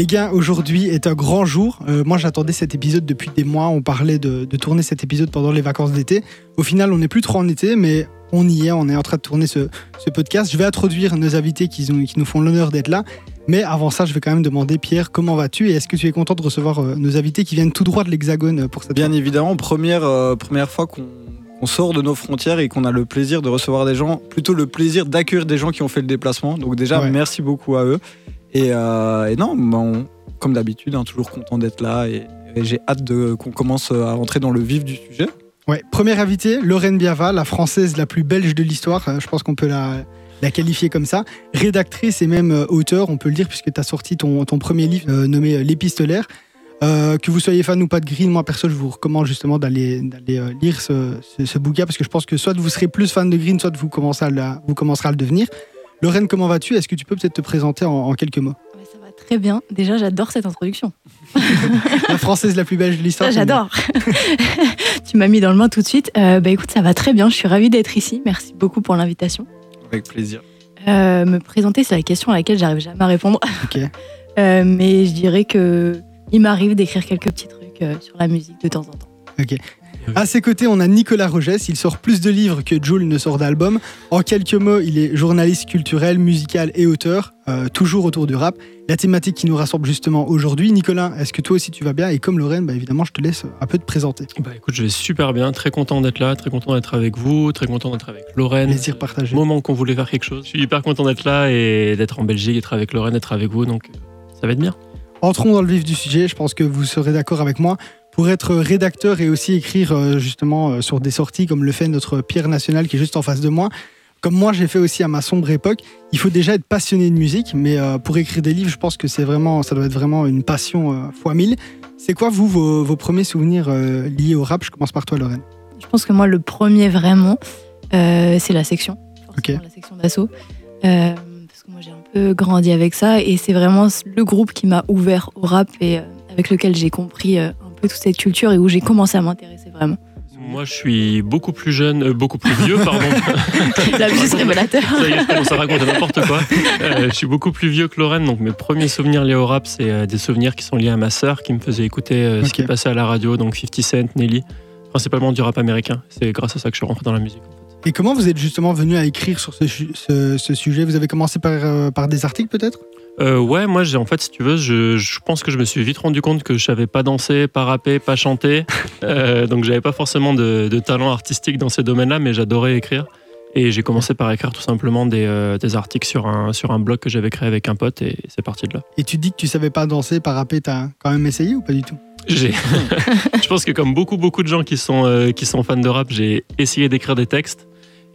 [0.00, 1.78] Les gars, aujourd'hui est un grand jour.
[1.86, 3.66] Euh, moi, j'attendais cet épisode depuis des mois.
[3.66, 6.24] On parlait de, de tourner cet épisode pendant les vacances d'été.
[6.56, 8.72] Au final, on n'est plus trop en été, mais on y est.
[8.72, 9.68] On est en train de tourner ce,
[10.02, 10.50] ce podcast.
[10.50, 13.04] Je vais introduire nos invités qui, ont- qui nous font l'honneur d'être là.
[13.46, 16.06] Mais avant ça, je vais quand même demander, Pierre, comment vas-tu et est-ce que tu
[16.06, 18.84] es content de recevoir euh, nos invités qui viennent tout droit de l'Hexagone euh, pour
[18.84, 22.90] cette Bien évidemment, première, euh, première fois qu'on sort de nos frontières et qu'on a
[22.90, 26.00] le plaisir de recevoir des gens, plutôt le plaisir d'accueillir des gens qui ont fait
[26.00, 26.56] le déplacement.
[26.56, 27.10] Donc déjà, Ouais.
[27.10, 27.98] merci beaucoup à eux.
[28.52, 30.06] Et, euh, et non, on-
[30.38, 34.50] comme d'habitude, hein, toujours content d'être là et, j'ai hâte qu'on commence à rentrer dans
[34.50, 35.28] le vif du sujet.
[35.68, 39.08] Ouais, première invitée, Lorraine Biava, la française la plus belge de l'histoire.
[39.08, 40.04] Euh, Je pense qu'on peut la,
[40.50, 41.24] qualifier comme ça.
[41.54, 44.88] Rédactrice et même euh, auteur, on peut le dire, puisque tu as sorti ton, premier
[44.88, 46.26] livre euh, nommé euh, L'épistolaire.
[46.82, 49.58] Euh, que vous soyez fan ou pas de Green, moi perso, je vous recommande justement
[49.60, 52.88] d'aller euh, lire ce, ce, ce bouquin parce que je pense que soit vous serez
[52.88, 55.46] plus fan de Green, soit vous, vous commencerez à le devenir.
[56.02, 56.74] Lorraine, comment vas-tu?
[56.76, 58.54] Est-ce que tu peux peut-être te présenter en, en quelques mots?
[58.90, 59.60] Ça va très bien.
[59.70, 60.92] Déjà, j'adore cette introduction.
[62.08, 63.30] La française la plus belge de l'histoire.
[63.30, 63.68] Ça, j'adore.
[65.08, 66.10] tu m'as mis dans le bain tout de suite.
[66.16, 67.28] Euh, bah écoute, ça va très bien.
[67.28, 68.22] Je suis ravie d'être ici.
[68.24, 69.46] Merci beaucoup pour l'invitation.
[69.92, 70.42] Avec plaisir.
[70.88, 73.38] Euh, me présenter, c'est la question à laquelle j'arrive jamais à répondre.
[73.64, 73.78] Ok.
[74.38, 78.60] Euh, mais je dirais que il m'arrive d'écrire quelques petits trucs euh, sur la musique
[78.62, 79.08] de temps en temps.
[80.14, 81.68] À ses côtés, on a Nicolas Rogès.
[81.68, 83.78] Il sort plus de livres que Jules ne sort d'albums.
[84.10, 88.56] En quelques mots, il est journaliste culturel, musical et auteur, euh, toujours autour du rap.
[88.88, 90.72] La thématique qui nous rassemble justement aujourd'hui.
[90.72, 92.08] Nicolas, est-ce que toi aussi tu vas bien?
[92.08, 94.26] Et comme Lorraine, bah, évidemment, je te laisse un peu te présenter.
[94.40, 97.52] Bah écoute, je vais super bien, très content d'être là, très content d'être avec vous,
[97.52, 98.70] très content d'être avec Lorraine.
[98.70, 99.36] Plaisir partagé.
[99.36, 100.44] Moment qu'on voulait faire quelque chose.
[100.44, 103.50] Je suis hyper content d'être là et d'être en Belgique, d'être avec Lorraine, d'être avec
[103.50, 103.98] vous, donc euh,
[104.40, 104.74] ça va être bien.
[105.22, 106.28] Entrons dans le vif du sujet.
[106.28, 107.76] Je pense que vous serez d'accord avec moi.
[108.20, 111.88] Pour être rédacteur et aussi écrire euh, justement euh, sur des sorties comme le fait
[111.88, 113.70] notre Pierre National qui est juste en face de moi,
[114.20, 115.78] comme moi j'ai fait aussi à ma sombre époque,
[116.12, 118.98] il faut déjà être passionné de musique, mais euh, pour écrire des livres, je pense
[118.98, 121.56] que c'est vraiment, ça doit être vraiment une passion fois mille.
[121.96, 124.64] C'est quoi vous vos, vos premiers souvenirs liés au rap?
[124.64, 125.40] Je commence par toi Lorraine.
[125.80, 127.38] Je pense que moi, le premier vraiment,
[127.94, 128.98] euh, c'est la section.
[129.48, 130.28] La section d'assaut.
[130.84, 131.14] Euh,
[131.48, 133.22] parce que moi, j'ai un peu grandi avec ça.
[133.22, 136.90] Et c'est vraiment le groupe qui m'a ouvert au rap et euh, avec lequel j'ai
[136.90, 139.96] compris un peu toute cette culture et où j'ai commencé à m'intéresser vraiment.
[140.38, 143.00] Moi, je suis beaucoup plus jeune, euh, beaucoup plus vieux, pardon.
[143.98, 144.82] La juste révélateur.
[144.82, 146.40] Ça y est, je commence à raconter n'importe quoi.
[146.80, 149.66] Euh, je suis beaucoup plus vieux que Lorraine, donc mes premiers souvenirs liés au rap,
[149.66, 152.44] c'est euh, des souvenirs qui sont liés à ma sœur qui me faisait écouter euh,
[152.44, 154.42] ce qui passait à la radio, donc 50 Cent, Nelly,
[154.90, 156.02] principalement du rap américain.
[156.08, 157.42] C'est grâce à ça que je suis rentré dans la musique.
[157.86, 160.84] Et comment vous êtes justement venu à écrire sur ce, chu- ce- ce sujet?
[160.84, 162.78] Vous avez commencé par, euh, par des articles peut-être?
[163.20, 165.64] Euh, ouais, moi, j'ai en fait, si tu veux, je, je pense que je me
[165.64, 168.64] suis vite rendu compte que je savais pas danser, pas rapper, pas chanter.
[169.02, 173.06] Euh, donc, j'avais pas forcément de, de talent artistique dans ces domaines-là, mais j'adorais écrire.
[173.54, 176.78] Et j'ai commencé par écrire tout simplement des, euh, des articles sur un, sur un
[176.78, 178.82] blog que j'avais créé avec un pote, et c'est parti de là.
[178.98, 181.62] Et tu dis que tu savais pas danser, pas rapper, t'as quand même essayé ou
[181.62, 181.96] pas du tout?
[182.28, 182.52] J'ai-
[183.42, 185.88] je pense que comme beaucoup beaucoup de gens qui sont euh, qui sont fans de
[185.88, 187.66] rap, j'ai essayé d'écrire des textes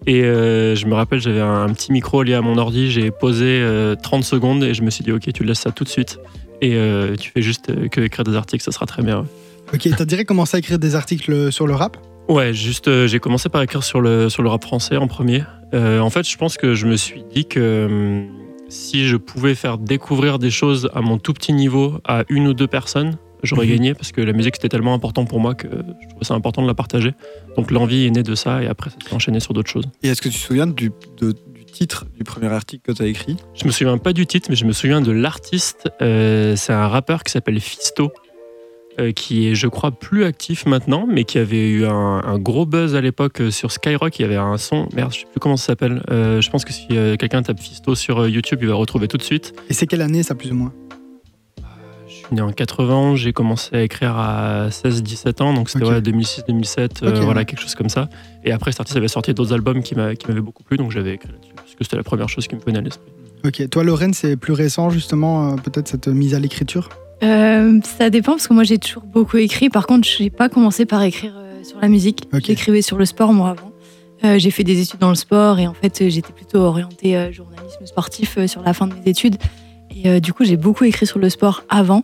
[0.07, 3.11] et euh, je me rappelle j'avais un, un petit micro lié à mon ordi, j'ai
[3.11, 5.89] posé euh, 30 secondes et je me suis dit ok tu laisses ça tout de
[5.89, 6.19] suite
[6.61, 9.25] et euh, tu fais juste euh, que écrire des articles, ça sera très bien.
[9.73, 11.97] Ok, t'as direct commencé à écrire des articles sur le rap?
[12.27, 15.43] Ouais, juste euh, j'ai commencé par écrire sur le sur le rap français en premier.
[15.73, 18.27] Euh, en fait, je pense que je me suis dit que hum,
[18.67, 22.53] si je pouvais faire découvrir des choses à mon tout petit niveau à une ou
[22.53, 23.71] deux personnes, j'aurais Mhm.
[23.73, 26.61] gagné parce que la musique c'était tellement important pour moi que je trouvais ça important
[26.61, 27.13] de la partager.
[27.57, 29.85] Donc l'envie est née de ça et après ça s'est enchaîné sur d'autres choses.
[30.03, 33.03] Et est-ce que tu te souviens du, de- du titre du premier article que tu
[33.03, 33.35] as écrit?
[33.53, 35.89] Je me souviens pas du titre, mais je me souviens de l'artiste.
[36.01, 38.11] Euh, c'est un rappeur qui s'appelle Fisto.
[38.97, 41.91] euh, qui est, je crois, plus actif maintenant, mais qui avait eu un,
[42.23, 44.17] un gros buzz à l'époque euh, sur Skyrock.
[44.19, 46.01] Il y avait un son, merde, je sais plus comment ça s'appelle.
[46.11, 49.21] Euh, je pense que si quelqu'un tape Fisto sur YouTube, il va retrouver tout de
[49.23, 49.53] suite.
[49.69, 50.71] Et c'est quelle année ça plus ou moins?
[52.31, 55.91] Né en 91, j'ai commencé à écrire à 16-17 ans, donc c'était Ok.
[55.91, 58.09] ouais, 2006-2007, euh, voilà, quelque chose comme ça.
[58.43, 60.91] Et après, cet artiste avait sorti d'autres albums qui m'a- qui m'avaient beaucoup plu, donc
[60.91, 63.11] j'avais écrit là-dessus, parce que c'était la première chose qui me venait à l'esprit.
[63.45, 66.89] Ok, toi Lorraine, c'est plus récent justement, euh, peut-être cette mise à l'écriture?
[67.23, 69.69] Euh, ça dépend parce que moi j'ai toujours beaucoup écrit.
[69.69, 72.27] Par contre, j'ai pas commencé par écrire euh, sur la musique.
[72.43, 73.71] J'écrivais sur le sport moi avant.
[74.23, 77.31] Euh, j'ai fait des études dans le sport et en fait j'étais plutôt orientée euh,
[77.31, 79.35] journalisme sportif euh, sur la fin de mes études.
[79.95, 82.03] Et euh, du coup j'ai beaucoup écrit sur le sport avant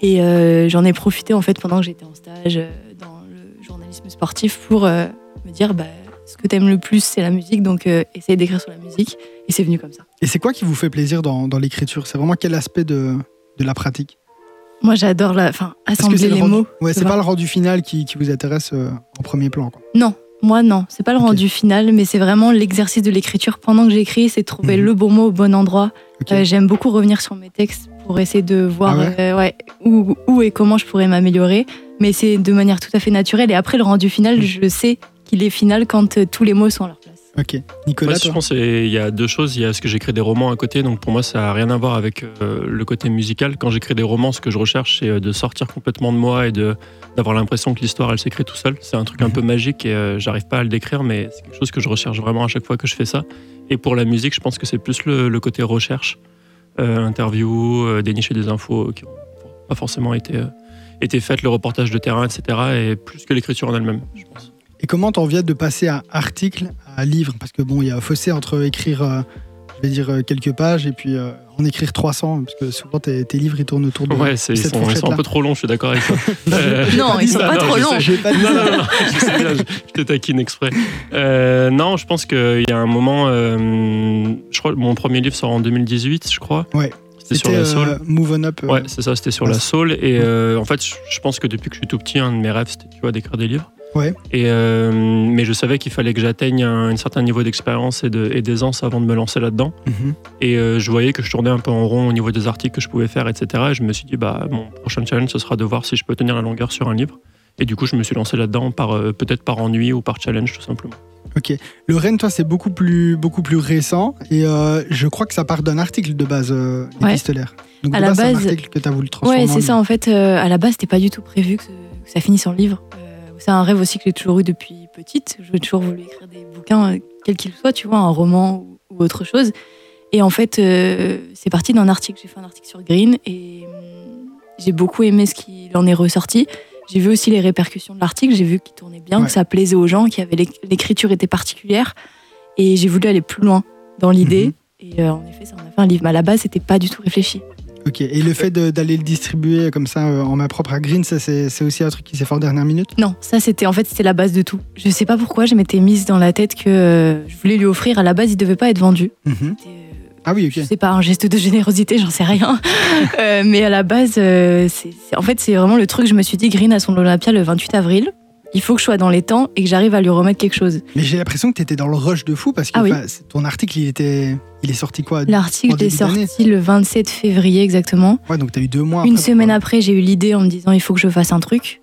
[0.00, 3.62] et euh, j'en ai profité en fait pendant que j'étais en stage euh, dans le
[3.62, 5.08] journalisme sportif pour me
[5.52, 5.84] dire bah,
[6.26, 9.16] ce que t'aimes le plus c'est la musique donc essaye d'écrire sur la musique
[9.48, 10.04] et c'est venu comme ça.
[10.22, 12.06] Et c'est quoi qui vous fait plaisir dans, dans l'écriture?
[12.06, 13.16] C'est vraiment quel aspect de,
[13.58, 14.18] de la pratique?
[14.82, 16.66] Moi j'adore la, enfin assembler le les rendu- mots.
[16.80, 19.70] Ouais, c'est pas le rendu final qui, qui vous intéresse euh, en premier plan.
[19.70, 19.82] Quoi.
[19.94, 23.84] Non, moi non, c'est pas le rendu final, mais c'est vraiment l'exercice de l'écriture pendant
[23.86, 24.84] que j'écris, c'est trouver Mhm.
[24.84, 25.90] le bon mot au bon endroit.
[26.32, 29.54] Euh, J'aime beaucoup revenir sur mes textes pour essayer de voir Ah ouais euh, ouais,
[29.84, 31.66] où, où et comment je pourrais m'améliorer.
[32.00, 33.50] Mais c'est de manière tout à fait naturelle.
[33.50, 34.10] Et après, le rendu Mm.
[34.10, 37.06] final, je sais qu'il est final quand euh, tous les mots sont à leur place.
[37.38, 37.62] Ok.
[37.86, 39.56] Nicolas, Moi, je pense qu'il y a deux choses.
[39.56, 41.52] Il y a ce que j'écris des romans à côté, donc pour moi, ça n'a
[41.52, 43.56] rien à voir avec euh, le côté musical.
[43.56, 46.52] Quand j'écris des romans, ce que je recherche, c'est de sortir complètement de moi et
[46.52, 48.76] d'avoir l'impression que l'histoire, elle s'écrit tout seul.
[48.80, 49.32] C'est un truc un Mhm.
[49.32, 51.88] peu magique et euh, j'arrive pas à le décrire, mais c'est quelque chose que je
[51.88, 53.22] recherche vraiment à chaque fois que je fais ça.
[53.70, 56.18] Et pour la musique, je pense que c'est plus le, côté recherche,
[56.80, 59.10] euh, interview, euh, dénicher des infos qui n'ont
[59.68, 60.46] pas forcément été, euh,
[61.00, 62.58] été faites, le reportage de terrain, etc.
[62.74, 64.52] Et plus que l'écriture en elle-même, je pense.
[64.80, 67.34] Et comment t'en viens de passer à article à livre?
[67.38, 69.24] Parce que bon, il y a un fossé entre écrire,
[69.82, 72.98] je vais dire, euh, quelques pages et puis euh, en écrire 300, parce que souvent
[72.98, 75.16] tes, tes livres ils tournent autour de Ouais, c'est- ils cette sont, ils sont un
[75.16, 76.16] peu trop longs, je suis d'accord avec toi.
[76.52, 77.82] Euh, Non, ils sont pas non, trop longs.
[77.82, 80.70] Non, non, non, je sais bien, je, je te taquine exprès.
[81.12, 85.34] Euh, non, je pense qu'il y a un moment, euh, je crois, mon premier livre
[85.34, 86.66] sort en 2018, je crois.
[86.74, 86.90] Ouais.
[87.18, 87.88] C'était sur la soul.
[87.88, 88.60] euh, Move On Up.
[88.64, 89.92] Ouais, c'est ça, c'était sur ouais, la soul.
[89.92, 92.32] Et euh, en fait, je, je pense que depuis que je suis tout petit, un
[92.32, 93.70] de mes rêves, c'était, tu vois, d'écrire des livres.
[93.94, 94.14] Ouais.
[94.32, 98.10] Et, euh, mais je savais qu'il fallait que j'atteigne un, un certain niveau d'expérience et,
[98.10, 99.72] de, et d'aisance avant de me lancer là-dedans.
[99.86, 100.14] mhm.
[100.40, 102.74] Et euh, je voyais que je tournais un peu en rond au niveau des articles
[102.74, 103.64] que je pouvais faire, etc.
[103.70, 106.04] Et je me suis dit, bah, mon prochain challenge, ce sera de voir si je
[106.04, 107.18] peux tenir la longueur sur un livre.
[107.58, 110.20] Et du coup, je me suis lancé là-dedans, par, euh, peut-être par ennui ou par
[110.20, 110.94] challenge, tout simplement.
[111.36, 111.52] Ok.
[111.86, 115.44] Le Rennes, toi, c'est beaucoup plus, beaucoup plus récent et euh, je crois que ça
[115.44, 117.10] part d'un article de base, euh, Ouais.
[117.10, 117.54] épistolaire.
[117.82, 119.42] Donc, de À la base, c'est un article que tu as voulu transformer.
[119.44, 119.76] Ouais, c'est ça.
[119.76, 121.64] En fait, euh, à la base, c'était pas du tout prévu que
[122.06, 122.82] ça finisse en livre.
[123.40, 125.38] C'est un rêve aussi que j'ai toujours eu depuis petite.
[125.40, 129.02] J'ai toujours voulu écrire des bouquins, euh, quels qu'ils soient, tu vois, un roman ou,
[129.02, 129.52] autre chose.
[130.12, 132.20] Et en fait, euh, c'est parti d'un article.
[132.20, 135.94] J'ai fait un article sur Green et hum, j'ai beaucoup aimé ce qu'il en est
[135.94, 136.46] ressorti.
[136.92, 138.34] J'ai vu aussi les répercussions de l'article.
[138.34, 139.26] J'ai vu qu'il tournait bien, Ouais.
[139.26, 140.26] que ça plaisait aux gens, qu'il
[140.68, 141.94] l'écriture était particulière.
[142.58, 143.64] Et j'ai voulu aller plus loin
[143.98, 144.46] dans l'idée.
[144.46, 144.52] Mhm.
[144.80, 146.02] Et euh, en effet, ça en a fait un livre.
[146.02, 147.40] Mais à la base, c'était pas du tout réfléchi.
[147.90, 148.00] Ok.
[148.00, 151.18] Et le fait d'aller le distribuer comme ça euh, en main propre à Green, ça,
[151.18, 152.96] c'est c'est aussi un truc qui s'est fait en dernière minute?
[152.98, 154.58] Non, ça c'était en fait c'était la base de tout.
[154.76, 157.66] Je sais pas pourquoi je m'étais mise dans la tête que euh, je voulais lui
[157.66, 157.98] offrir.
[157.98, 159.10] À la base, il devait pas être vendu.
[159.26, 159.34] Mhm.
[159.42, 159.70] Euh,
[160.24, 160.66] Ah oui, Je ok.
[160.66, 162.60] sais pas un geste de générosité, j'en sais rien.
[163.18, 166.06] Euh, mais à la base, euh, c'est c'est- en fait c'est vraiment le truc.
[166.06, 168.12] Je me suis dit Green à son Olympia le 28 avril.
[168.52, 170.54] Il faut que je sois dans les temps et que j'arrive à lui remettre quelque
[170.56, 170.80] chose.
[170.96, 172.90] Mais j'ai l'impression que tu étais dans le rush de fou parce que Ah oui.
[173.28, 175.24] ton article, il, était, il est sorti quoi?
[175.24, 178.18] L'article est sorti le 27 février exactement.
[178.28, 179.04] Ouais, donc tu as eu deux mois.
[179.06, 181.32] Une après, semaine après, j'ai eu l'idée en me disant il faut que je fasse
[181.32, 181.80] un truc.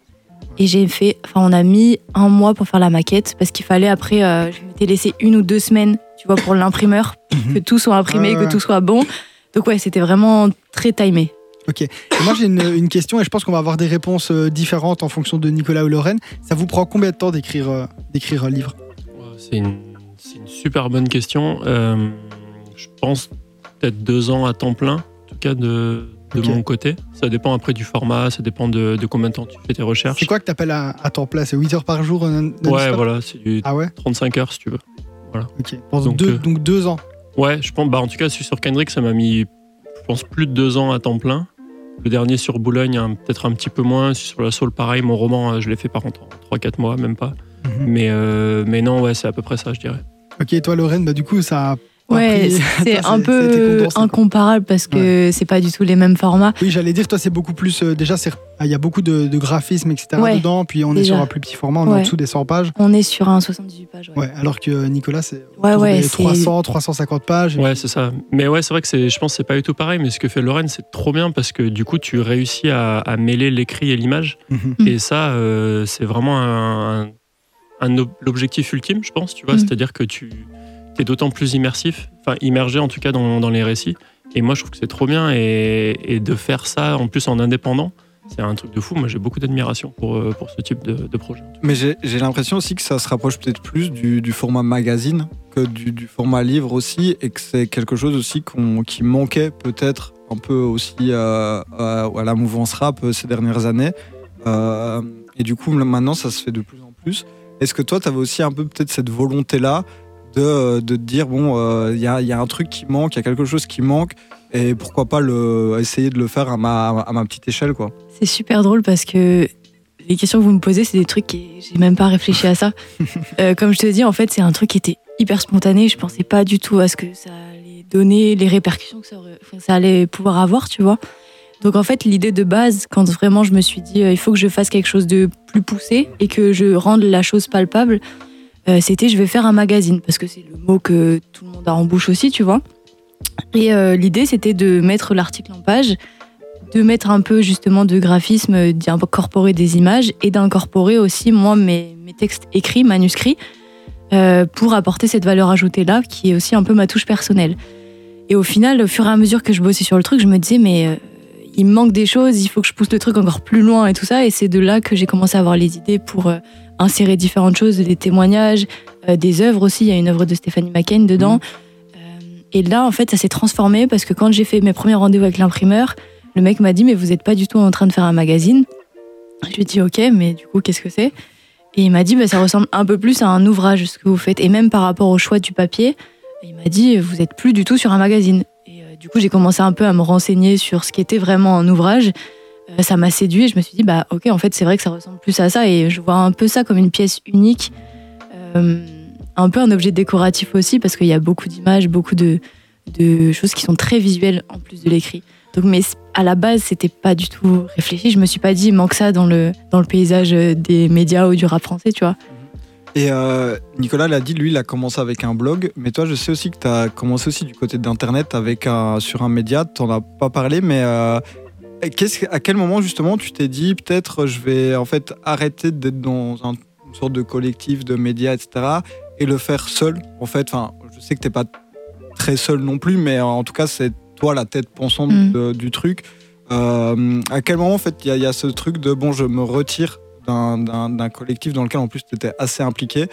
[0.60, 3.64] Et j'ai fait, enfin, on a mis un mois pour faire la maquette parce qu'il
[3.66, 7.54] fallait après, euh, je m'étais laissé une ou deux semaines, tu vois, pour l'imprimeur, Mhm.
[7.54, 9.06] que tout soit imprimé, que tout soit bon.
[9.56, 11.32] Donc ouais, c'était vraiment très timé.
[11.82, 11.88] Et
[12.24, 15.04] moi, j'ai une, une question et je pense qu'on va avoir des réponses euh, différentes
[15.04, 16.20] en fonction de Nicolas ou Lorraine.
[16.42, 18.74] Ça vous prend combien de temps d'écrire euh, d'écrire un livre?
[19.38, 19.76] C'est une,
[20.46, 21.60] super bonne question.
[21.66, 22.10] Euh,
[22.76, 23.30] je pense
[23.80, 26.48] peut-être deux ans à temps plein, en tout cas de, de Ok.
[26.48, 26.96] mon côté.
[27.14, 29.84] Ça dépend après du format, ça dépend de, de combien de temps tu fais tes
[29.84, 30.20] recherches.
[30.20, 31.46] C'est quoi que tu appelles à, à temps plein?
[31.46, 33.90] C'est 8 heures par jour Ouais, voilà, c'est du Ah ouais?
[33.92, 34.80] 35 heures si tu veux.
[35.60, 35.76] Ok.
[35.92, 36.98] Donc, deux, euh, donc deux ans?
[37.38, 39.46] Ouais, je pense, bah en tout cas, sur Kendrick, ça m'a mis, je
[40.08, 41.48] pense, plus de deux ans à temps plein.
[42.04, 44.14] Le dernier sur Boulogne, hein, peut-être un petit peu moins.
[44.14, 46.10] Sur la Soul, pareil, mon roman, euh, je l'ai fait par en
[46.52, 47.34] 3-4 mois, même pas.
[47.66, 47.88] Mhm.
[47.88, 50.04] Mais, euh, mais non, ouais, c'est à peu près ça, je dirais.
[50.40, 51.76] Ok, et toi, Lorraine, bah, du coup, ça a.
[52.10, 52.50] Ouais,
[52.84, 54.04] c'est un peu condensé, quoi.
[54.04, 56.54] incomparable parce que c'est pas du tout les mêmes formats.
[56.62, 57.84] Oui, j'allais dire, toi, c'est beaucoup plus.
[57.84, 58.16] euh, déjà,
[58.60, 60.22] ah, il y a beaucoup de, de graphismes, etc.
[60.22, 60.64] Ouais, dedans.
[60.66, 62.02] Puis on est sur un plus petit format, on est en Ouais.
[62.04, 62.72] dessous des 100 pages.
[62.80, 64.10] On est sur un 78 pages.
[64.16, 64.20] ouais.
[64.28, 67.58] Ouais, alors que Nicolas, c'est Ouais, autour ouais, des c'est- 300, 350 pages.
[67.58, 68.12] Ouais, c'est ça.
[68.32, 70.00] Mais ouais, c'est vrai que je pense que c'est pas du tout pareil.
[70.00, 73.00] Mais ce que fait Lorraine, c'est trop bien parce que du coup, tu réussis à,
[73.00, 74.38] à mêler l'écrit et l'image.
[74.50, 74.76] Mhm.
[74.80, 74.88] Mm.
[74.88, 77.10] Et ça, euh, c'est vraiment un, un-
[77.82, 79.36] un ob- l'objectif ultime, je pense.
[79.36, 79.60] Tu vois, Mm.
[79.60, 80.30] c'est-à-dire que tu
[81.02, 83.96] es d'autant plus immersif, enfin immergé en tout cas dans, les récits.
[84.36, 85.32] Et moi, je trouve que c'est trop bien.
[85.32, 87.92] Et, de faire ça en plus en indépendant,
[88.28, 88.96] c'est un truc de fou.
[88.96, 91.44] Moi, j'ai beaucoup d'admiration pour, euh, pour ce type de, projet.
[91.64, 96.08] Mais j'ai l'impression aussi que ça se rapproche peut-être plus du, format magazine que du,
[96.08, 98.44] format livre aussi, et que c'est quelque chose aussi
[98.86, 103.66] qui manquait peut-être un peu aussi euh, à, à la mouvance rap euh, ces dernières
[103.66, 103.92] années.
[104.46, 105.02] Euh,
[105.38, 107.26] et du coup, maintenant, ça se fait de plus en plus.
[107.60, 109.84] Est-ce que toi, tu avais aussi un peu peut-être cette volonté-là
[110.36, 113.16] de, de te dire, bon, euh, il y, a, y a un truc qui manque,
[113.16, 114.12] il y a quelque chose qui manque,
[114.54, 117.92] et pourquoi pas le, essayer de le faire à ma, à ma petite échelle, quoi.
[118.20, 119.48] C'est super drôle parce que
[120.08, 122.56] les questions que vous me posez, c'est des trucs qui j'ai même pas réfléchi à
[122.56, 122.72] ça.
[123.40, 125.90] Euh, comme je te dis, en fait, c'est un truc qui était hyper spontané.
[125.90, 129.18] Je pensais pas du tout à ce que ça allait donner, les répercussions que ça,
[129.18, 130.98] aurait- enfin, ça allait pouvoir avoir, tu vois.
[131.62, 134.32] Donc en fait, l'idée de base, quand vraiment je me suis dit, euh, il faut
[134.32, 138.00] que je fasse quelque chose de plus poussé et que je rende la chose palpable,
[138.70, 141.52] euh, c'était je vais faire un magazine parce que c'est le mot que tout le
[141.52, 142.62] monde a en bouche aussi, tu vois.
[143.54, 145.96] Et euh, l'idée, c'était de mettre l'article en page
[146.74, 151.96] de mettre un peu justement de graphisme, d'incorporer des images et d'incorporer aussi moi mes,
[152.04, 153.38] mes textes écrits, manuscrits,
[154.12, 157.56] euh, pour apporter cette valeur ajoutée là, qui est aussi un peu ma touche personnelle.
[158.28, 160.28] Et au final, au fur et à mesure que je bossais sur le truc, je
[160.28, 161.00] me disais mais
[161.58, 163.88] il me manque des choses, il faut que je pousse le truc encore plus loin
[163.88, 164.26] et tout ça.
[164.26, 166.38] Et c'est de là que j'ai commencé à avoir les idées pour euh,
[166.78, 168.68] insérer différentes choses, des témoignages,
[169.10, 169.86] euh, des œuvres aussi.
[169.86, 171.40] Il y a une œuvre de Stéphanie McCain dedans.
[171.96, 172.00] Euh,
[172.54, 175.24] et là, en fait, ça s'est transformé parce que quand j'ai fait mes premiers rendez-vous
[175.24, 175.96] avec l'imprimeur,
[176.36, 178.14] le mec m'a dit mais vous n'êtes pas du tout en train de faire un
[178.14, 178.66] magazine.
[179.50, 181.12] Je lui ai dit ok, mais du coup qu'est-ce que c'est?
[181.76, 184.08] Et il m'a dit bah, ça ressemble un peu plus à un ouvrage ce que
[184.10, 184.40] vous faites.
[184.40, 185.98] Et même par rapport au choix du papier,
[186.44, 188.44] il m'a dit vous êtes plus du tout sur un magazine.
[188.98, 191.58] Euh, du coup j'ai commencé un peu à me renseigner sur ce qui était vraiment
[191.58, 192.12] un ouvrage.
[192.70, 194.78] Euh, ça m'a séduit et je me suis dit bah ok en fait c'est vrai
[194.78, 197.20] que ça ressemble plus à ça et je vois un peu ça comme une pièce
[197.26, 197.72] unique.
[198.56, 198.86] Euh,
[199.36, 202.40] un peu un objet décoratif aussi parce qu'il y a beaucoup d'images, beaucoup de,
[203.34, 205.22] choses qui sont très visuelles en plus de l'écrit.
[205.54, 205.82] Donc, mais
[206.16, 208.10] à la base, c'était pas du tout réfléchi.
[208.10, 211.28] Je me suis pas dit, il manque ça dans le, dans le paysage des médias
[211.28, 212.16] ou du rap français, tu vois.
[212.98, 215.72] Et euh, Nicolas l'a dit, lui, il a commencé avec un blog.
[215.76, 219.00] Mais toi, je sais aussi que tu as commencé aussi du côté d'Internet avec un,
[219.00, 219.66] sur un média.
[219.66, 221.20] Tu n'en as pas parlé, mais euh,
[222.32, 226.38] à quel moment, justement, tu t'es dit, peut-être, je vais en fait arrêter d'être dans
[226.44, 226.54] un-
[226.88, 228.66] une sorte de collectif de médias, etc.
[229.20, 230.48] et le faire seul, en fait?
[230.52, 231.44] Enfin, je sais que tu pas
[232.18, 235.32] très seul non plus, mais en tout cas, c'est toi la tête pensante Mm.
[235.34, 236.02] de- du truc.
[236.52, 239.26] Euh, à quel moment, en fait, il y, y a ce truc de, bon, je
[239.26, 243.08] me retire d'un- collectif dans lequel en plus tu étais assez impliqué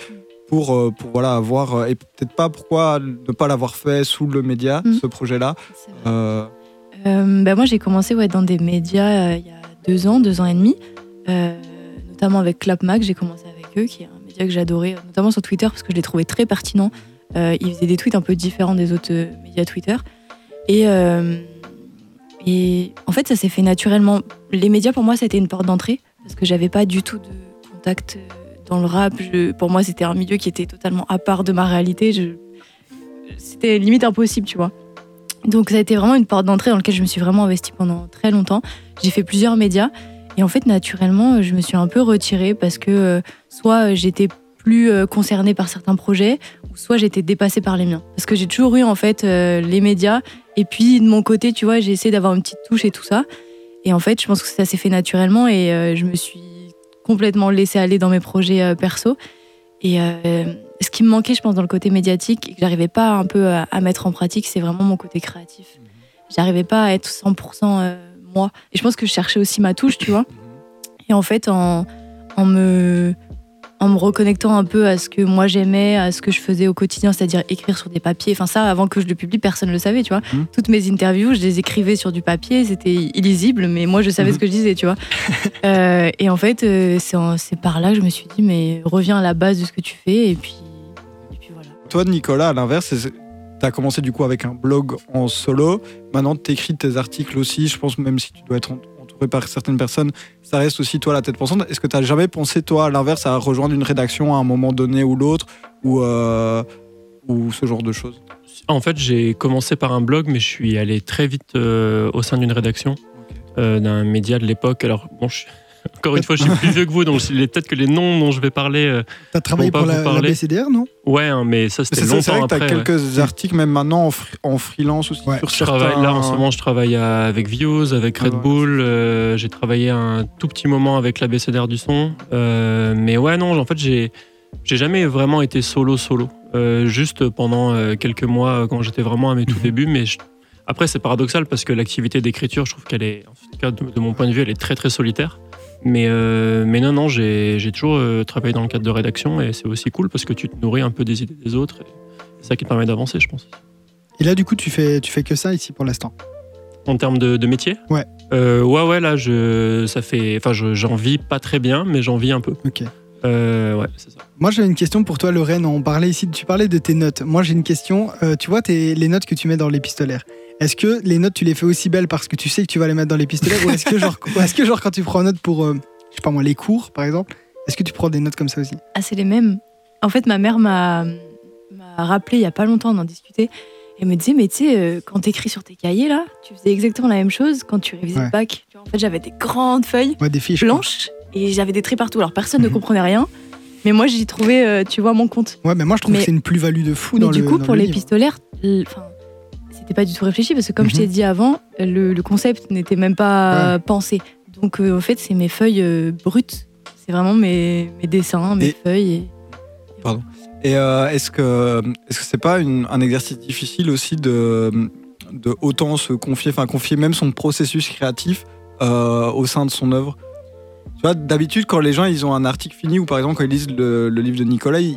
[0.49, 4.27] pour, euh, pour voilà, avoir, euh, et peut-être pas pourquoi ne pas l'avoir fait sous
[4.27, 4.93] le média, Mm.
[5.01, 5.55] ce projet-là.
[6.07, 6.45] Euh,
[7.07, 10.21] Euh, bah, moi, j'ai commencé ouais, dans des médias euh, il y a deux ans,
[10.21, 10.75] deux ans et demi,
[12.09, 13.03] notamment avec ClapMag.
[13.03, 15.91] J'ai commencé avec eux, qui est un média que j'adorais, notamment sur Twitter, parce que
[15.93, 16.91] je les trouvais très pertinents.
[17.37, 19.97] Ils faisaient des tweets un peu différents des autres médias Twitter.
[20.69, 20.85] Et,
[22.47, 24.21] et en fait, ça s'est fait naturellement.
[24.53, 27.71] Les médias, pour moi, c'était une porte d'entrée, parce que j'avais pas du tout de
[27.71, 28.35] contact euh,
[28.67, 29.13] dans le rap.
[29.59, 32.37] Pour moi, c'était un milieu qui était totalement à part de ma réalité.
[33.37, 34.73] C'était limite impossible, tu vois.
[35.45, 37.73] Donc ça a été vraiment une porte d'entrée dans laquelle je me suis vraiment investie
[37.73, 38.63] pendant très longtemps.
[39.03, 39.91] J'ai fait plusieurs médias
[40.39, 44.29] et en fait naturellement je me suis un peu retirée parce que euh, soit j'étais
[44.57, 46.39] plus euh, concernée par certains projets
[46.73, 48.03] ou soit j'étais dépassée par les miens.
[48.17, 50.23] Parce que j'ai toujours eu en fait les médias
[50.57, 53.05] et puis de mon côté tu vois j'ai essayé d'avoir une petite touche et tout
[53.05, 53.25] ça.
[53.85, 56.41] Et en fait je pense que ça s'est fait naturellement et euh, je me suis
[57.05, 59.17] complètement laissée aller dans mes projets euh, perso.
[59.83, 62.89] Et euh, ce qui me manquait, je pense, dans le côté médiatique et que j'arrivais
[62.89, 65.79] pas un peu à, à mettre en pratique, c'est vraiment mon côté créatif.
[66.35, 67.97] J'arrivais pas à être 100% euh,
[68.35, 68.51] moi.
[68.73, 70.25] Et je pense que je cherchais aussi ma touche, tu vois.
[71.09, 71.85] Et en fait, en,
[72.37, 73.15] en me,
[73.85, 76.67] en me reconnectant un peu à ce que moi j'aimais, à ce que je faisais
[76.69, 78.33] au quotidien, c'est-à-dire écrire sur des papiers.
[78.33, 80.23] Enfin, ça, avant que je le publie, personne ne le savait, tu vois.
[80.33, 80.47] Mhm.
[80.53, 84.31] Toutes mes interviews, je les écrivais sur du papier, c'était illisible, mais moi je savais
[84.31, 84.35] Mhm.
[84.35, 84.97] ce que je disais, tu vois.
[85.65, 89.17] Euh, et en fait, euh, c'est par là que je me suis dit, mais reviens
[89.19, 90.55] à la base de ce que tu fais, et puis,
[91.33, 91.69] et puis voilà.
[91.89, 92.93] Toi, Nicolas, à l'inverse,
[93.61, 95.81] tu as commencé du coup avec un blog en solo.
[96.13, 97.69] Maintenant, tu écris tes articles aussi.
[97.69, 98.73] Je pense même si tu dois être
[99.31, 100.11] par certaines personnes,
[100.43, 101.65] ça reste aussi toi la tête pensante.
[101.71, 104.45] Est-ce que tu as jamais pensé, toi, à l'inverse, à rejoindre une rédaction à un
[104.45, 105.47] moment donné ou l'autre
[105.83, 106.63] ou, euh,
[107.29, 108.21] ou ce genre de choses?
[108.69, 112.23] En fait, j'ai commencé par un blog, mais je suis allé très vite euh, au
[112.23, 112.95] sein d'une rédaction
[113.59, 114.85] euh, d'un média de l'époque.
[114.85, 115.47] Alors, bon, je suis-
[115.97, 118.31] encore une fois, je suis plus vieux que vous, donc peut-être que les noms dont
[118.31, 118.87] je vais parler.
[118.87, 120.21] euh, T'as travaillé Pour la.
[120.21, 120.87] BCDR, non?
[121.07, 122.77] Ouais, hein, mais ça, c'était c'est vrai longtemps que tu as après.
[122.77, 122.83] ouais.
[122.85, 125.29] quelques articles, même maintenant, en, fri- en freelance aussi.
[125.29, 125.39] Ouais.
[125.39, 125.79] sur Je certains...
[125.79, 128.43] travaille, là, en ce moment, je travaille à- avec Views, avec Ah, Red voilà.
[128.49, 128.81] Bull.
[128.81, 132.13] euh, j'ai travaillé un tout petit moment avec la BCDR du son.
[132.33, 134.13] Euh, mais ouais, non, en fait, j'ai,
[134.65, 136.29] j'ai jamais vraiment été solo, solo.
[136.55, 139.63] Euh, juste pendant euh, quelques mois, quand j'étais vraiment à mes tout Mhm.
[139.63, 139.87] débuts.
[139.87, 140.19] Mais je-
[140.67, 144.01] après, c'est paradoxal parce que l'activité d'écriture, je trouve qu'elle est, en tout cas, de
[144.01, 145.39] mon point de vue, elle est très, très solitaire.
[145.85, 149.53] Mais, euh, mais non, non, j'ai, toujours euh, travaillé dans le cadre de rédaction et
[149.53, 151.81] c'est aussi cool parce que tu te nourris un peu des idées des autres.
[152.41, 153.49] C'est ça qui te permet d'avancer, je pense.
[154.21, 156.15] Et là, du coup, tu fais, tu fais que ça ici pour l'instant?
[156.87, 157.77] En termes de, de métier?
[157.91, 158.05] Ouais.
[158.33, 162.03] Euh, ouais, ouais, là, je, ça fait, enfin, je- j'en vis pas très bien, mais
[162.03, 162.55] j'en vis un peu.
[162.65, 162.83] Ok.
[163.25, 164.09] Euh, ouais, ça.
[164.39, 165.65] Moi, j'ai une question pour toi, Lorraine.
[165.65, 167.23] On parlait ici, tu parlais de tes notes.
[167.23, 168.11] Moi, j'ai une question.
[168.23, 170.25] Euh, tu vois tes, les notes que tu mets dans l'épistolaire.
[170.61, 172.79] Est-ce que les notes, tu les fais aussi belles parce que tu sais que tu
[172.79, 175.03] vas les mettre dans l'épistolaire ou est-ce que, genre, ou est-ce que, genre, quand tu
[175.03, 175.75] prends note pour, euh,
[176.11, 178.49] je sais pas moi, les cours, par exemple, est-ce que tu prends des notes comme
[178.49, 178.75] ça aussi?
[178.95, 179.59] Ah, c'est les mêmes.
[180.03, 181.05] En fait, ma mère m'a
[181.71, 183.51] m'a rappelé il y a pas longtemps d'en discuter.
[184.01, 186.73] Elle me disait, mais tu sais, euh, quand t'écris sur tes cahiers, là, tu faisais
[186.73, 188.25] exactement la même chose quand tu révisais Ouais.
[188.27, 188.65] le bac.
[188.71, 190.61] Tu vois, en fait, j'avais des grandes feuilles Ouais, des fiches.
[190.61, 190.69] quoi.
[190.69, 192.19] blanches et j'avais des traits partout.
[192.19, 192.75] Alors, personne ne Mhm.
[192.75, 193.27] comprenait rien.
[193.85, 195.59] Mais moi, j'y trouvais, euh, tu vois, mon compte.
[195.65, 197.43] Ouais, mais moi, je trouve Mais- que c'est une plus-value de fou Mais dans du
[197.43, 199.03] le coup, dans pour l'épistolaire, enfin,
[199.85, 201.01] c'était pas du tout réfléchi parce que comme je Mhm.
[201.03, 204.21] t'ai dit avant, le, le concept n'était même pas pensé.
[204.61, 206.67] Donc euh, en fait, c'est mes feuilles euh, brutes.
[207.05, 209.13] C'est vraiment mes, mes dessins, mes Et- feuilles.
[209.13, 209.29] Et...
[210.71, 214.71] Et euh, est-ce que est-ce que c'est pas une- un exercice difficile aussi de,
[215.33, 218.45] de autant se confier, enfin confier même son processus créatif
[218.81, 220.17] euh, au sein de son œuvre?
[220.97, 223.45] Tu vois, d'habitude quand les gens ils ont un article fini ou par exemple quand
[223.45, 224.97] ils lisent le, le livre de Nicolas, ils,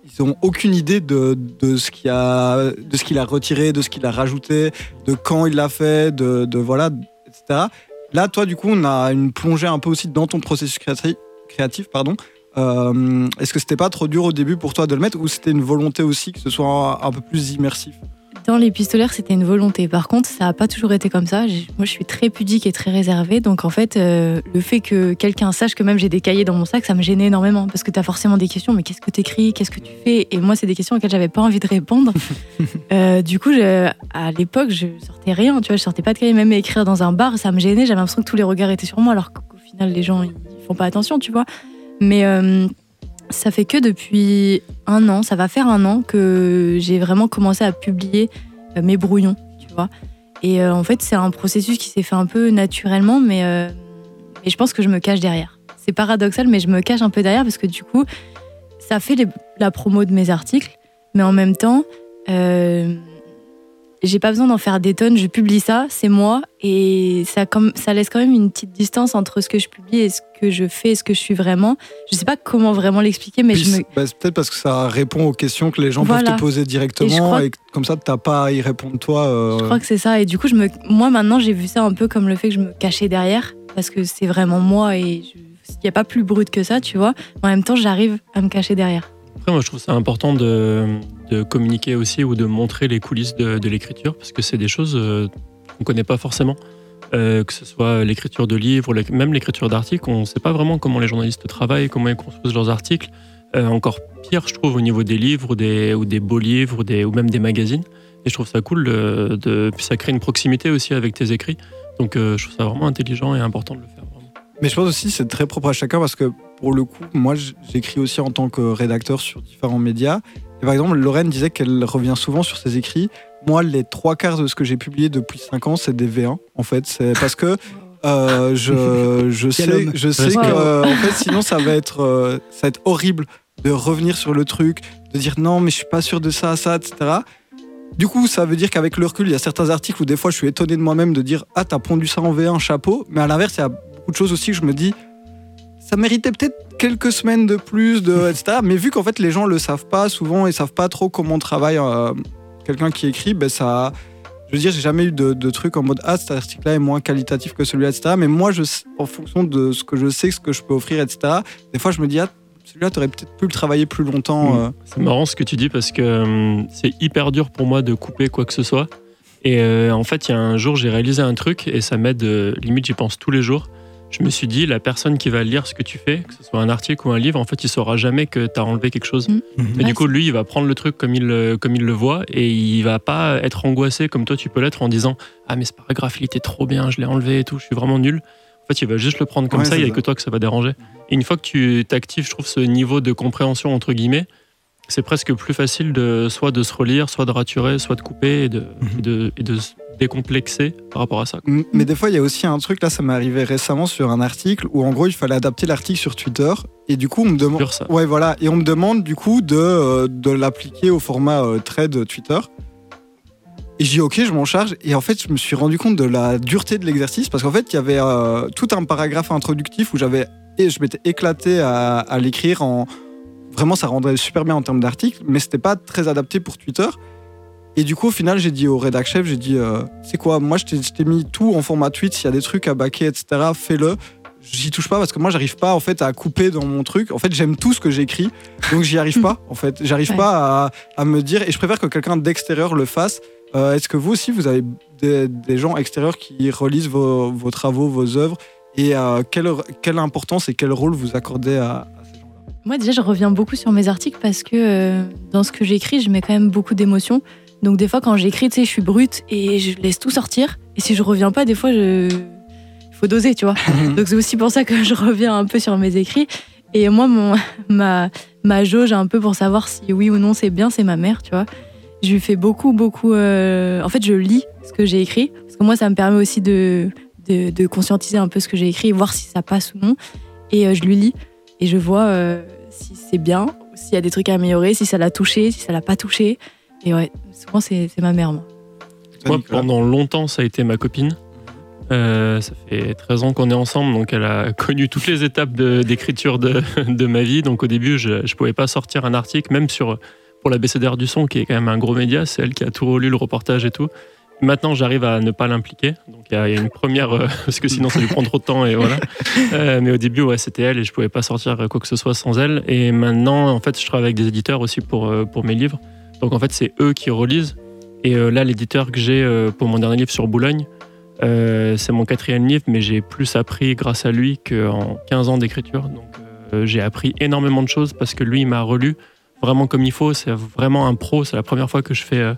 [0.19, 3.89] ont aucune idée de, de ce qu'il a de ce qu'il a retiré, de ce
[3.89, 4.71] qu'il a rajouté,
[5.05, 6.89] de quand il l'a fait, de, de voilà,
[7.27, 7.67] etc.
[8.13, 11.15] Là, toi, du coup, on a une plongée un peu aussi dans ton processus créatif,
[11.47, 12.15] créatif pardon.
[12.57, 15.27] Euh, Est-ce que c'était pas trop dur au début pour toi de le mettre ou
[15.29, 17.95] c'était une volonté aussi que ce soit un, un peu plus immersif?
[18.47, 19.87] Dans l'épistolaire, c'était une volonté.
[19.87, 21.41] Par contre, ça n'a pas toujours été comme ça.
[21.77, 23.39] Moi, je suis très pudique et très réservée.
[23.39, 26.55] Donc, en fait, euh, le fait que quelqu'un sache que même j'ai des cahiers dans
[26.55, 27.67] mon sac, ça me gênait énormément.
[27.67, 28.73] Parce que tu as forcément des questions.
[28.73, 30.27] Mais qu'est-ce que tu écris Qu'est-ce que tu fais?
[30.31, 32.13] Et moi, c'est des questions auxquelles j'avais pas envie de répondre.
[32.91, 35.59] Euh, du coup, je- à l'époque, je sortais rien.
[35.61, 36.33] Tu vois, je sortais pas de cahier.
[36.33, 37.85] Même écrire dans un bar, ça me gênait.
[37.85, 39.13] J'avais l'impression que tous les regards étaient sur moi.
[39.13, 40.31] Alors qu'au final, les gens, ils
[40.67, 41.45] font pas attention, tu vois.
[42.01, 42.67] Mais euh,
[43.31, 47.63] ça fait que depuis un an, ça va faire un an que j'ai vraiment commencé
[47.63, 48.29] à publier
[48.77, 49.89] euh, mes brouillons, tu vois.
[50.43, 53.69] Et euh, en fait, c'est un processus qui s'est fait un peu naturellement, mais, euh,
[54.45, 55.59] je pense que je me cache derrière.
[55.77, 58.05] C'est paradoxal, mais je me cache un peu derrière parce que du coup,
[58.79, 59.15] ça fait
[59.59, 60.77] la promo de mes articles,
[61.13, 61.83] mais en même temps,
[64.03, 65.17] j'ai pas besoin d'en faire des tonnes.
[65.17, 69.13] Je publie ça, c'est moi, et ça, comme, ça laisse quand même une petite distance
[69.15, 71.33] entre ce que je publie et ce que je fais et ce que je suis
[71.35, 71.77] vraiment.
[72.11, 74.87] Je sais pas comment vraiment l'expliquer, mais Puis je me, bah, peut-être parce que ça
[74.87, 76.23] répond aux questions que les gens Voilà.
[76.31, 79.27] peuvent te poser directement et, que comme ça t'as pas à y répondre toi.
[79.27, 80.19] euh, Je crois que c'est ça.
[80.19, 80.67] Et du coup, je me...
[80.89, 83.53] moi, maintenant, j'ai vu ça un peu comme le fait que je me cachais derrière,
[83.75, 85.39] parce que c'est vraiment moi et je-
[85.73, 87.13] il n'y a pas plus brut que ça, tu vois.
[87.43, 89.10] En même temps, j'arrive à me cacher derrière.
[89.41, 90.99] Après, moi, je trouve ça important de,
[91.49, 95.27] communiquer aussi ou de montrer les coulisses de, l'écriture, parce que c'est des choses euh,
[95.29, 96.55] qu'on ne connaît pas forcément.
[97.15, 100.77] Euh, que ce soit l'écriture de livres, même l'écriture d'articles, on ne sait pas vraiment
[100.77, 103.09] comment les journalistes travaillent, comment ils construisent leurs articles.
[103.55, 106.83] Euh, encore pire, je trouve, au niveau des livres ou des, ou des beaux livres
[106.83, 107.83] ou, même des magazines.
[108.23, 111.57] Et je trouve ça cool, de, de- ça crée une proximité aussi avec tes écrits.
[111.99, 114.03] Donc je trouve ça vraiment intelligent et important de le faire.
[114.61, 117.33] Mais je pense aussi c'est très propre à chacun parce que pour le coup, moi
[117.35, 120.19] j'écris aussi en tant que rédacteur sur différents médias.
[120.61, 123.09] Et par exemple, Lorraine disait qu'elle revient souvent sur ses écrits.
[123.47, 126.37] Moi, les trois quarts de ce que j'ai publié depuis 5 ans, c'est des V1
[126.55, 126.85] en fait.
[126.85, 127.57] C'est parce que
[128.05, 130.41] euh, je, je sais, je sais Wow.
[130.43, 133.25] que en fait, sinon ça va être euh, ça va être horrible
[133.63, 134.79] de revenir sur le truc,
[135.13, 136.95] de dire non mais je suis pas sûr de ça, ça, etc.
[137.97, 140.15] Du coup, ça veut dire qu'avec le recul, il y a certains articles où des
[140.15, 143.05] fois je suis étonné de moi-même de dire ah t'as pondu ça en V1 chapeau,
[143.09, 144.93] mais à l'inverse, il y a beaucoup de choses aussi que je me dis
[145.91, 148.59] ça méritait peut-être quelques semaines de plus, de, etc.
[148.63, 151.37] Mais vu qu'en fait les gens le savent pas souvent et savent pas trop comment
[151.37, 152.13] travaille euh,
[152.65, 153.91] quelqu'un qui écrit, ben ça.
[154.47, 156.79] Je veux dire, j'ai jamais eu de, de truc en mode ah cet article-là est
[156.79, 158.15] moins qualitatif que celui-là, etc.
[158.17, 158.63] Mais moi, je,
[158.97, 161.35] en fonction de ce que je sais, ce que je peux offrir, etc.
[161.71, 162.27] Des fois, je me dis ah
[162.65, 164.59] celui-là, t'aurais peut-être pu le travailler plus longtemps.
[164.59, 164.69] Euh.
[164.85, 167.93] C'est marrant ce que tu dis parce que hum, c'est hyper dur pour moi de
[167.93, 168.87] couper quoi que ce soit.
[169.43, 171.97] Et euh, en fait, il y a un jour, j'ai réalisé un truc et ça
[171.97, 173.69] m'aide, euh, limite, j'y pense tous les jours.
[174.11, 176.43] Je me suis dit, la personne qui va lire ce que tu fais, que ce
[176.43, 178.91] soit un article ou un livre, en fait, il saura jamais que tu as enlevé
[178.91, 179.29] quelque chose.
[179.29, 179.39] Mm.
[179.57, 181.83] Et Ouais, du coup, lui, il va prendre le truc comme il, le- comme il
[181.83, 185.17] le voit et il va pas être angoissé comme toi, tu peux l'être en disant
[185.47, 187.65] Ah, mais c'est pas grave, il était trop bien, je l'ai enlevé et tout, je
[187.65, 188.21] suis vraiment nul.
[188.63, 189.95] En fait, il va juste le prendre comme Ouais, ça, il n'y a ça.
[189.95, 190.71] que toi que ça va déranger.
[191.09, 194.25] Et une fois que tu t'actives, je trouve, ce niveau de compréhension, entre guillemets,
[194.87, 198.43] c'est presque plus facile de soit de se relire, soit de raturer, soit de couper
[198.43, 198.65] et de,
[198.97, 201.39] et de, et de se décomplexer par rapport à ça.
[201.45, 204.09] Mais des fois, il y a aussi un truc, là, ça m'est arrivé récemment sur
[204.09, 206.53] un article où en gros, il fallait adapter l'article sur Twitter.
[206.87, 207.63] Et du coup, on me demande.
[207.89, 208.35] Ouais, voilà.
[208.41, 212.39] Et on me demande du coup de, euh, de l'appliquer au format euh, thread Twitter.
[213.79, 214.75] Et j'ai dit ok, je m'en charge.
[214.81, 217.51] Et en fait, je me suis rendu compte de la dureté de l'exercice parce qu'en
[217.51, 221.59] fait, il y avait euh, tout un paragraphe introductif où j'avais et je m'étais éclaté
[221.59, 222.85] à, à l'écrire en
[223.51, 226.87] vraiment ça rendrait super bien en termes d'article, mais c'était pas très adapté pour Twitter.
[227.77, 230.39] Et du coup, au final, j'ai dit au rédac chef, j'ai dit euh, c'est quoi?
[230.39, 232.13] Moi, je t'ai- mis tout en format tweet.
[232.13, 233.95] S'il y a des trucs à baquer, etc., fais-le.
[234.41, 237.11] J'y touche pas parce que moi, j'arrive pas en fait à couper dans mon truc.
[237.11, 238.29] En fait, j'aime tout ce que j'écris,
[238.71, 239.37] donc j'y arrive pas.
[239.49, 240.17] En fait, j'arrive Ouais.
[240.17, 241.43] pas à, à me dire.
[241.47, 243.21] Et je préfère que quelqu'un d'extérieur le fasse.
[243.55, 244.63] Euh, Est-ce que vous aussi, vous avez
[244.99, 248.35] des, des gens extérieurs qui relisent vos, vos travaux, vos œuvres?
[248.75, 249.49] Et euh, quelle,
[249.81, 251.87] quelle importance et quel rôle vous accordez à,
[252.65, 256.01] Moi, déjà, je reviens beaucoup sur mes articles parce que euh, dans ce que j'écris,
[256.01, 257.21] je mets quand même beaucoup d'émotions.
[257.63, 260.57] Donc, des fois, quand j'écris, tu sais, je suis brute et je laisse tout sortir.
[260.77, 262.07] Et si je reviens pas, des fois, je...
[262.09, 263.55] il faut doser, tu vois.
[263.95, 266.27] Donc, c'est aussi pour ça que je reviens un peu sur mes écrits.
[266.73, 267.35] Et moi, mon,
[267.69, 268.09] ma,
[268.43, 271.21] ma jauge un peu pour savoir si oui ou non c'est bien, c'est ma mère,
[271.21, 271.45] tu vois.
[272.03, 273.13] Je lui fais beaucoup, beaucoup.
[273.13, 275.31] euh, En fait, je lis ce que j'ai écrit.
[275.45, 276.89] Parce que moi, ça me permet aussi de,
[277.27, 279.95] de, de conscientiser un peu ce que j'ai écrit, voir si ça passe ou non.
[280.51, 281.13] Et euh, je lui lis.
[281.61, 283.45] Et je vois euh, si c'est bien,
[283.75, 285.95] s'il y a des trucs à améliorer, si ça l'a touché, si ça l'a pas
[285.95, 286.39] touché.
[286.85, 288.43] Et ouais, souvent, c'est c'est ma mère, moi.
[289.27, 291.15] Moi, pendant longtemps, ça a été ma copine.
[291.91, 295.51] Euh, ça fait 13 ans qu'on est ensemble, donc elle a connu toutes les étapes
[295.51, 297.41] de- d'écriture de, de ma vie.
[297.43, 299.99] Donc au début, je ne pouvais pas sortir un article, même sur,
[300.41, 302.25] pour la BCDR du son, qui est quand même un gros média.
[302.25, 303.89] C'est elle qui a tout relu, le reportage et tout.
[304.41, 305.93] Maintenant, j'arrive à ne pas l'impliquer.
[306.07, 308.07] Donc il y, a il y a une première, euh, parce que sinon ça lui
[308.07, 308.97] prend trop de temps et voilà.
[309.53, 311.95] Euh, mais au début, ouais, c'était elle et je pouvais pas sortir quoi que ce
[311.95, 312.63] soit sans elle.
[312.67, 315.79] Et maintenant, en fait, je travaille avec des éditeurs aussi pour, euh, pour mes livres.
[316.21, 317.55] Donc en fait, c'est eux qui relisent.
[318.03, 320.65] Et euh, là, l'éditeur que j'ai euh, pour mon dernier livre sur Boulogne,
[321.23, 325.37] euh, c'est mon quatrième livre, mais j'ai plus appris grâce à lui qu'en 15 ans
[325.37, 325.89] d'écriture.
[325.89, 326.05] Donc
[326.53, 328.95] euh, j'ai appris énormément de choses parce que lui, il m'a relu
[329.41, 330.13] vraiment comme il faut.
[330.13, 331.23] C'est vraiment un pro.
[331.23, 332.33] C'est la première fois que je fais euh,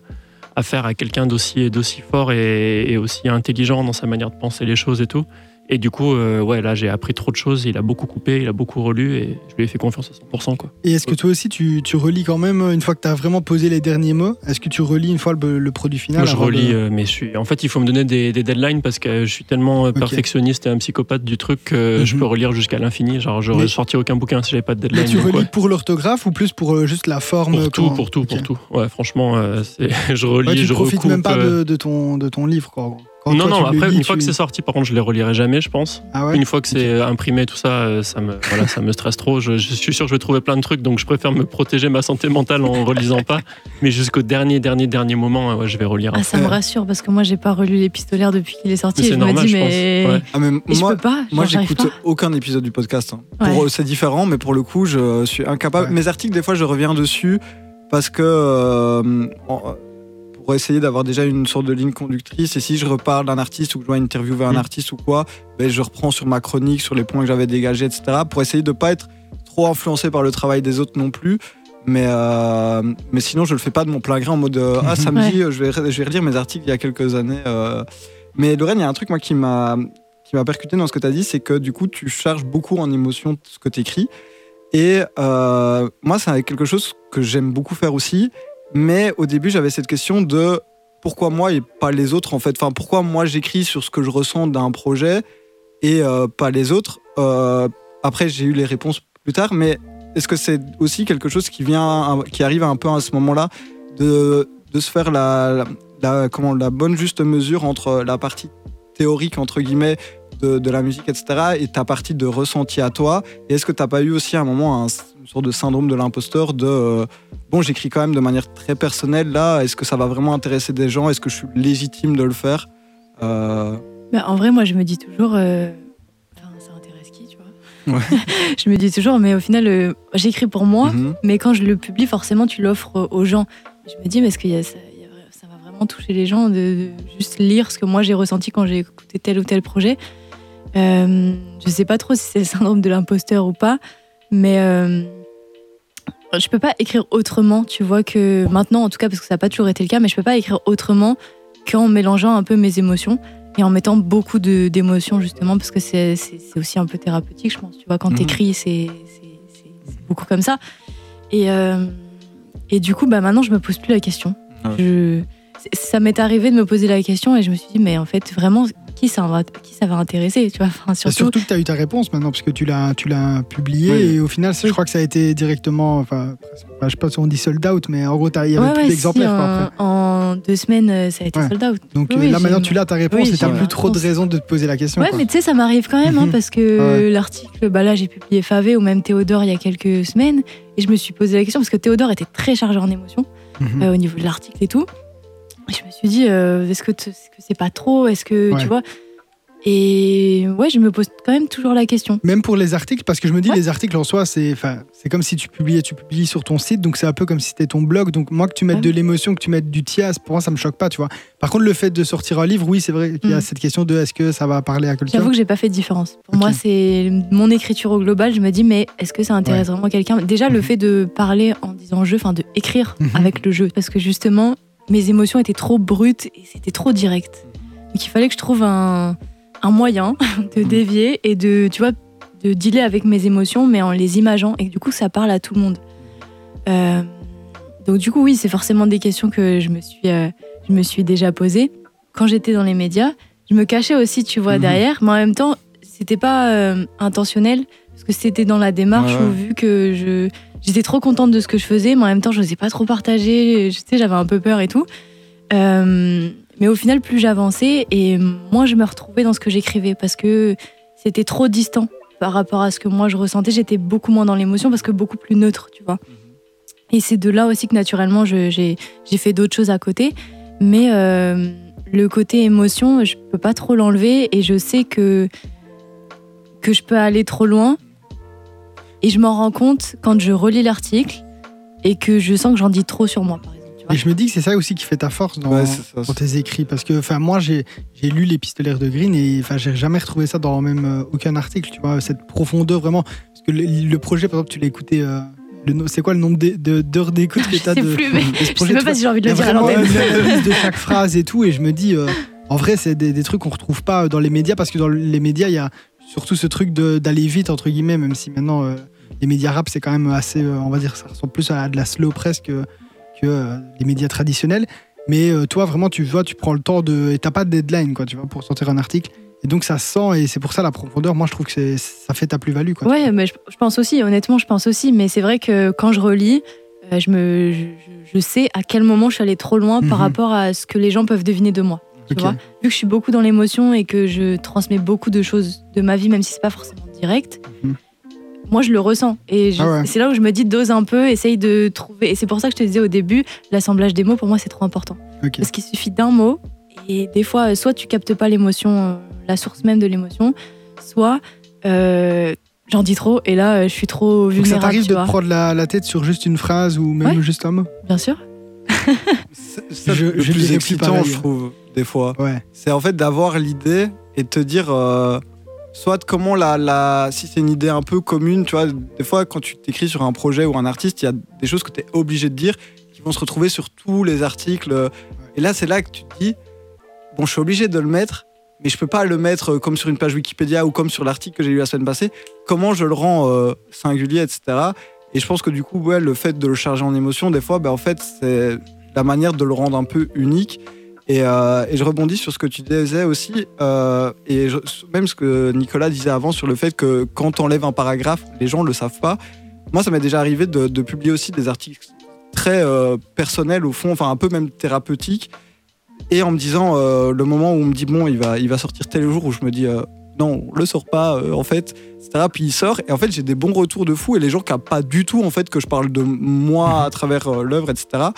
[0.55, 4.65] affaire à quelqu'un d'aussi d'aussi fort et, et aussi intelligent dans sa manière de penser
[4.65, 5.25] les choses et tout.
[5.69, 7.63] Et du coup, euh, ouais, là, j'ai appris trop de choses.
[7.65, 10.37] Il a beaucoup coupé, il a beaucoup relu et je lui ai fait confiance à
[10.37, 10.57] 100%.
[10.57, 10.71] Quoi.
[10.83, 13.15] Et est-ce que toi aussi, tu, tu relis quand même, une fois que tu as
[13.15, 16.19] vraiment posé les derniers mots, est-ce que tu relis une fois le, le produit final
[16.23, 17.37] Moi, je avant de- relis, euh, mais je suis...
[17.37, 19.91] en fait, il faut me donner des, des deadlines parce que je suis tellement euh,
[19.93, 22.19] perfectionniste et un psychopathe du truc que je Mhm.
[22.19, 23.21] peux relire jusqu'à l'infini.
[23.21, 25.09] Genre, j'aurais Mais- sorti aucun bouquin si j'avais pas de Mais deadline.
[25.09, 28.11] tu donc, relis pour l'orthographe ou plus pour juste la forme Pour tout, quand- pour
[28.11, 28.57] tout, pour tout.
[28.69, 29.63] Ouais, franchement, euh,
[30.13, 31.09] je relis, Ouais, tu je profites recoupe.
[31.11, 32.97] même pas euh, de, de ton, de ton livre, quoi.
[33.25, 34.93] Quand Non, toi, non, après, lis, une fois tu- que c'est sorti, par contre, je
[34.93, 36.03] les relirai jamais, je pense.
[36.13, 38.91] Ah ouais Une fois que c'est imprimé, tout ça, euh, ça me, voilà, ça me
[38.91, 39.39] stresse trop.
[39.39, 41.45] Je, je suis sûr que je vais trouver plein de trucs, donc je préfère me
[41.45, 43.39] protéger ma santé mentale en relisant pas.
[43.81, 46.11] Mais jusqu'au dernier, dernier, dernier moment, euh, ouais, je vais relire.
[46.15, 49.01] Ah, ça me rassure parce que moi, j'ai pas relu l'épistolaire depuis qu'il est sorti.
[49.03, 49.69] Mais et je me dis, je pense.
[49.69, 50.05] mais.
[50.09, 50.21] Ouais.
[50.33, 51.23] Ah, mais Et je moi, peux pas.
[51.31, 53.13] moi j'écoute aucun épisode du podcast.
[53.13, 53.21] hein.
[53.39, 55.87] Pour eux, c'est différent, mais pour le coup, je suis incapable.
[55.87, 55.93] Ouais.
[55.93, 57.39] Mes articles, des fois, je reviens dessus
[57.89, 59.61] parce que euh, en-
[60.43, 62.55] pour essayer d'avoir déjà une sorte de ligne conductrice.
[62.55, 64.57] Et si je reparle d'un artiste ou que je dois interviewer un Mm.
[64.57, 65.25] artiste ou quoi,
[65.57, 68.03] ben, je reprends sur ma chronique, sur les points que j'avais dégagés, etc.
[68.29, 69.07] Pour essayer de pas être
[69.45, 71.37] trop influencé par le travail des autres non plus.
[71.85, 74.81] Mais, euh, mais sinon, je le fais pas de mon plein gré en mode euh,
[74.85, 77.41] Ah, samedi, je, vais, je vais relire mes articles il y a quelques années.
[77.45, 77.83] euh.
[78.35, 79.77] Mais Lorraine, il y a un truc moi qui m'a
[80.25, 82.45] qui m'a percuté dans ce que tu as dit, c'est que du coup, tu charges
[82.45, 84.07] beaucoup en émotion ce que tu écris.
[84.71, 88.31] Et euh, moi, c'est quelque chose que j'aime beaucoup faire aussi.
[88.73, 90.59] Mais au début, j'avais cette question de
[91.01, 92.55] pourquoi moi et pas les autres, en fait.
[92.57, 95.21] Enfin, pourquoi moi j'écris sur ce que je ressens d'un projet
[95.81, 96.99] et euh, pas les autres.
[97.17, 97.67] Euh,
[98.03, 99.77] après, j'ai eu les réponses plus tard, mais
[100.15, 103.49] est-ce que c'est aussi quelque chose qui vient, qui arrive un peu à ce moment-là
[103.97, 105.65] de, de se faire la,
[106.31, 108.49] comment, la bonne juste mesure entre la partie
[108.95, 109.97] théorique, entre guillemets,
[110.43, 111.23] de, de la musique, etc.,
[111.59, 114.35] et ta partie de ressenti à toi Et est-ce que tu n'as pas eu aussi
[114.37, 114.87] à un moment un,
[115.21, 117.05] une sorte de syndrome de l'imposteur de euh,
[117.49, 120.73] bon, j'écris quand même de manière très personnelle là, est-ce que ça va vraiment intéresser
[120.73, 121.09] des gens?
[121.09, 122.67] Est-ce que je suis légitime de le faire?
[123.21, 123.77] Euh,
[124.11, 125.33] Bah, en vrai, moi, je me dis toujours.
[125.35, 125.71] euh,
[126.37, 127.95] Enfin, ça intéresse qui, tu vois?
[127.97, 128.03] Ouais.
[128.63, 131.15] Je me dis toujours, mais au final, j'écris pour moi, mhm.
[131.23, 133.45] mais quand je le publie, forcément, tu l'offres aux gens.
[133.87, 135.57] Je me dis, mais est-ce que y a ça, il y a vra- ça va
[135.69, 138.79] vraiment toucher les gens de, de juste lire ce que moi j'ai ressenti quand j'ai
[138.79, 139.97] écouté tel ou tel projet?
[140.75, 141.33] Euh,
[141.63, 143.77] Je sais pas trop si c'est le syndrome de l'imposteur ou pas,
[144.31, 145.03] mais euh,
[146.37, 149.35] je peux pas écrire autrement, tu vois, que maintenant, en tout cas, parce que ça
[149.35, 151.15] n'a pas toujours été le cas, mais je peux pas écrire autrement
[151.71, 153.19] qu'en mélangeant un peu mes émotions
[153.57, 156.15] et en mettant beaucoup d'émotions, justement, parce que c'est
[156.55, 157.77] aussi un peu thérapeutique, je pense.
[157.77, 158.17] Tu vois, quand Mhm.
[158.17, 158.87] t'écris, c'est
[160.09, 160.57] beaucoup comme ça.
[161.31, 161.85] Et, euh,
[162.71, 164.33] et du coup, bah, maintenant, je me pose plus la question.
[164.65, 164.71] Ouais.
[164.79, 165.21] Je,
[165.73, 168.05] ça m'est arrivé de me poser la question et je me suis dit, mais en
[168.05, 171.39] fait, vraiment, qui ça va, qui ça va intéresser tu vois enfin, Et surtout, surtout
[171.41, 174.01] que tu as eu ta réponse maintenant, parce que tu l'as, tu l'as publié, Oui.
[174.15, 176.35] et au final, je crois que ça a été directement, enfin,
[176.77, 178.57] enfin, je sais pas si on dit sold out, mais en gros, t'as- il y
[178.57, 179.75] avait Ouais, plus ouais, d'exemplaires si, quoi, en, après.
[179.79, 181.47] en deux semaines, euh, ça a été Ouais.
[181.49, 181.81] sold out.
[181.93, 183.89] Donc Oui, euh, là, maintenant, tu l'as ta réponse, oui, et t'as j'ai plus trop
[183.89, 185.01] de raisons de te poser la question.
[185.01, 185.17] Ouais, quoi.
[185.17, 186.31] mais tu sais, ça m'arrive quand même, hein, Mhm.
[186.31, 187.09] parce que Ouais.
[187.09, 190.43] l'article, bah là, j'ai publié Favé ou même Théodore il y a quelques semaines,
[190.77, 193.25] et je me suis posé la question, parce que Théodore était très chargé en émotions,
[193.59, 193.81] Mhm.
[193.83, 194.85] euh, au niveau de l'article et tout.
[195.69, 196.91] Je me suis dit, euh, est-ce que
[197.39, 198.07] c'est pas trop?
[198.07, 198.61] Est-ce que, Ouais.
[198.61, 198.81] tu vois?
[199.65, 202.19] Et ouais, je me pose quand même toujours la question.
[202.23, 203.55] Même pour les articles, parce que je me dis, Ouais.
[203.55, 204.55] les articles en soi, c'est,
[205.09, 207.49] comme si tu publiais, tu publies sur ton site, donc c'est un peu comme si
[207.49, 208.11] c'était ton blog.
[208.11, 208.81] Donc moi, que tu mettes Ouais.
[208.81, 211.07] de l'émotion, que tu mettes du tias, pour moi, ça me choque pas, tu vois.
[211.39, 213.41] Par contre, le fait de sortir un livre, oui, c'est vrai qu'il y a Mhm.
[213.41, 215.17] cette question de est-ce que ça va parler à quelqu'un?
[215.19, 216.17] J'avoue que j'ai pas fait de différence.
[216.25, 218.33] Pour moi, c'est mon écriture au global.
[218.33, 220.17] Je me dis, mais est-ce que ça intéresse vraiment quelqu'un?
[220.17, 220.63] Déjà, le Mhm.
[220.63, 223.09] fait de parler en disant jeu, enfin de écrire Mhm.
[223.13, 224.55] avec le jeu, parce que justement,
[224.89, 227.45] mes émotions étaient trop brutes et c'était trop direct.
[227.93, 229.15] Donc il fallait que je trouve un,
[229.61, 230.15] un moyen
[230.55, 231.91] de dévier et de, tu vois,
[232.43, 235.39] de dealer avec mes émotions, mais en les imageant et du coup, ça parle à
[235.39, 235.77] tout le monde.
[236.69, 237.01] Euh,
[237.85, 240.29] Donc du coup, oui, c'est forcément des questions que je me suis, euh,
[240.67, 241.71] je me suis déjà posées.
[242.13, 243.11] Quand j'étais dans les médias,
[243.49, 244.61] je me cachais aussi, tu vois, Mhm.
[244.61, 249.13] derrière, mais en même temps, c'était pas euh, intentionnel, parce que c'était dans la démarche
[249.13, 249.21] ouais.
[249.25, 250.29] où vu que je,
[250.63, 252.69] j'étais trop contente de ce que je faisais, mais en même temps, je n'osais pas
[252.69, 254.85] trop partager, je sais, j'avais un peu peur et tout.
[255.51, 259.95] Euh, mais au final, plus j'avançais et moins je me retrouvais dans ce que j'écrivais,
[259.95, 260.55] parce que
[260.95, 261.87] c'était trop distant
[262.19, 263.51] par rapport à ce que moi je ressentais.
[263.51, 265.99] J'étais beaucoup moins dans l'émotion, parce que beaucoup plus neutre, tu vois.
[266.91, 270.13] Et c'est de là aussi que naturellement, j'ai j'ai fait d'autres choses à côté.
[270.61, 271.51] Mais euh,
[271.91, 275.27] le côté émotion, je peux pas trop l'enlever et je sais que,
[276.61, 277.77] que je peux aller trop loin.
[279.03, 281.23] Et je m'en rends compte quand je relis l'article
[281.83, 283.73] et que je sens que j'en dis trop sur moi, par exemple.
[283.77, 283.93] tu vois.
[283.95, 285.83] Et je me dis que c'est ça aussi qui fait ta force dans, Ouais, c'est
[285.83, 286.01] ça.
[286.07, 286.63] dans tes écrits.
[286.63, 287.65] Parce que enfin, moi, j'ai
[288.01, 291.69] lu l'épistolaire de Green et enfin, j'ai jamais retrouvé ça dans même euh, aucun article.
[291.71, 293.03] Tu vois, cette profondeur vraiment.
[293.03, 295.01] Parce que le, le projet, par exemple, tu l'as écouté.
[295.01, 295.19] euh,
[295.87, 298.35] c'est quoi le nombre d'heures d'écoute que Je tu as sais de, plus, mais de
[298.35, 299.57] ce je sais projet, même pas si j'ai envie de le a dire à une
[299.97, 301.43] analyse de chaque phrase et tout.
[301.43, 302.07] Et je me dis, euh,
[302.49, 304.87] en vrai, c'est des, des trucs qu'on retrouve pas dans les médias parce que dans
[304.89, 305.69] les médias, il y a
[306.09, 308.75] surtout ce truc d'aller vite, entre guillemets, même si maintenant euh,
[309.23, 311.69] les médias rap, c'est quand même assez, euh, on va dire, ça ressemble plus à
[311.69, 312.65] de la slow press que,
[313.21, 314.65] que euh, les médias traditionnels.
[315.07, 317.11] Mais euh, toi, vraiment, tu vois, tu prends le temps de.
[317.13, 319.11] Et t'as pas de deadline, quoi, tu vois, pour sortir un article.
[319.41, 321.15] Et donc, ça se sent, et c'est pour ça la profondeur.
[321.15, 322.87] Moi, je trouve que c'est- ça fait ta plus-value, quoi.
[322.89, 324.91] Ouais, mais je, je pense aussi, honnêtement, je pense aussi.
[324.91, 326.43] Mais c'est vrai que quand je relis,
[326.91, 327.53] je, me,
[328.13, 330.03] je, sais à quel moment je suis allée trop loin par Mhm.
[330.03, 331.79] rapport à ce que les gens peuvent deviner de moi.
[332.09, 332.31] Tu vois
[332.61, 335.81] Vu que je suis beaucoup dans l'émotion et que je transmets beaucoup de choses de
[335.81, 337.75] ma vie, même si c'est pas forcément direct, Mhm.
[338.51, 339.17] Moi je le ressens.
[339.29, 339.85] Et Ah ouais.
[339.85, 342.11] c'est là où je me dis dose un peu, essaye de trouver.
[342.11, 344.37] Et c'est pour ça que je te disais au début, l'assemblage des mots, pour moi,
[344.37, 344.97] c'est trop important.
[345.37, 346.39] Parce qu'il suffit d'un mot,
[346.89, 348.93] et des fois, soit tu captes pas l'émotion, euh,
[349.27, 350.33] la source même de l'émotion,
[350.85, 351.19] soit
[351.65, 352.35] euh,
[352.71, 354.61] j'en dis trop, et là, euh, je suis trop Donc, ça vulnérable.
[354.61, 355.03] t'arrive de vois.
[355.05, 357.23] prendre la, la tête sur juste une phrase ou même Ouais.
[357.23, 358.17] juste un mot Bien sûr.
[359.31, 361.03] C'est ça Je- le je plus excitant, pareil.
[361.05, 362.13] je trouve, des fois.
[362.19, 362.43] Ouais.
[362.51, 365.19] C'est en fait d'avoir l'idée et de te dire, euh,
[365.73, 369.41] soit comment la, si c'est une idée un peu commune, tu vois, des fois quand
[369.41, 371.81] tu t'écris sur un projet ou un artiste, il y a des choses que tu
[371.81, 372.55] es obligé de dire
[372.93, 374.89] qui vont se retrouver sur tous les articles.
[375.35, 376.35] Et là, c'est là que tu te dis,
[377.17, 378.25] bon, je suis obligé de le mettre,
[378.63, 381.03] mais je peux pas le mettre euh, comme sur une page Wikipédia ou comme sur
[381.03, 382.11] l'article que j'ai lu la semaine passée.
[382.47, 384.71] Comment je le rends euh, singulier, etc.
[385.13, 387.41] Et je pense que du coup, ouais, le fait de le charger en émotion, des
[387.41, 388.57] fois, ben, en fait, c'est
[388.95, 390.59] la manière de le rendre un peu unique.
[391.07, 394.47] Et, euh, et je rebondis sur ce que tu disais aussi, euh, et
[394.93, 398.23] même ce que Nicolas disait avant sur le fait que quand on enlève un paragraphe,
[398.39, 399.17] les gens ne le savent pas.
[399.73, 401.87] Moi, ça m'est déjà arrivé de, publier aussi des articles
[402.31, 405.29] très euh, personnels au fond, enfin un peu même thérapeutiques,
[406.09, 408.57] et en me disant le moment où on me dit bon, il va, il va
[408.57, 409.67] sortir tel jour où je me dis
[410.19, 412.25] non, on le sort pas en fait, etc.
[412.31, 414.39] Puis il sort, et en fait j'ai des bons retours de fou, et les gens
[414.39, 418.09] qui pas du tout en fait que je parle de moi à travers l'œuvre, etc.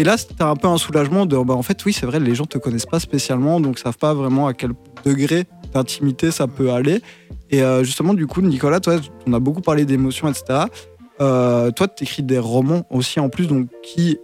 [0.00, 2.34] Et là, c'était un peu un soulagement de, bah, en fait, oui, c'est vrai, les
[2.34, 4.70] gens te connaissent pas spécialement, donc savent pas vraiment à quel
[5.04, 7.02] degré d'intimité ça peut aller.
[7.50, 10.60] Et euh, justement, du coup, Nicolas, toi, on a beaucoup parlé d'émotions, etc.
[11.20, 14.16] Euh, toi, tu écris des romans aussi en plus, donc qui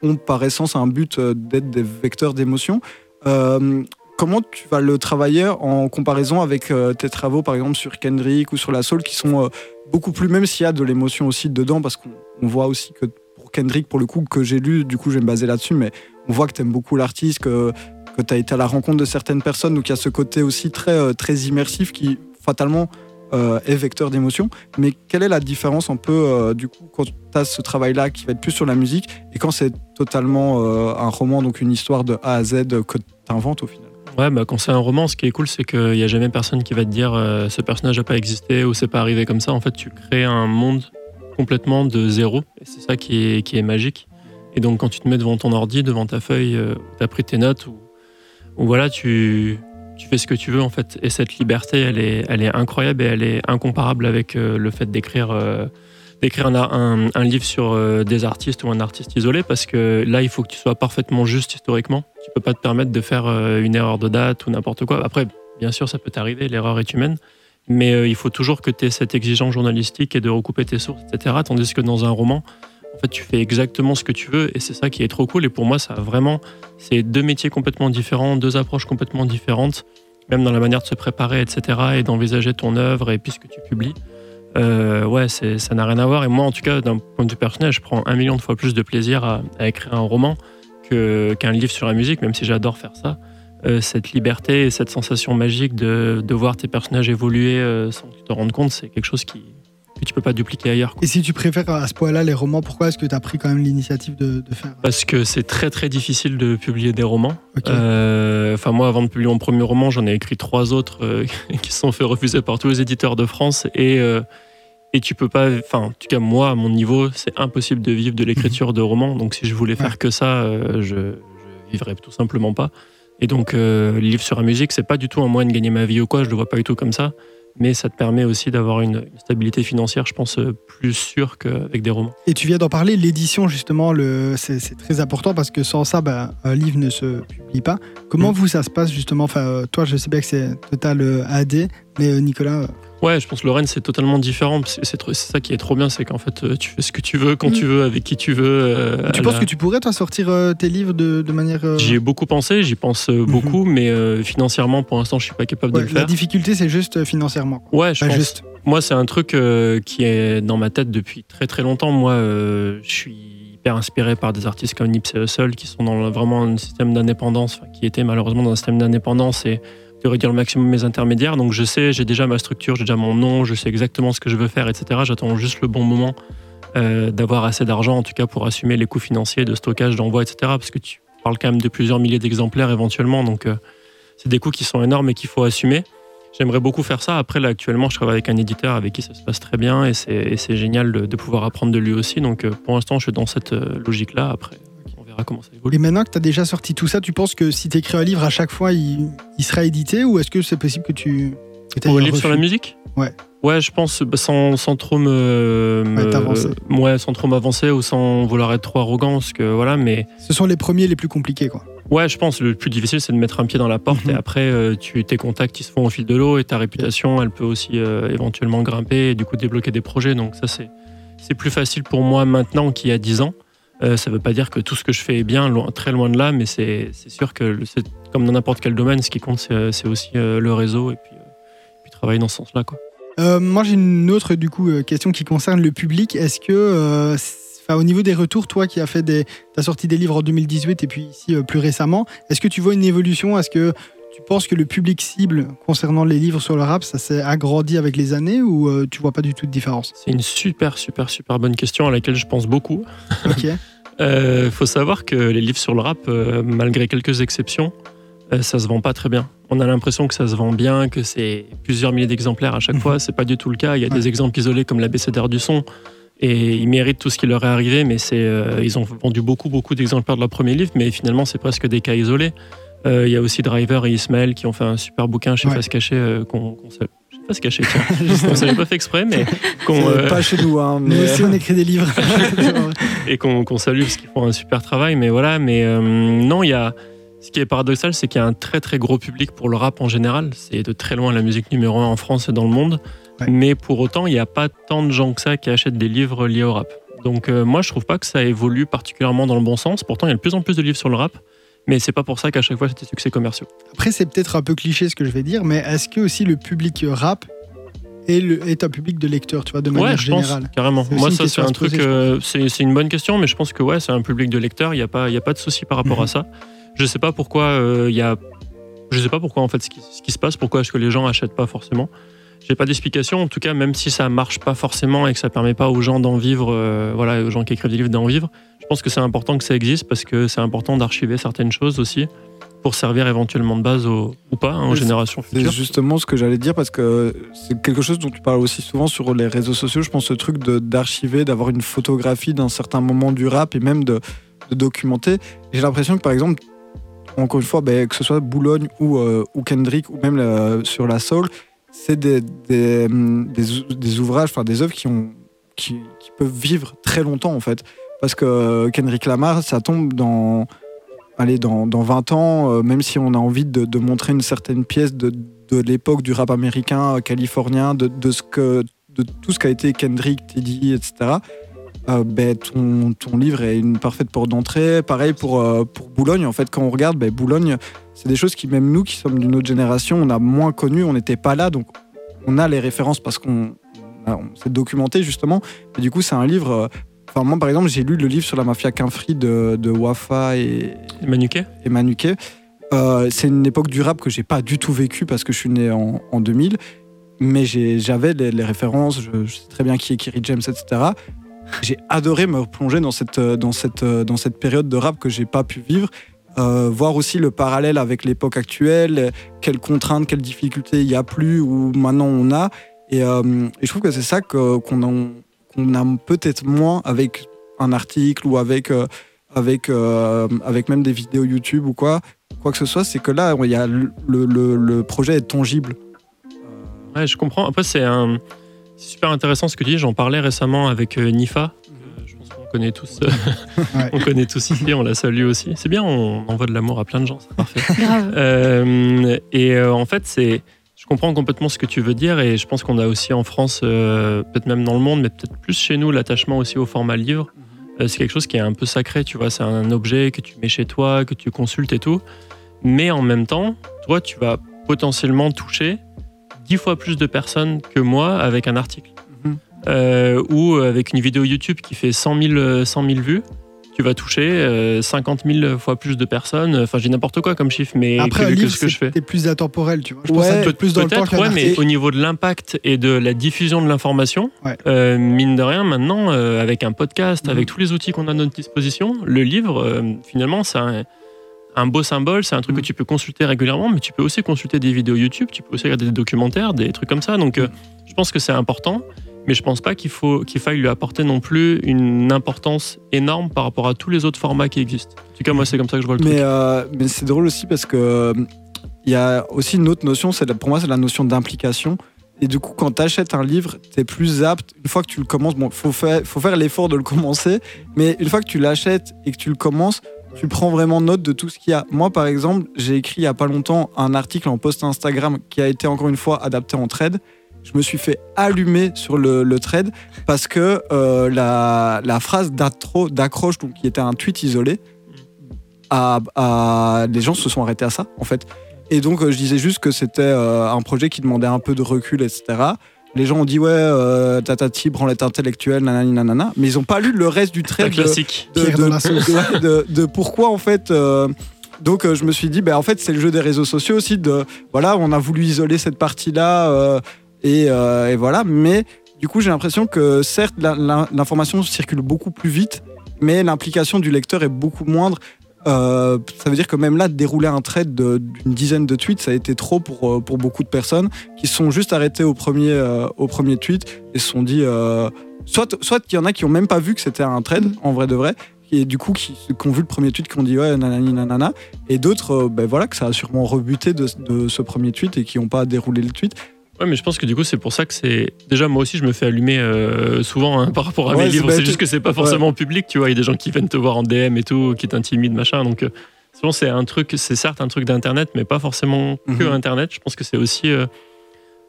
[0.00, 2.80] ont par essence un but euh, d'être des vecteurs d'émotions.
[3.26, 3.82] Euh,
[4.16, 8.56] comment tu vas le travailler en comparaison avec tes travaux, par exemple, sur Kendrick ou
[8.56, 9.50] sur la Soul, qui sont
[9.90, 12.10] beaucoup plus, même s'il y a de l'émotion aussi dedans, parce qu'on
[12.42, 13.06] on voit aussi que
[13.52, 15.90] Kendrick, pour le coup, que j'ai lu, du coup, je vais me baser là-dessus, mais
[16.28, 17.72] on voit que tu aimes beaucoup l'artiste, que,
[18.16, 20.08] que tu as été à la rencontre de certaines personnes, donc il y a ce
[20.08, 22.88] côté aussi très, euh, très immersif qui, fatalement,
[23.32, 24.48] euh, est vecteur d'émotion.
[24.78, 28.10] Mais quelle est la différence un peu, euh, du coup, quand tu as ce travail-là
[28.10, 31.70] qui va être plus sur la musique et quand c'est totalement un roman, donc une
[31.70, 33.88] histoire de A à Z que tu inventes au final?
[34.18, 36.28] Ouais, bah, quand c'est un roman, ce qui est cool, c'est qu'il n'y a jamais
[36.28, 37.12] personne qui va te dire
[37.48, 39.52] ce personnage n'a pas existé ou c'est pas arrivé comme ça.
[39.52, 40.82] En fait, tu crées un monde
[41.40, 42.42] complètement de zéro.
[42.62, 44.08] C'est ça qui est, magique.
[44.54, 47.08] Et donc, quand tu te mets devant ton ordi, devant ta feuille, euh, tu as
[47.08, 47.78] pris tes notes, ou,
[48.66, 49.58] voilà, tu,
[50.10, 50.98] fais ce que tu veux, en fait.
[51.02, 54.70] Et cette liberté, elle est, elle est incroyable et elle est incomparable avec euh, le
[54.70, 55.30] fait d'écrire.
[55.30, 55.66] euh,
[56.20, 60.20] d'écrire un, un- livre sur euh, des artistes ou un artiste isolé parce que là
[60.20, 63.24] il faut que tu sois parfaitement juste historiquement tu peux pas te permettre de faire
[63.66, 65.26] une erreur de date ou n'importe quoi après
[65.60, 67.16] bien sûr ça peut t'arriver l'erreur est humaine
[67.70, 70.78] mais euh, il faut toujours que tu aies cette exigence journalistique et de recouper tes
[70.78, 72.42] sources etc tandis que dans un roman
[72.94, 75.26] en fait tu fais exactement ce que tu veux et c'est ça qui est trop
[75.26, 76.40] cool et pour moi ça vraiment
[76.76, 79.86] c'est deux métiers complètement différents deux approches complètement différentes
[80.28, 83.38] même dans la manière de se préparer etc et d'envisager ton œuvre et puis ce
[83.38, 83.94] que tu publies
[84.56, 86.24] euh, ouais, ça n'a rien à voir.
[86.24, 88.42] Et moi, en tout cas, d'un point de vue personnel, je prends un million de
[88.42, 90.36] fois plus de plaisir à, écrire un roman
[90.88, 93.18] qu'un livre sur la musique, même si j'adore faire ça.
[93.66, 98.06] Euh, cette liberté et cette sensation magique de, de voir tes personnages évoluer euh, sans
[98.08, 99.42] que tu te rendes compte, c'est quelque chose qui,
[100.00, 100.94] que tu peux pas dupliquer ailleurs.
[100.94, 101.04] quoi.
[101.04, 103.36] Et si tu préfères à ce point-là les romans, pourquoi est-ce que tu as pris
[103.38, 107.02] quand même l'initiative de, de faire Parce que c'est très très difficile de publier des
[107.02, 107.34] romans.
[107.68, 111.26] Euh, Enfin moi, avant de publier mon premier roman, j'en ai écrit trois autres euh,
[111.62, 114.22] qui se sont fait refuser par tous les éditeurs de France et euh,
[114.92, 115.48] et tu peux pas.
[115.58, 118.80] Enfin, en tout cas moi, à mon niveau, c'est impossible de vivre de l'écriture de
[118.80, 119.14] romans.
[119.14, 121.14] Donc si je voulais faire que ça, je, je
[121.70, 122.70] vivrais tout simplement pas.
[123.20, 125.52] Et donc euh, le livre sur la musique, c'est pas du tout un moyen de
[125.54, 126.24] gagner ma vie ou quoi.
[126.24, 127.12] Je le vois pas du tout comme ça.
[127.58, 131.36] Mais ça te permet aussi d'avoir une, une stabilité financière, je pense, euh, plus sûre
[131.36, 132.12] qu'avec des romans.
[132.28, 135.82] Et tu viens d'en parler, l'édition justement, le, c'est, c'est très important parce que sans
[135.84, 137.78] ça, ben, un livre ne se publie pas.
[138.08, 138.34] Comment Mm.
[138.34, 139.24] vous ça se passe justement?
[139.24, 142.68] Enfin, euh, toi, je sais bien que c'est total AD, mais euh, Nicolas,
[143.02, 144.60] Ouais, je pense que Lorraine, c'est totalement différent.
[144.66, 144.84] C'est
[145.14, 147.34] ça qui est trop bien, c'est qu'en fait, euh, tu fais ce que tu veux,
[147.34, 147.52] quand Mm.
[147.54, 148.44] tu veux, avec qui tu veux.
[148.46, 151.64] euh, tu penses la- que tu pourrais toi sortir euh, tes livres de, de manière
[151.64, 155.24] euh, J'y ai beaucoup pensé, j'y pense euh, beaucoup, mais euh, financièrement, pour l'instant, je
[155.24, 156.06] suis pas capable ouais, de le La faire.
[156.06, 157.64] difficulté, c'est juste euh, financièrement.
[157.72, 158.16] Ouais, je Pas pense.
[158.16, 158.42] juste.
[158.66, 161.92] Moi, c'est un truc euh, qui est dans ma tête depuis très très longtemps.
[161.92, 163.16] Moi, euh, je suis
[163.54, 167.58] hyper inspiré par des artistes comme Nipsey Hussle qui sont dans vraiment un système d'indépendance,
[167.60, 169.60] enfin, qui étaient malheureusement dans un système d'indépendance et
[170.02, 171.36] de réduire le maximum mes intermédiaires.
[171.36, 174.20] Donc, je sais, j'ai déjà ma structure, j'ai déjà mon nom, je sais exactement ce
[174.20, 175.00] que je veux faire, etc.
[175.04, 176.14] J'attends juste le bon moment
[176.76, 180.22] euh, d'avoir assez d'argent, en tout cas, pour assumer les coûts financiers de stockage, d'envoi,
[180.22, 180.36] etc.
[180.40, 183.24] Parce que tu parles quand même de plusieurs milliers d'exemplaires éventuellement.
[183.24, 183.56] Donc, euh,
[184.16, 185.84] c'est des coûts qui sont énormes et qu'il faut assumer.
[186.38, 187.18] J'aimerais beaucoup faire ça.
[187.18, 189.84] Après, là, actuellement, je travaille avec un éditeur avec qui ça se passe très bien
[189.84, 192.20] et c'est génial de, de pouvoir apprendre de lui aussi.
[192.20, 194.30] Donc, euh, pour l'instant, je suis dans cette logique-là.
[194.30, 194.56] Après,
[195.10, 195.74] verra comment ça évolue.
[195.74, 197.96] Et maintenant que tu as déjà sorti tout ça, tu penses que si tu écris
[197.98, 200.92] un livre à chaque fois, il, il sera édité ou est-ce que c'est possible que
[200.92, 201.34] tu.
[201.80, 202.76] que un livre sur la musique?
[202.96, 203.12] Ouais.
[203.42, 205.84] Ouais, je pense bah, sans, sans trop me.
[206.70, 209.12] Ouais, sans trop m'avancer ou sans vouloir être trop arrogant.
[209.14, 211.64] Parce que voilà, mais Ce sont les premiers les plus compliqués, quoi.
[211.90, 214.10] ouais, je pense le plus difficile, c'est de mettre un pied dans la porte Mhm.
[214.10, 216.58] et après, euh, tu, tes contacts ils se font au fil de l'eau et ta
[216.58, 220.14] réputation, elle peut aussi euh, éventuellement grimper et du coup débloquer des projets.
[220.14, 220.68] Donc, ça, c'est
[221.22, 223.34] c'est plus facile pour moi maintenant qu'il y a 10 ans.
[223.82, 226.10] Euh, ça veut pas dire que tout ce que je fais est bien, très loin
[226.10, 227.58] de là, mais c'est sûr que
[228.12, 231.16] comme dans n'importe quel domaine, ce qui compte, c'est aussi euh, le réseau et puis,
[231.16, 231.24] euh,
[231.82, 232.64] puis travailler dans ce sens-là.
[233.38, 236.14] moi, j'ai une autre du coup question qui concerne le public.
[236.16, 237.16] Est-ce que,
[237.70, 240.82] au niveau des retours, toi qui as fait des, t'as sorti des livres en 2018
[240.82, 243.38] et puis ici plus récemment, est-ce que tu vois une évolution?
[244.14, 247.78] Tu penses que le public cible concernant les livres sur le rap, ça s'est agrandi
[247.78, 249.92] avec les années ou euh, tu vois pas du tout de différence?
[249.94, 252.84] C'est une super, super, super bonne question à laquelle je pense beaucoup.
[253.24, 253.46] Ok.
[254.00, 257.72] Il faut savoir que les livres sur le rap, euh, malgré quelques exceptions,
[258.32, 259.28] euh, ça se vend pas très bien.
[259.50, 262.76] On a l'impression que ça se vend bien, que c'est plusieurs milliers d'exemplaires à chaque
[262.76, 262.80] Mhm.
[262.80, 262.98] fois.
[262.98, 263.76] C'est pas du tout le cas.
[263.76, 263.94] Il y a Ouais.
[263.94, 265.64] des exemples isolés comme l'ABCDR du son.
[266.22, 269.22] Et ils méritent tout ce qui leur est arrivé, mais c'est, euh, ils ont vendu
[269.22, 272.32] beaucoup, beaucoup d'exemplaires de leur premier livre, mais finalement, c'est presque des cas isolés.
[272.86, 275.48] Euh, Il y a aussi Driver et Ismaël qui ont fait un super bouquin chez
[275.48, 275.54] Ouais.
[275.54, 277.82] Face Caché euh, qu'on qu'on sait- chez Face Caché, tiens.
[278.30, 279.26] on s'en est pas fait exprès, mais
[279.66, 281.86] qu'on euh, Pas chez nous, hein, Nous mais aussi, on écrit des livres.
[283.06, 284.96] et qu'on salue parce qu'ils font un super travail.
[284.96, 286.74] Mais voilà, mais euh, non, il y a.
[287.22, 289.56] Ce qui est paradoxal, c'est qu'il y a un très très gros public pour le
[289.58, 290.30] rap en général.
[290.34, 292.80] C'est de très loin la musique numéro un en France et dans le monde.
[293.20, 293.26] Ouais.
[293.28, 295.88] Mais pour autant, il n'y a pas tant de gens que ça qui achètent des
[295.90, 296.68] livres liés au rap.
[297.04, 299.84] Donc euh, moi, je trouve pas que ça évolue particulièrement dans le bon sens.
[299.84, 301.12] Pourtant, il y a de plus en plus de livres sur le rap.
[301.66, 303.46] Mais c'est pas pour ça qu'à chaque fois, des succès commerciaux.
[303.72, 306.24] Après, c'est peut-être un peu cliché ce que je vais dire, mais est-ce que aussi
[306.24, 307.24] le public rap
[308.08, 310.50] est, le- est un public de lecteurs, tu vois, de manière Ouais, je pense, générale?
[310.56, 310.82] carrément.
[310.84, 311.74] C'est aussi Moi, ça, c'est un truc.
[311.78, 314.74] euh, c'est une bonne question, mais je pense que ouais, c'est un public de lecteurs.
[314.74, 316.04] Il n'y a, pas- il a pas de souci par rapport Mhm.
[316.04, 316.26] à ça.
[316.74, 318.16] Je sais pas pourquoi euh, il y a.
[318.90, 320.78] Je sais pas pourquoi, en fait, ce qui, ce qui se passe, pourquoi est-ce que
[320.78, 321.88] les gens achètent pas forcément.
[322.48, 323.22] J'ai pas d'explication.
[323.22, 325.80] En tout cas, même si ça marche pas forcément et que ça permet pas aux
[325.80, 328.28] gens d'en vivre, euh, voilà, aux gens qui écrivent des livres d'en vivre,
[328.60, 331.78] je pense que c'est important que ça existe parce que c'est important d'archiver certaines choses
[331.78, 332.06] aussi
[332.62, 335.52] pour servir éventuellement de base au- ou pas hein, aux c'est- générations C'est futures.
[335.52, 338.86] justement ce que j'allais dire parce que c'est quelque chose dont tu parles aussi souvent
[338.86, 339.80] sur les réseaux sociaux.
[339.82, 343.84] Je pense ce truc d'archiver, d'avoir une photographie d'un certain moment du rap et même
[343.84, 344.00] de,
[344.50, 345.16] de documenter.
[345.52, 346.42] J'ai l'impression que par exemple,
[347.16, 350.62] encore une fois, ben, que ce soit Boulogne ou, euh, ou Kendrick ou même euh,
[350.64, 351.28] sur la soul,
[351.84, 355.10] c'est des, des, hum, des ou- des ouvrages, enfin des œuvres qui, ont,
[355.56, 355.80] qui,
[356.18, 357.62] peuvent vivre très longtemps en fait.
[358.00, 360.46] Parce que euh, Kendrick Lamar, ça tombe dans,
[361.18, 364.64] allez, dans, dans 20 ans, euh, même si on a envie de, montrer une certaine
[364.64, 368.10] pièce de, de l'époque du rap américain, euh, californien, de, de,
[368.90, 371.18] de tout ce qu'a été Kendrick, Teddy, etc.
[371.88, 374.82] euh, ben, ton, ton livre est une parfaite porte d'entrée.
[374.82, 376.26] Pareil pour, euh, pour Boulogne.
[376.26, 377.56] En fait, quand on regarde, ben, Boulogne,
[377.94, 380.84] c'est des choses qui, même nous qui sommes d'une autre génération, on a moins connu,
[380.84, 381.50] on n'était pas là.
[381.50, 381.66] Donc,
[382.26, 383.54] on a les références parce qu'on
[384.34, 385.40] s'est documenté, justement.
[385.78, 386.50] Et du coup, c'est un livre.
[386.50, 386.68] euh,
[387.12, 390.36] Enfin, moi, par exemple, j'ai lu le livre sur la mafia Quinfri de, de Wafa
[390.36, 390.74] et,
[391.04, 392.14] Manuquet et Manuquet.
[392.72, 395.38] Euh, c'est une époque du rap que j'ai pas du tout vécu parce que je
[395.38, 396.56] suis né en, en 2000.
[397.18, 400.92] mais j'avais les, références, je, sais très bien qui est Kiri James, etc.
[401.62, 405.26] J'ai adoré me plonger dans cette, dans, cette, dans cette période de rap que j'ai
[405.26, 405.88] pas pu vivre.
[406.38, 409.10] Euh, voir aussi le parallèle avec l'époque actuelle,
[409.40, 412.50] quelles contraintes, quelles difficultés il y a plus ou maintenant on a.
[412.88, 415.12] Et, euh, je trouve que c'est ça qu'on
[415.74, 417.28] a, peut-être moins avec
[417.58, 418.86] un article ou avec, euh,
[419.34, 419.70] avec,
[420.44, 422.00] avec même des vidéos YouTube ou quoi,
[422.42, 425.74] quoi que ce soit, c'est que là, y a le, le, projet est tangible.
[426.94, 427.46] Ouais, je comprends.
[427.46, 428.18] Après, c'est un...
[428.80, 429.78] super intéressant ce que tu dis.
[429.78, 431.52] J'en parlais récemment avec Nifa,
[432.50, 433.08] connaît tous, euh,
[433.92, 435.52] on connaît tous ici, on la salue aussi.
[435.56, 437.60] C'est bien, on envoie de l'amour à plein de gens, c'est parfait.
[438.16, 440.42] Euh, et euh, en fait, c'est,
[440.74, 443.24] je comprends complètement ce que tu veux dire et je pense qu'on a aussi en
[443.24, 446.96] France, peut-être même dans le monde, mais peut-être plus chez nous, l'attachement aussi au format
[446.96, 447.28] livre.
[447.86, 449.30] C'est quelque chose qui est un peu sacré, tu vois.
[449.30, 452.02] C'est un objet que tu mets chez toi, que tu consultes et tout.
[452.62, 453.54] Mais en même temps,
[453.86, 455.78] toi, tu vas potentiellement toucher
[456.50, 458.90] dix fois plus de personnes que moi avec un article.
[459.68, 463.22] Euh, ou avec une vidéo YouTube qui fait 100 000, 100 000 vues,
[463.76, 466.56] tu vas toucher 50 euh, 000 fois plus de personnes.
[466.56, 468.90] Enfin, j'ai n'importe quoi comme chiffre, mais Après, que, livre, que ce que je fais.
[468.92, 470.02] C'est plus intemporel, tu vois.
[470.06, 472.90] Je ouais, pense plus dans le temps ouais, mais au niveau de l'impact et de
[472.90, 474.30] la diffusion de l'information,
[474.66, 477.54] euh, mine de rien, maintenant, avec un podcast, avec mhm.
[477.54, 480.58] tous les outils qu'on a à notre disposition, le livre, finalement, c'est
[481.56, 482.66] un, beau symbole, c'est un truc que mhm.
[482.66, 485.64] tu peux consulter régulièrement, mais tu peux aussi consulter des vidéos YouTube, tu peux aussi
[485.64, 487.16] regarder des documentaires, des trucs comme ça.
[487.16, 487.48] Donc, mhm.
[487.86, 488.82] je pense que c'est important
[489.26, 493.30] mais je pense pas qu'il faut qu'il faille lui apporter non plus une importance énorme
[493.30, 494.96] par rapport à tous les autres formats qui existent.
[494.98, 496.22] En tout cas, moi, c'est comme ça que je vois le mais, truc.
[496.22, 498.14] Euh, mais c'est drôle aussi parce que
[498.86, 501.76] il y a aussi une autre notion, c'est pour moi, c'est la notion d'implication.
[502.22, 504.88] Et du coup, quand tu achètes un livre, tu es plus apte, une fois que
[504.88, 507.40] tu le commences, bon, faut faire, faut faire l'effort de le commencer,
[507.76, 509.80] mais une fois que tu l'achètes et que tu le commences,
[510.16, 511.64] tu prends vraiment note de tout ce qu'il y a.
[511.70, 515.18] Moi, par exemple, j'ai écrit il y a pas longtemps un article en post Instagram
[515.30, 517.00] qui a été encore une fois adapté en trade
[517.42, 519.70] je me suis fait allumer sur le, le trade
[520.06, 524.60] parce que euh, la, phrase d'accroche, qui était un tweet isolé,
[525.72, 528.26] les gens se sont arrêtés à ça, en fait.
[528.72, 531.56] Et donc, euh, je disais juste que c'était euh, un projet qui demandait un peu
[531.56, 532.22] de recul, etc.
[532.94, 536.32] Les gens ont dit, ouais, euh, tatati, branlette intellectuelle, nanani, nanana.
[536.36, 538.28] Mais ils n'ont pas lu le reste du classique.
[538.34, 538.40] De,
[539.40, 540.72] de, de, pourquoi, en fait.
[541.60, 543.98] donc je me suis dit, ben, en fait, c'est le jeu des réseaux sociaux aussi.
[543.98, 546.80] De, voilà, on a voulu isoler cette partie-là.
[547.24, 548.64] Euh, et, voilà, mais
[549.00, 552.62] du coup, j'ai l'impression que certes, l'information circule beaucoup plus vite,
[553.00, 554.98] mais l'implication du lecteur est beaucoup moindre.
[555.46, 559.10] Euh, ça veut dire que même là, dérouler un trade d'une dizaine de tweets, ça
[559.10, 560.88] a été trop pour, euh, pour beaucoup de personnes
[561.18, 562.62] qui se sont juste arrêtées au premier,
[562.96, 564.44] au premier tweet et se sont dit.
[565.24, 567.44] soit soit qu'il y en a qui ont même pas vu que c'était un trade,
[567.44, 567.54] mm.
[567.62, 568.14] en vrai de vrai,
[568.52, 570.92] et du coup qui, qui, ont vu le premier tweet qui ont dit ouais nanani
[570.92, 571.32] nanana
[571.68, 575.04] et d'autres ben voilà que ça a sûrement rebuté de, de, ce premier tweet et
[575.04, 576.14] qui n'ont pas déroulé le tweet
[576.60, 578.12] Ouais, mais je pense que du coup, c'est pour ça que c'est.
[578.28, 581.30] Déjà, moi aussi, je me fais allumer euh, souvent hein, par rapport à mes livres.
[581.30, 582.88] C'est juste que c'est pas forcément public, tu vois.
[582.88, 585.16] Il y a des gens qui viennent te voir en DM et tout, qui t'intimident,
[585.16, 585.42] machin.
[585.42, 585.70] Donc, euh,
[586.12, 589.32] souvent, c'est un truc, c'est certes un truc d'Internet, mais pas forcément que mhm.
[589.32, 589.72] Internet.
[589.72, 590.50] Je pense que c'est aussi.
[590.50, 590.66] Euh,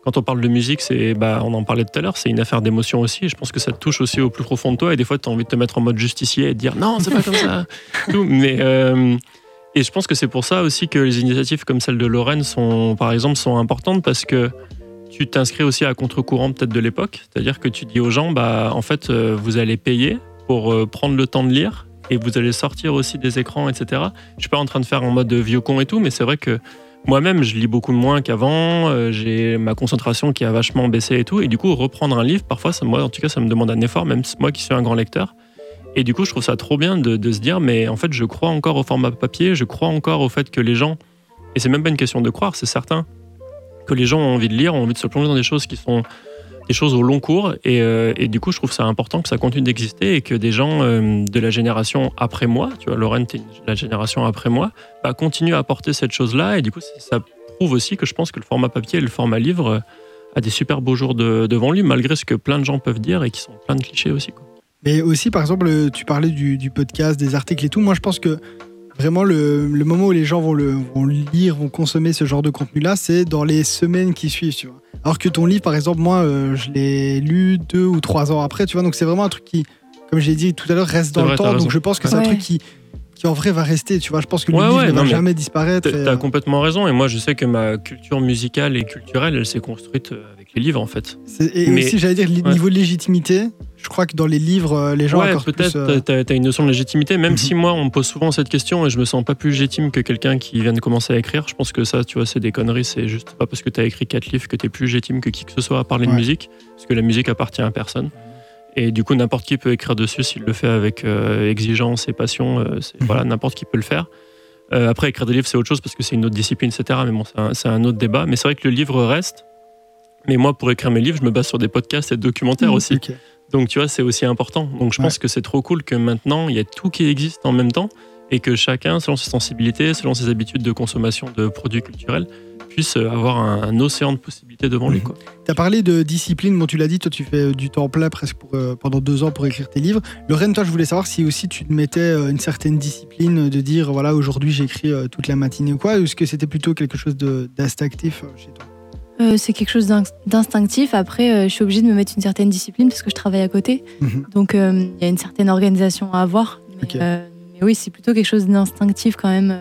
[0.06, 2.40] quand on parle de musique, c'est, bah, on en parlait tout à l'heure, c'est une
[2.40, 3.28] affaire d'émotion aussi.
[3.28, 4.94] Je pense que ça te touche aussi au plus profond de toi.
[4.94, 6.76] Et des fois, tu as envie de te mettre en mode justicier et de dire
[6.76, 7.66] non, c'est pas comme ça.
[8.14, 8.54] Mais.
[9.76, 12.44] et je pense que c'est pour ça aussi que les initiatives comme celle de Lorraine
[12.44, 14.50] sont, par exemple, sont importantes parce que
[15.12, 18.72] tu t'inscris aussi à contre-courant peut-être de l'époque, c'est-à-dire que tu dis aux gens, bah
[18.74, 22.38] en fait, euh, vous allez payer pour euh, prendre le temps de lire et vous
[22.38, 24.02] allez sortir aussi des écrans, etc.
[24.38, 26.24] Je suis pas en train de faire en mode vieux con et tout, mais c'est
[26.24, 26.60] vrai que
[27.06, 28.90] moi-même, je lis beaucoup moins qu'avant.
[28.90, 31.42] Euh, j'ai ma concentration qui a vachement baissé et tout.
[31.42, 33.72] Et du coup, reprendre un livre, parfois, ça, moi, en tout cas, ça me demande
[33.72, 35.36] un effort, même moi qui suis un grand lecteur.
[35.96, 38.14] Et du coup, je trouve ça trop bien de, de se dire, mais en fait,
[38.14, 40.98] je crois encore au format papier, je crois encore au fait que les gens,
[41.56, 43.06] et c'est même pas une question de croire, c'est certain,
[43.88, 45.66] que les gens ont envie de lire, ont envie de se plonger dans des choses
[45.68, 46.04] qui sont
[46.68, 47.54] des choses au long cours.
[47.64, 50.52] Et, euh, du coup, je trouve ça important que ça continue d'exister et que des
[50.52, 53.26] gens euh, de la génération après moi, tu vois, Laurent,
[53.68, 54.72] la génération après moi,
[55.04, 56.58] bah, continuent à apporter cette chose-là.
[56.58, 57.20] Et du coup, ça
[57.58, 59.80] prouve aussi que je pense que le format papier et le format livre euh,
[60.36, 63.24] a des super beaux jours devant lui, malgré ce que plein de gens peuvent dire
[63.26, 64.32] et qui sont plein de clichés aussi.
[64.86, 67.82] Mais aussi, par exemple, tu parlais du podcast, des articles et tout.
[67.82, 68.40] Moi, je pense que
[69.02, 72.50] vraiment le, moment où les gens vont le vont lire, vont consommer ce genre de
[72.50, 74.82] contenu-là, c'est dans les semaines qui suivent, tu vois.
[75.04, 78.42] Alors que ton livre, par exemple, moi, euh, je l'ai lu deux ou trois ans
[78.42, 78.84] après, tu vois.
[78.84, 79.66] Donc c'est vraiment un truc qui,
[80.10, 81.54] comme j'ai dit tout à l'heure, reste dans le temps.
[81.56, 82.60] Donc je pense que c'est un truc qui
[83.22, 84.00] qui en vrai va rester.
[84.00, 85.92] Tu vois, je pense que le Ouais, livre ouais, ne va jamais disparaître.
[85.92, 86.88] T'as t'as euh, complètement raison.
[86.88, 90.48] Et moi, je sais que ma culture musicale et culturelle, elle s'est construite euh, avec
[90.56, 91.20] les livres, en fait.
[91.54, 92.52] et mais- aussi, j'allais dire, ouais.
[92.52, 93.44] niveau légitimité,
[93.78, 95.76] je crois que dans les livres, euh, les gens ouais, peut-être.
[95.76, 97.38] euh, T'as t'as une notion de légitimité, même Mhm.
[97.38, 99.92] si moi, on me pose souvent cette question et je me sens pas plus légitime
[99.92, 101.46] que quelqu'un qui vient de commencer à écrire.
[101.48, 102.86] Je pense que ça, tu vois, c'est des conneries.
[102.86, 105.46] C'est juste pas parce que t'as écrit quatre livres que t'es plus légitime que qui
[105.46, 108.10] que ce soit à parler de musique, parce que la musique appartient à personne.
[108.76, 112.14] Et du coup, n'importe qui peut écrire dessus s'il le fait avec euh, exigence et
[112.14, 112.60] passion.
[112.60, 112.80] euh, Mhm.
[113.02, 114.06] Voilà, n'importe qui peut le faire.
[114.74, 117.00] Euh, après, écrire des livres, c'est autre chose parce que c'est une autre discipline, etc.
[117.06, 118.26] Mais bon, c'est un, autre débat.
[118.26, 119.46] Mais c'est vrai que le livre reste.
[120.28, 122.76] Mais moi, pour écrire mes livres, je me base sur des podcasts et documentaires Mhm.
[122.76, 122.98] aussi.
[123.52, 124.64] Donc tu vois, c'est aussi important.
[124.80, 125.06] Donc je Ouais.
[125.08, 127.72] pense que c'est trop cool que maintenant, il y a tout qui existe en même
[127.74, 127.90] temps
[128.30, 132.28] et que chacun, selon ses sensibilités, selon ses habitudes de consommation de produits culturels,
[132.74, 134.98] puisse avoir un, un océan de possibilités devant lui.
[135.00, 135.04] Mhm.
[135.04, 135.16] Quoi.
[135.46, 137.90] Tu as parlé de discipline, bon, tu l'as dit, toi tu fais euh, du temps
[137.90, 140.02] plein presque pour, euh, pendant deux ans pour écrire tes livres.
[140.30, 143.62] Lorraine, toi je voulais savoir si aussi tu te mettais euh, une certaine discipline de
[143.62, 146.98] dire voilà aujourd'hui j'écris toute la matinée ou quoi, ou est-ce que c'était plutôt quelque
[146.98, 148.66] chose d'instinctif chez toi?
[149.20, 150.94] Euh, c'est quelque chose d'in- d'instinctif.
[150.96, 153.42] Après, euh, je suis obligée de me mettre une certaine discipline parce que je travaille
[153.42, 153.84] à côté.
[154.00, 154.26] Mhm.
[154.34, 156.60] Donc, euh, il y a une certaine organisation à avoir.
[156.82, 157.20] Mais, euh,
[157.62, 159.60] oui, c'est plutôt quelque chose d'instinctif quand même.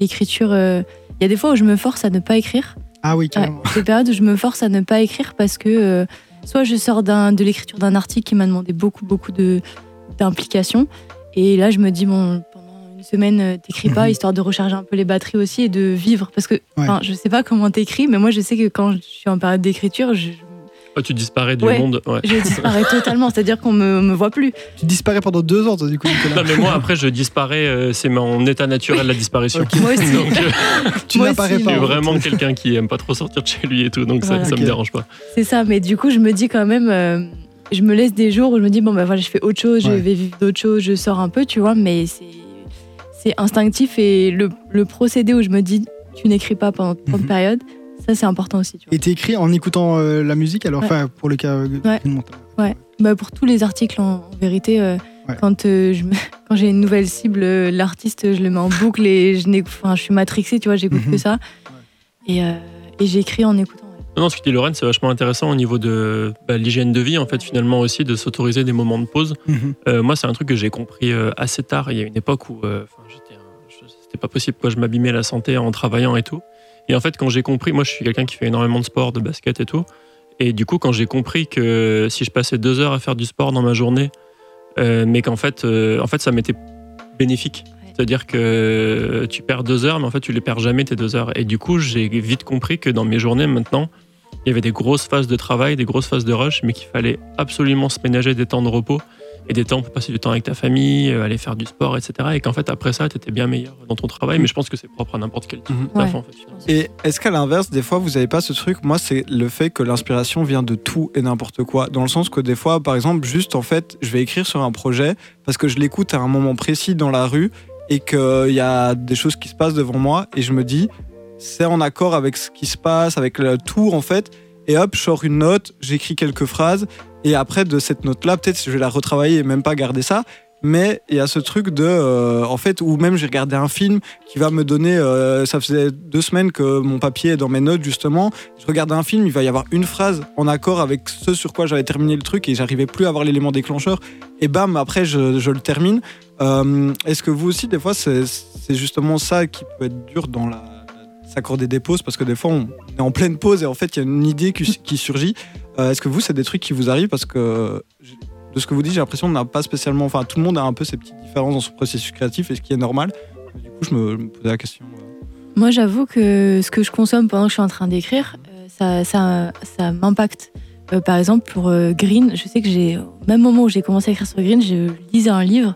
[0.00, 0.82] L'écriture, euh,
[1.20, 2.76] il y a des fois où je me force à ne pas écrire.
[3.02, 3.62] Ah oui, Ouais, carrément.
[3.74, 6.06] des périodes où je me force à ne pas écrire parce que euh,
[6.44, 9.60] soit je sors de l'écriture d'un article qui m'a demandé beaucoup, beaucoup de-
[10.18, 10.86] d'implication.
[11.34, 14.10] Et là, je me dis, bon, pendant une semaine, euh, t'écris pas, Mhm.
[14.10, 16.30] histoire de recharger un peu les batteries aussi et de vivre.
[16.34, 16.60] Parce que, Ouais.
[16.78, 19.38] enfin, je sais pas comment t'écris, mais moi, je sais que quand je suis en
[19.38, 20.30] période d'écriture, je,
[20.96, 21.78] Oh, tu disparais du Ouais.
[21.78, 22.00] monde.
[22.06, 22.20] ouais.
[22.24, 23.28] je disparais totalement.
[23.30, 24.52] C'est-à-dire qu'on me, me voit plus.
[24.76, 26.42] Tu disparais pendant deux ans, toi, du coup, Nicolas.
[26.42, 27.66] Non, mais moi, après, je disparais.
[27.66, 29.62] euh, c'est mon état naturel, la disparition.
[29.62, 29.80] Ok.
[29.80, 30.12] Moi aussi.
[30.12, 31.72] Donc, euh, tu n'apparais pas.
[31.72, 34.04] je suis vraiment quelqu'un qui aime pas trop sortir de chez lui et tout.
[34.04, 34.44] Donc, ça, Voilà.
[34.44, 35.04] ça me dérange pas.
[35.34, 37.20] C'est ça, mais du coup, je me dis quand même, euh,
[37.72, 39.60] je me laisse des jours où je me dis, bon, ben voilà, je fais autre
[39.60, 42.24] chose, je vais vivre d'autres choses, je sors un peu, tu vois, mais c'est,
[43.20, 45.84] c'est instinctif et le, le procédé où je me dis,
[46.14, 47.26] tu n'écris pas pendant tant de Mhm.
[47.26, 47.60] périodes,
[48.06, 48.94] ça, c'est important aussi, tu vois.
[48.94, 51.06] Et t'écris en écoutant euh, la musique, alors, Ouais.
[51.18, 52.00] pour le cas euh, Ouais.
[52.58, 52.76] Ouais.
[53.00, 54.96] Bah, pour tous les articles, en, en vérité, euh,
[55.28, 55.36] Ouais.
[55.40, 56.12] quand, euh, je me-
[56.48, 59.94] quand j'ai une nouvelle cible, euh, l'artiste, je le mets en boucle et je, je
[60.02, 61.12] suis matrixée, tu vois, j'écoute Mhm.
[61.12, 61.38] que ça.
[62.26, 62.52] Et, euh,
[63.00, 63.80] et j'écris en écoutant.
[64.16, 67.00] Non, non, ce que dit Lorraine, c'est vachement intéressant au niveau de bah, l'hygiène de
[67.00, 69.34] vie, en fait, finalement aussi, de s'autoriser des moments de pause.
[69.48, 69.74] Mhm.
[69.88, 71.90] Euh, moi, c'est un truc que j'ai compris euh, assez tard.
[71.90, 72.84] Il y a une époque où euh,
[74.02, 74.56] c'était pas possible.
[74.60, 74.70] Quoi.
[74.70, 76.40] Je m'abîmais la santé en travaillant et tout.
[76.88, 79.12] Et en fait, quand j'ai compris, moi, je suis quelqu'un qui fait énormément de sport,
[79.12, 79.84] de basket et tout.
[80.40, 83.24] Et du coup, quand j'ai compris que si je passais deux heures à faire du
[83.24, 84.10] sport dans ma journée,
[84.78, 86.54] euh, mais qu'en fait, euh, en fait, ça m'était
[87.18, 87.64] bénéfique.
[87.66, 87.92] Ouais.
[87.94, 91.14] C'est-à-dire que tu perds deux heures, mais en fait, tu les perds jamais tes deux
[91.14, 91.36] heures.
[91.38, 93.88] Et du coup, j'ai vite compris que dans mes journées maintenant,
[94.44, 96.88] il y avait des grosses phases de travail, des grosses phases de rush, mais qu'il
[96.88, 99.00] fallait absolument se ménager des temps de repos
[99.48, 101.96] et des temps pour passer du temps avec ta famille, euh, aller faire du sport,
[101.96, 102.30] etc.
[102.34, 104.38] Et qu'en fait, après ça, tu étais bien meilleur dans ton travail.
[104.38, 105.88] Mais je pense que c'est propre à n'importe quel type Mhm.
[105.94, 106.02] Ouais.
[106.14, 106.72] en fait.
[106.72, 108.82] Et est-ce qu'à l'inverse, des fois, vous n'avez pas ce truc?
[108.84, 111.88] Moi, c'est le fait que l'inspiration vient de tout et n'importe quoi.
[111.88, 114.62] Dans le sens que des fois, par exemple, juste en fait, je vais écrire sur
[114.62, 115.14] un projet
[115.44, 117.50] parce que je l'écoute à un moment précis dans la rue
[117.90, 120.88] et qu'il y a des choses qui se passent devant moi et je me dis,
[121.36, 124.30] c'est en accord avec ce qui se passe, avec le tour en fait.
[124.66, 126.86] Et hop, je sors une note, j'écris quelques phrases
[127.24, 130.22] et après de cette note-là, peut-être je vais la retravailler et même pas garder ça.
[130.62, 133.68] Mais il y a ce truc de, euh, en fait, où même j'ai regardé un
[133.68, 137.50] film qui va me donner, euh, ça faisait deux semaines que mon papier est dans
[137.50, 138.30] mes notes justement.
[138.58, 141.52] Je regarde un film, il va y avoir une phrase en accord avec ce sur
[141.52, 144.00] quoi j'avais terminé le truc et j'arrivais plus à avoir l'élément déclencheur.
[144.40, 146.00] Et bam, après je, le termine.
[146.40, 148.24] Euh, Est-ce que vous aussi, des fois, c'est
[148.70, 150.73] justement ça qui peut être dur dans la
[151.34, 153.96] s'accorder des pauses parce que des fois on est en pleine pause et en fait
[153.96, 155.34] il y a une idée qui, surgit.
[155.78, 157.82] Euh, Est-ce que vous, c'est des trucs qui vous arrivent parce que
[158.54, 160.56] de ce que vous dites, j'ai l'impression qu'on n'a pas spécialement, enfin tout le monde
[160.58, 163.10] a un peu ses petites différences dans son processus créatif et ce qui est normal.
[163.56, 164.84] Du coup, je me, posais la question.
[164.84, 165.26] euh.
[165.56, 168.36] Moi, j'avoue que ce que je consomme pendant que je suis en train d'écrire,
[168.80, 170.52] euh, ça, m'impacte.
[171.04, 174.12] Par exemple, pour Green, je sais que j'ai, au même moment où j'ai commencé à
[174.12, 175.74] écrire sur Green, je lisais un livre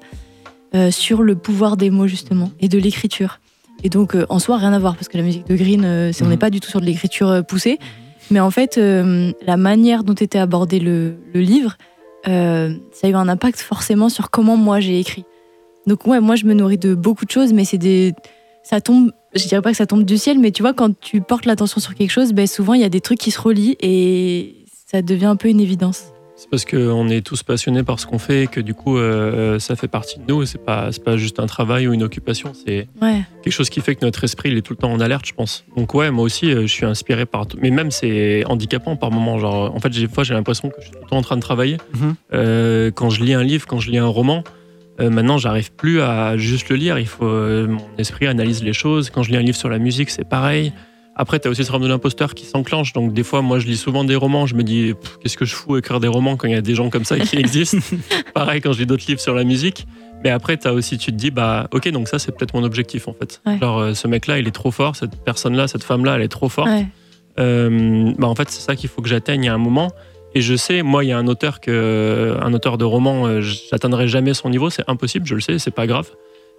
[0.91, 3.41] sur le pouvoir des mots, justement, et de l'écriture.
[3.85, 6.11] Et donc, euh, en soi, rien à voir, parce que la musique de Green, euh,
[6.21, 6.31] on Mhm.
[6.31, 7.79] n'est pas du tout sur de l'écriture euh, poussée.
[8.31, 11.79] Mais en fait, la manière dont était abordé le, le livre,
[12.27, 15.25] ça a eu un impact forcément sur comment moi j'ai écrit.
[15.87, 18.13] Donc, ouais, moi, je me nourris de beaucoup de choses, mais c'est des.
[18.63, 21.21] Ça tombe je dirais pas que ça tombe du ciel, mais tu vois, quand tu
[21.23, 23.77] portes l'attention sur quelque chose, ben souvent il y a des trucs qui se relient
[23.81, 26.05] et ça devient un peu une évidence.
[26.41, 29.59] C'est parce qu'on est tous passionnés par ce qu'on fait et que du coup, euh,
[29.59, 30.47] ça fait partie de nous.
[30.47, 32.53] C'est pas, c'est pas juste un travail ou une occupation.
[32.55, 33.23] C'est Ouais.
[33.43, 35.33] quelque chose qui fait que notre esprit il est tout le temps en alerte, je
[35.35, 35.65] pense.
[35.77, 37.59] Donc ouais, moi aussi, euh, je suis inspiré par tout.
[37.61, 39.39] Mais même c'est handicapant par moments.
[39.41, 41.35] Genre, en fait, des fois, j'ai l'impression que je suis tout le temps en train
[41.37, 41.79] de travailler.
[41.95, 42.15] Mhm.
[42.33, 44.45] Euh, quand je lis un livre, quand je lis un roman,
[45.01, 46.99] Euh, maintenant, j'arrive plus à juste le lire.
[46.99, 49.11] Il faut euh, mon esprit analyse les choses.
[49.11, 50.73] Quand je lis un livre sur la musique, c'est pareil.
[51.21, 52.93] Après, tu as aussi ce syndrome de l'imposteur qui s'enclenche.
[52.93, 54.47] Donc, des fois, moi, je lis souvent des romans.
[54.47, 56.77] Je me dis, qu'est-ce que je fous écrire des romans quand il y a des
[56.77, 57.79] gens comme ça qui existent?
[58.35, 59.87] Pareil quand je lis d'autres livres sur la musique.
[60.23, 63.09] Mais après, as aussi, tu te dis, bah, ok, donc ça, c'est peut-être mon objectif,
[63.09, 63.41] en fait.
[63.47, 63.59] Ouais.
[63.59, 64.95] Genre, euh, ce mec-là, il est trop fort.
[64.95, 66.69] Cette personne-là, cette femme-là, elle est trop forte.
[66.69, 66.87] Ouais.
[67.41, 69.91] Euh, bah, en fait, c'est ça qu'il faut que j'atteigne à un moment.
[70.35, 73.41] Et je sais, moi, il y a un auteur que, un auteur de roman, euh,
[73.41, 74.71] j'atteindrai jamais son niveau.
[74.71, 76.11] C'est impossible, je le sais, c'est pas grave.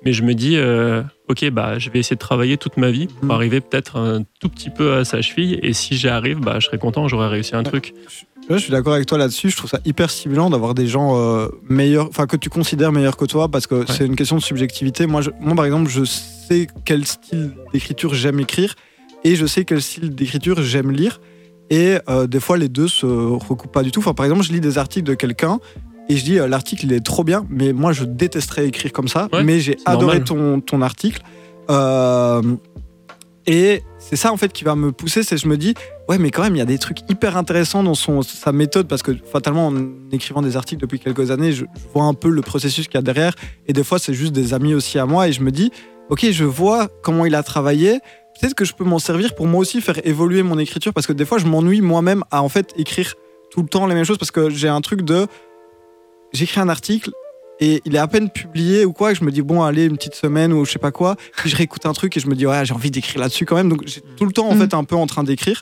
[0.05, 3.07] Mais je me dis, euh, ok, bah, je vais essayer de travailler toute ma vie
[3.07, 5.59] pour arriver peut-être un tout petit peu à sa cheville.
[5.61, 7.93] Et si j'y arrive, bah, je serai content, j'aurai réussi un truc.
[8.49, 9.49] Je suis d'accord avec toi là-dessus.
[9.51, 13.17] Je trouve ça hyper stimulant d'avoir des gens euh, meilleurs, enfin que tu considères meilleurs
[13.17, 15.05] que toi, parce que c'est une question de subjectivité.
[15.05, 18.73] Moi, je- moi, par exemple, je sais quel style d'écriture j'aime écrire
[19.23, 21.19] et je sais quel style d'écriture j'aime lire.
[21.69, 23.99] Et euh, des fois, les deux se recoupent pas du tout.
[23.99, 25.59] Enfin, par exemple, je lis des articles de quelqu'un
[26.09, 29.07] et je dis euh, l'article il est trop bien, mais moi, je détesterais écrire comme
[29.07, 29.29] ça.
[29.31, 31.21] Ouais, mais j'ai adoré ton, ton article.
[31.69, 32.41] Euh,
[33.45, 35.73] et c'est ça en fait qui va me pousser, c'est je me dis
[36.07, 38.87] ouais mais quand même il y a des trucs hyper intéressants dans son sa méthode
[38.87, 39.73] parce que fatalement en
[40.11, 42.97] écrivant des articles depuis quelques années, je, je vois un peu le processus qu'il y
[42.97, 43.33] a derrière
[43.67, 45.71] et des fois c'est juste des amis aussi à moi et je me dis
[46.09, 47.99] ok je vois comment il a travaillé,
[48.39, 51.13] peut-être que je peux m'en servir pour moi aussi faire évoluer mon écriture parce que
[51.13, 53.15] des fois je m'ennuie moi-même à en fait écrire
[53.49, 55.25] tout le temps les mêmes choses parce que j'ai un truc de
[56.33, 57.11] j'écris un article
[57.61, 59.97] et il est à peine publié ou quoi, et je me dis bon allez une
[59.97, 62.35] petite semaine ou je sais pas quoi, puis je réécoute un truc et je me
[62.35, 64.59] dis ouais j'ai envie d'écrire là-dessus quand même, donc j'ai tout le temps en Mm.
[64.59, 65.61] fait un peu en train d'écrire.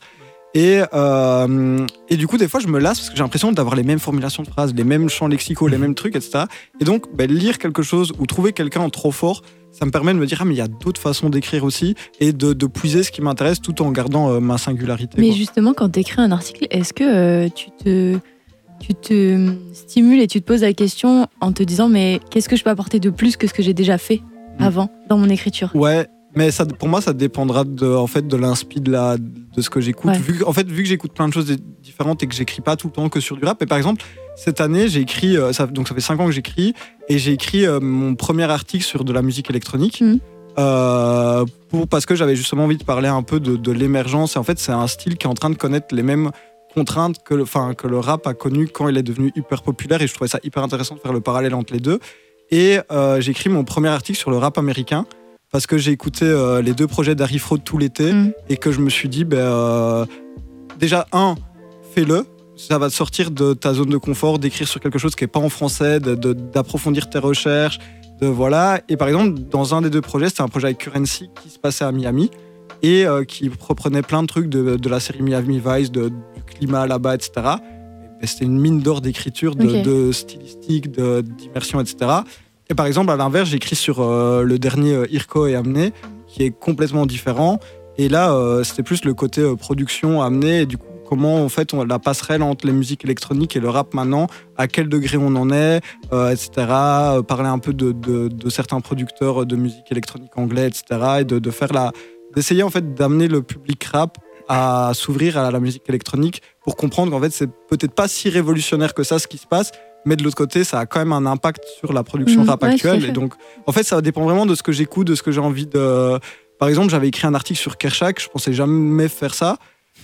[0.53, 3.75] Et, euh, et du coup, des fois, je me lasse parce que j'ai l'impression d'avoir
[3.75, 6.45] les mêmes formulations de phrases, les mêmes champs lexicaux, les mêmes trucs, etc.
[6.79, 10.13] Et donc, ben, lire quelque chose ou trouver quelqu'un en trop fort, ça me permet
[10.13, 12.65] de me dire, ah, mais il y a d'autres façons d'écrire aussi et de, de
[12.65, 15.17] puiser ce qui m'intéresse tout en gardant euh, ma singularité.
[15.19, 15.35] Mais quoi.
[15.37, 18.17] justement, quand tu écris un article, est-ce que euh, tu te
[18.79, 22.55] tu te stimules et tu te poses la question en te disant mais qu'est-ce que
[22.55, 24.21] je peux apporter de plus que ce que j'ai déjà fait
[24.59, 24.63] Mm.
[24.63, 25.69] avant dans mon écriture?
[25.75, 29.61] Ouais, mais ça, pour moi, ça dépendra de, en fait, de l'inspi de, la, de
[29.61, 30.09] ce que j'écoute.
[30.11, 30.17] Ouais.
[30.17, 32.61] Vu, que- en fait, vu que j'écoute plein de choses di- différentes et que j'écris
[32.61, 33.61] pas tout le temps que sur du rap.
[33.61, 34.03] Et par exemple,
[34.35, 36.73] cette année, j'ai écrit, euh, ça, donc ça fait 5 ans que j'écris,
[37.07, 40.03] et j'ai écrit euh, mon premier article sur de la musique électronique.
[40.59, 44.35] Euh, pour, parce que j'avais justement envie de parler un peu de, de l'émergence.
[44.35, 46.31] Et en fait, c'est un style qui est en train de connaître les mêmes
[46.81, 50.01] contraintes que le, enfin, que le rap a connu quand il est devenu hyper populaire.
[50.01, 51.99] Et je trouvais ça hyper intéressant de faire le parallèle entre les deux.
[52.51, 55.05] Et euh, j'ai écrit mon premier article sur le rap américain
[55.51, 58.31] parce que j'ai écouté euh, les deux projets d'Harry Fraud tout l'été Mm.
[58.49, 60.05] et que je me suis dit, ben, euh,
[60.79, 61.35] déjà, un,
[61.93, 62.25] fais-le.
[62.55, 65.27] Ça va te sortir de ta zone de confort, d'écrire sur quelque chose qui n'est
[65.35, 67.79] pas en français, d'approfondir tes recherches.
[68.21, 68.81] De, voilà.
[68.89, 71.59] Et par exemple, dans un des deux projets, c'était un projet avec Currency qui se
[71.59, 72.29] passait à Miami
[72.81, 76.11] et euh, qui reprenait plein de trucs de, de la série Miami Vice, de-
[76.47, 77.31] climat là-bas, etc.
[78.21, 81.97] Et C'était une mine d'or d'écriture, de, stylistique, de- d'immersion, etc.
[82.69, 85.93] Et par exemple, à l'inverse, j'écris sur euh, le dernier euh, Irko et Amené,
[86.27, 87.59] qui est complètement différent.
[87.97, 91.47] Et là, euh, c'était plus le côté euh, production amené, et du coup, comment en
[91.49, 94.27] fait on, la passerelle entre les musiques électroniques et le rap maintenant,
[94.57, 95.79] à quel degré on en est,
[96.11, 96.49] euh, etc.
[97.27, 101.19] Parler un peu de, de- de certains producteurs de musique électronique anglais, etc.
[101.21, 101.91] Et de, de faire la,
[102.35, 104.17] d'essayer en fait d'amener le public rap
[104.49, 108.93] à s'ouvrir à la musique électronique pour comprendre qu'en fait c'est peut-être pas si révolutionnaire
[108.93, 109.71] que ça ce qui se passe,
[110.05, 112.63] mais de l'autre côté ça a quand même un impact sur la production Mhm, rap
[112.63, 113.05] ouais, actuelle.
[113.05, 113.33] Et donc
[113.65, 116.19] en fait ça dépend vraiment de ce que j'écoute, de ce que j'ai envie de.
[116.59, 119.57] Par exemple, j'avais écrit un article sur Kershak, je pensais jamais faire ça.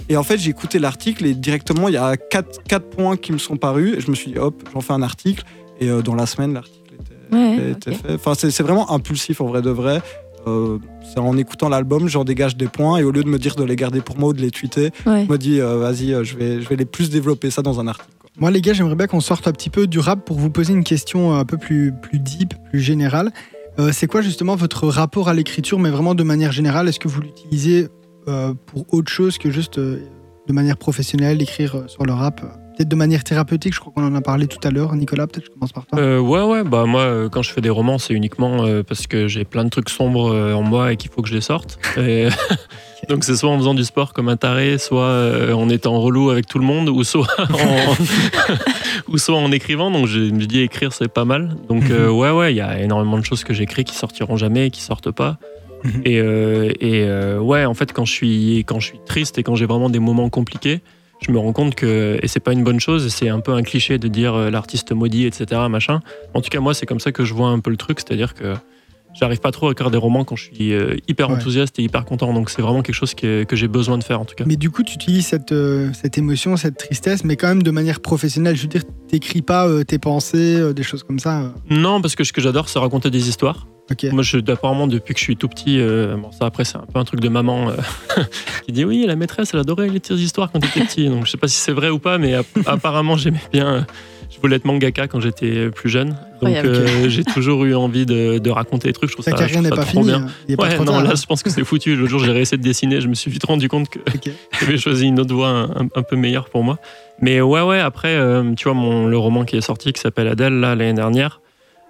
[0.08, 3.32] Et en fait, j'ai écouté l'article et directement, il y a quatre, quatre points qui
[3.32, 3.96] me sont parus.
[3.98, 5.44] Et je me suis dit, hop, j'en fais un article.
[5.80, 7.98] Et euh, dans la semaine, l'article était, Ouais, était ok.
[7.98, 8.14] fait.
[8.14, 10.02] Enfin, c'est vraiment impulsif en vrai de vrai.
[10.48, 12.98] Euh, c'est en écoutant l'album, j'en dégage des points.
[12.98, 14.92] Et au lieu de me dire de les garder pour moi ou de les tweeter,
[15.06, 15.26] Ouais.
[15.26, 17.80] je me dis, euh, vas-y, euh, je vais, je vais les plus développer ça dans
[17.80, 18.10] un article.
[18.20, 18.30] quoi.
[18.38, 20.74] Moi, les gars, j'aimerais bien qu'on sorte un petit peu du rap pour vous poser
[20.74, 23.32] une question un peu plus, plus deep, plus générale.
[23.80, 26.88] Euh, c'est quoi justement votre rapport à l'écriture, mais vraiment de manière générale?
[26.90, 27.88] Est-ce que vous l'utilisez
[28.28, 30.00] euh, pour autre chose que juste euh,
[30.48, 32.42] de manière professionnelle, écrire sur le rap?
[32.44, 34.96] euh, Peut-être de manière thérapeutique, je crois qu'on en a parlé tout à l'heure.
[34.96, 36.00] Nicolas, peut-être je commence par toi.
[36.00, 39.08] Euh, ouais, ouais, bah moi, euh, quand je fais des romans, c'est uniquement euh, parce
[39.08, 41.80] que j'ai plein de trucs sombres en moi et qu'il faut que je les sorte.
[41.98, 42.28] Et
[43.10, 46.48] donc c'est soit en faisant du sport comme un taré, soit en étant relou avec
[46.48, 47.96] tout le monde, ou soit en,
[49.08, 49.92] ou soit en écrivant.
[49.92, 51.56] Donc je me dis écrire c'est pas mal.
[51.70, 54.68] Donc euh, ouais, ouais, il y a énormément de choses que j'écris qui sortiront jamais
[54.68, 55.38] et qui sortent pas.
[55.84, 56.02] Mhm.
[56.06, 59.44] Et, euh, et euh, ouais, en fait, quand je suis quand je suis triste et
[59.44, 60.82] quand j'ai vraiment des moments compliqués,
[61.26, 63.08] je me rends compte que et c'est pas une bonne chose.
[63.14, 65.62] C'est un peu un cliché de dire euh, l'artiste maudit, etc.
[65.70, 66.02] Machin.
[66.34, 68.34] En tout cas, moi, c'est comme ça que je vois un peu le truc, c'est-à-dire
[68.34, 68.54] que
[69.14, 71.36] j'arrive pas trop à écrire des romans quand je suis euh, hyper Ouais.
[71.36, 72.34] enthousiaste et hyper content.
[72.34, 74.44] Donc c'est vraiment quelque chose que, que j'ai besoin de faire en tout cas.
[74.48, 77.72] Mais du coup, tu utilises cette, euh, cette émotion, cette tristesse, mais quand même de
[77.72, 78.56] manière professionnelle.
[78.56, 81.54] Je veux dire, t'écris pas tes pensées, des choses comme ça.
[81.70, 83.68] Non, parce que ce que j'adore, c'est raconter des histoires.
[84.12, 86.86] Moi, je, apparemment, depuis que je suis tout petit, euh, bon, ça après, c'est un
[86.92, 87.76] peu un truc de maman euh,
[88.66, 91.10] qui dit oui, la maîtresse, elle adorait les petites histoires quand t'étais petit.
[91.10, 93.68] Donc, je sais pas si c'est vrai ou pas, mais app- apparemment, j'aimais bien.
[93.68, 93.82] euh,
[94.32, 96.16] je voulais être mangaka quand j'étais plus jeune.
[96.42, 99.10] Donc, euh, j'ai toujours eu envie de, de raconter des trucs.
[99.10, 100.06] Je trouve Ta ça, je trouve ça pas trop finie.
[100.06, 100.24] bien.
[100.24, 100.28] hein.
[100.48, 101.04] Il pas Ouais, trop non, tard.
[101.04, 101.16] là, hein.
[101.16, 101.96] je pense que c'est foutu.
[101.96, 103.00] L'autre jour, j'ai réessayé de dessiner.
[103.00, 104.00] Je me suis vite rendu compte que
[104.60, 106.80] j'avais choisi une autre voie un, un- peu meilleure pour moi.
[107.22, 108.18] Mais ouais, ouais, après,
[108.58, 111.40] tu vois, mon, le roman qui est sorti, qui s'appelle Adèle, là, l'année dernière,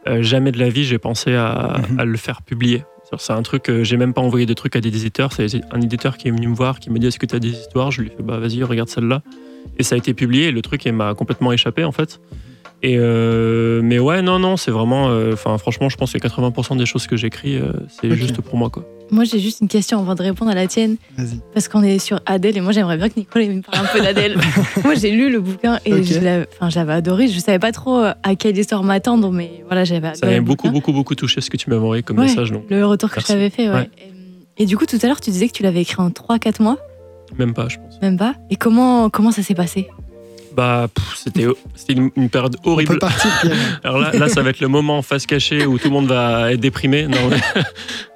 [0.08, 2.00] euh, jamais de la vie, j'ai pensé à, Mhm.
[2.00, 2.84] à le faire publier.
[3.18, 5.34] C'est un truc, euh, j'ai même pas envoyé des trucs à des éditeurs.
[5.34, 7.40] C'est un éditeur qui est venu me voir, qui m'a dit Est-ce que tu as
[7.40, 7.92] des histoires?
[7.92, 9.22] Je lui ai fait Bah, vas-y, regarde celle-là.
[9.78, 12.20] Et ça a été publié, et le truc, m'a complètement échappé, en fait.
[12.86, 15.08] Et euh, mais ouais, non, non, c'est vraiment.
[15.10, 18.58] euh, Enfin, franchement, je pense que 80% des choses que j'écris, euh, c'est juste pour
[18.58, 18.84] moi, quoi.
[19.10, 21.40] Moi, j'ai juste une question avant de répondre à la tienne, Vas-y.
[21.54, 24.02] parce qu'on est sur Adèle et moi, j'aimerais bien que Nicole me parle un peu
[24.02, 24.36] d'Adèle.
[24.84, 27.28] moi, j'ai lu le bouquin et je l'avais- j'avais adoré.
[27.30, 30.18] Je savais pas trop à quelle histoire m'attendre, mais voilà, j'avais adoré.
[30.18, 32.26] Ça m'a beaucoup, beaucoup, beaucoup touché ce que tu m'as envoyé comme Ouais.
[32.26, 32.52] message.
[32.52, 33.32] Donc, Le retour que Merci.
[33.32, 33.76] je t'avais fait, ouais.
[33.76, 33.90] Ouais.
[34.58, 36.62] Et, et du coup, tout à l'heure, tu disais que tu l'avais écrit en 3-4
[36.62, 36.78] mois,
[37.38, 38.02] même pas, je pense.
[38.02, 38.36] même pas.
[38.50, 39.88] Et comment, comment ça s'est passé?
[40.56, 41.44] Bah, c'était
[41.94, 42.94] une, une période On horrible.
[42.94, 43.56] peut partir, Pierre.
[43.84, 46.52] Alors là, là, ça va être le moment face cachée où tout le monde va
[46.54, 47.08] être déprimé.
[47.08, 47.38] Non, mais-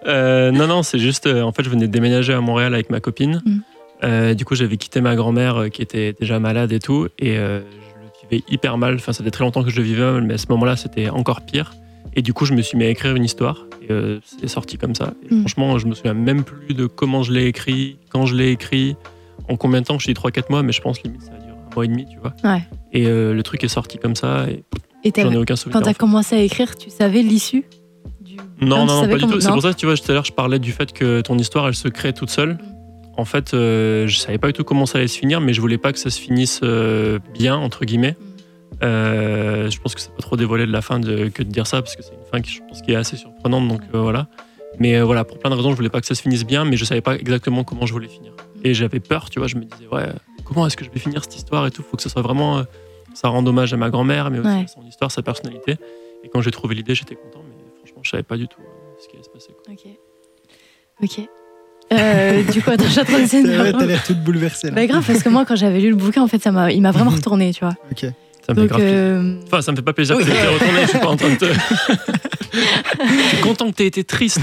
[0.08, 1.28] Euh, non, non, c'est juste.
[1.28, 3.42] euh, en fait, je venais de déménager à Montréal avec ma copine.
[3.46, 3.58] Mm.
[4.04, 7.08] Euh, du coup, j'avais quitté ma grand-mère qui était déjà malade et tout.
[7.20, 8.96] Et euh, je le vivais hyper mal.
[8.96, 11.10] Enfin, ça fait très longtemps que je le vivais mal, mais à ce moment-là, c'était
[11.10, 11.74] encore pire.
[12.16, 13.66] Et du coup, je me suis mis à écrire une histoire.
[13.82, 15.14] Et euh, c'est sorti comme ça.
[15.30, 15.40] Et Mm.
[15.42, 18.96] Franchement, je me souviens même plus de comment je l'ai écrit, quand je l'ai écrit,
[19.50, 20.00] en combien de temps.
[20.00, 21.47] Je dis 3-4 mois, mais je pense limite ça a duré un
[21.78, 22.34] mois et demi, tu vois.
[22.44, 22.64] Ouais.
[22.92, 24.46] Et euh, le truc est sorti comme ça.
[24.50, 24.64] Et
[25.04, 25.82] Et j'en ai aucun quand souvenir.
[25.84, 27.66] tu as commencé à écrire, tu savais l'issue
[28.22, 29.40] du Non, non, non, pas du tout.
[29.40, 31.38] C'est pour ça que tu vois, tout à l'heure, je parlais du fait que ton
[31.38, 32.58] histoire, elle se crée toute seule.
[33.16, 35.62] En fait, euh, je savais pas du tout comment ça allait se finir, mais je
[35.62, 38.16] voulais pas que ça se finisse euh, bien, entre guillemets.
[38.84, 41.66] Euh, je pense que c'est pas trop dévoilé de la fin de, que de dire
[41.66, 44.28] ça, parce que c'est une fin qui, je pense, qui est assez surprenante, donc voilà.
[44.80, 46.78] Mais voilà, pour plein de raisons, je voulais pas que ça se finisse bien, mais
[46.78, 48.34] je savais pas exactement comment je voulais finir.
[48.64, 50.06] Et j'avais peur, tu vois, je me disais, ouais,
[50.48, 52.60] comment est-ce que je vais finir cette histoire et tout Faut que ce soit vraiment.
[52.60, 52.64] euh,
[53.14, 54.64] ça rende hommage à ma grand-mère, mais aussi Ouais.
[54.64, 55.78] à son histoire, sa personnalité.
[56.24, 58.94] Et quand j'ai trouvé l'idée, j'étais content, mais franchement, je savais pas du tout euh,
[59.02, 59.50] ce qui allait se passer.
[59.64, 59.74] quoi.
[59.74, 61.20] Ok.
[61.20, 61.28] Ok.
[61.94, 64.68] Euh, du coup, attends, je suis en train d'essayer de T'as l'air toute bouleversée.
[64.68, 64.74] Là.
[64.76, 66.82] Bah grave, parce que moi, quand j'avais lu le bouquin, en fait, ça m'a, il
[66.82, 67.76] m'a vraiment retourné, tu vois.
[67.92, 68.02] Ok.
[68.02, 68.98] Ça me fait Donc, grave plaisir.
[68.98, 71.30] euh, Enfin, ça me fait pas plaisir que tu retourné, je suis pas en train
[71.30, 71.46] de te.
[72.54, 74.40] je suis content que tu aies été triste.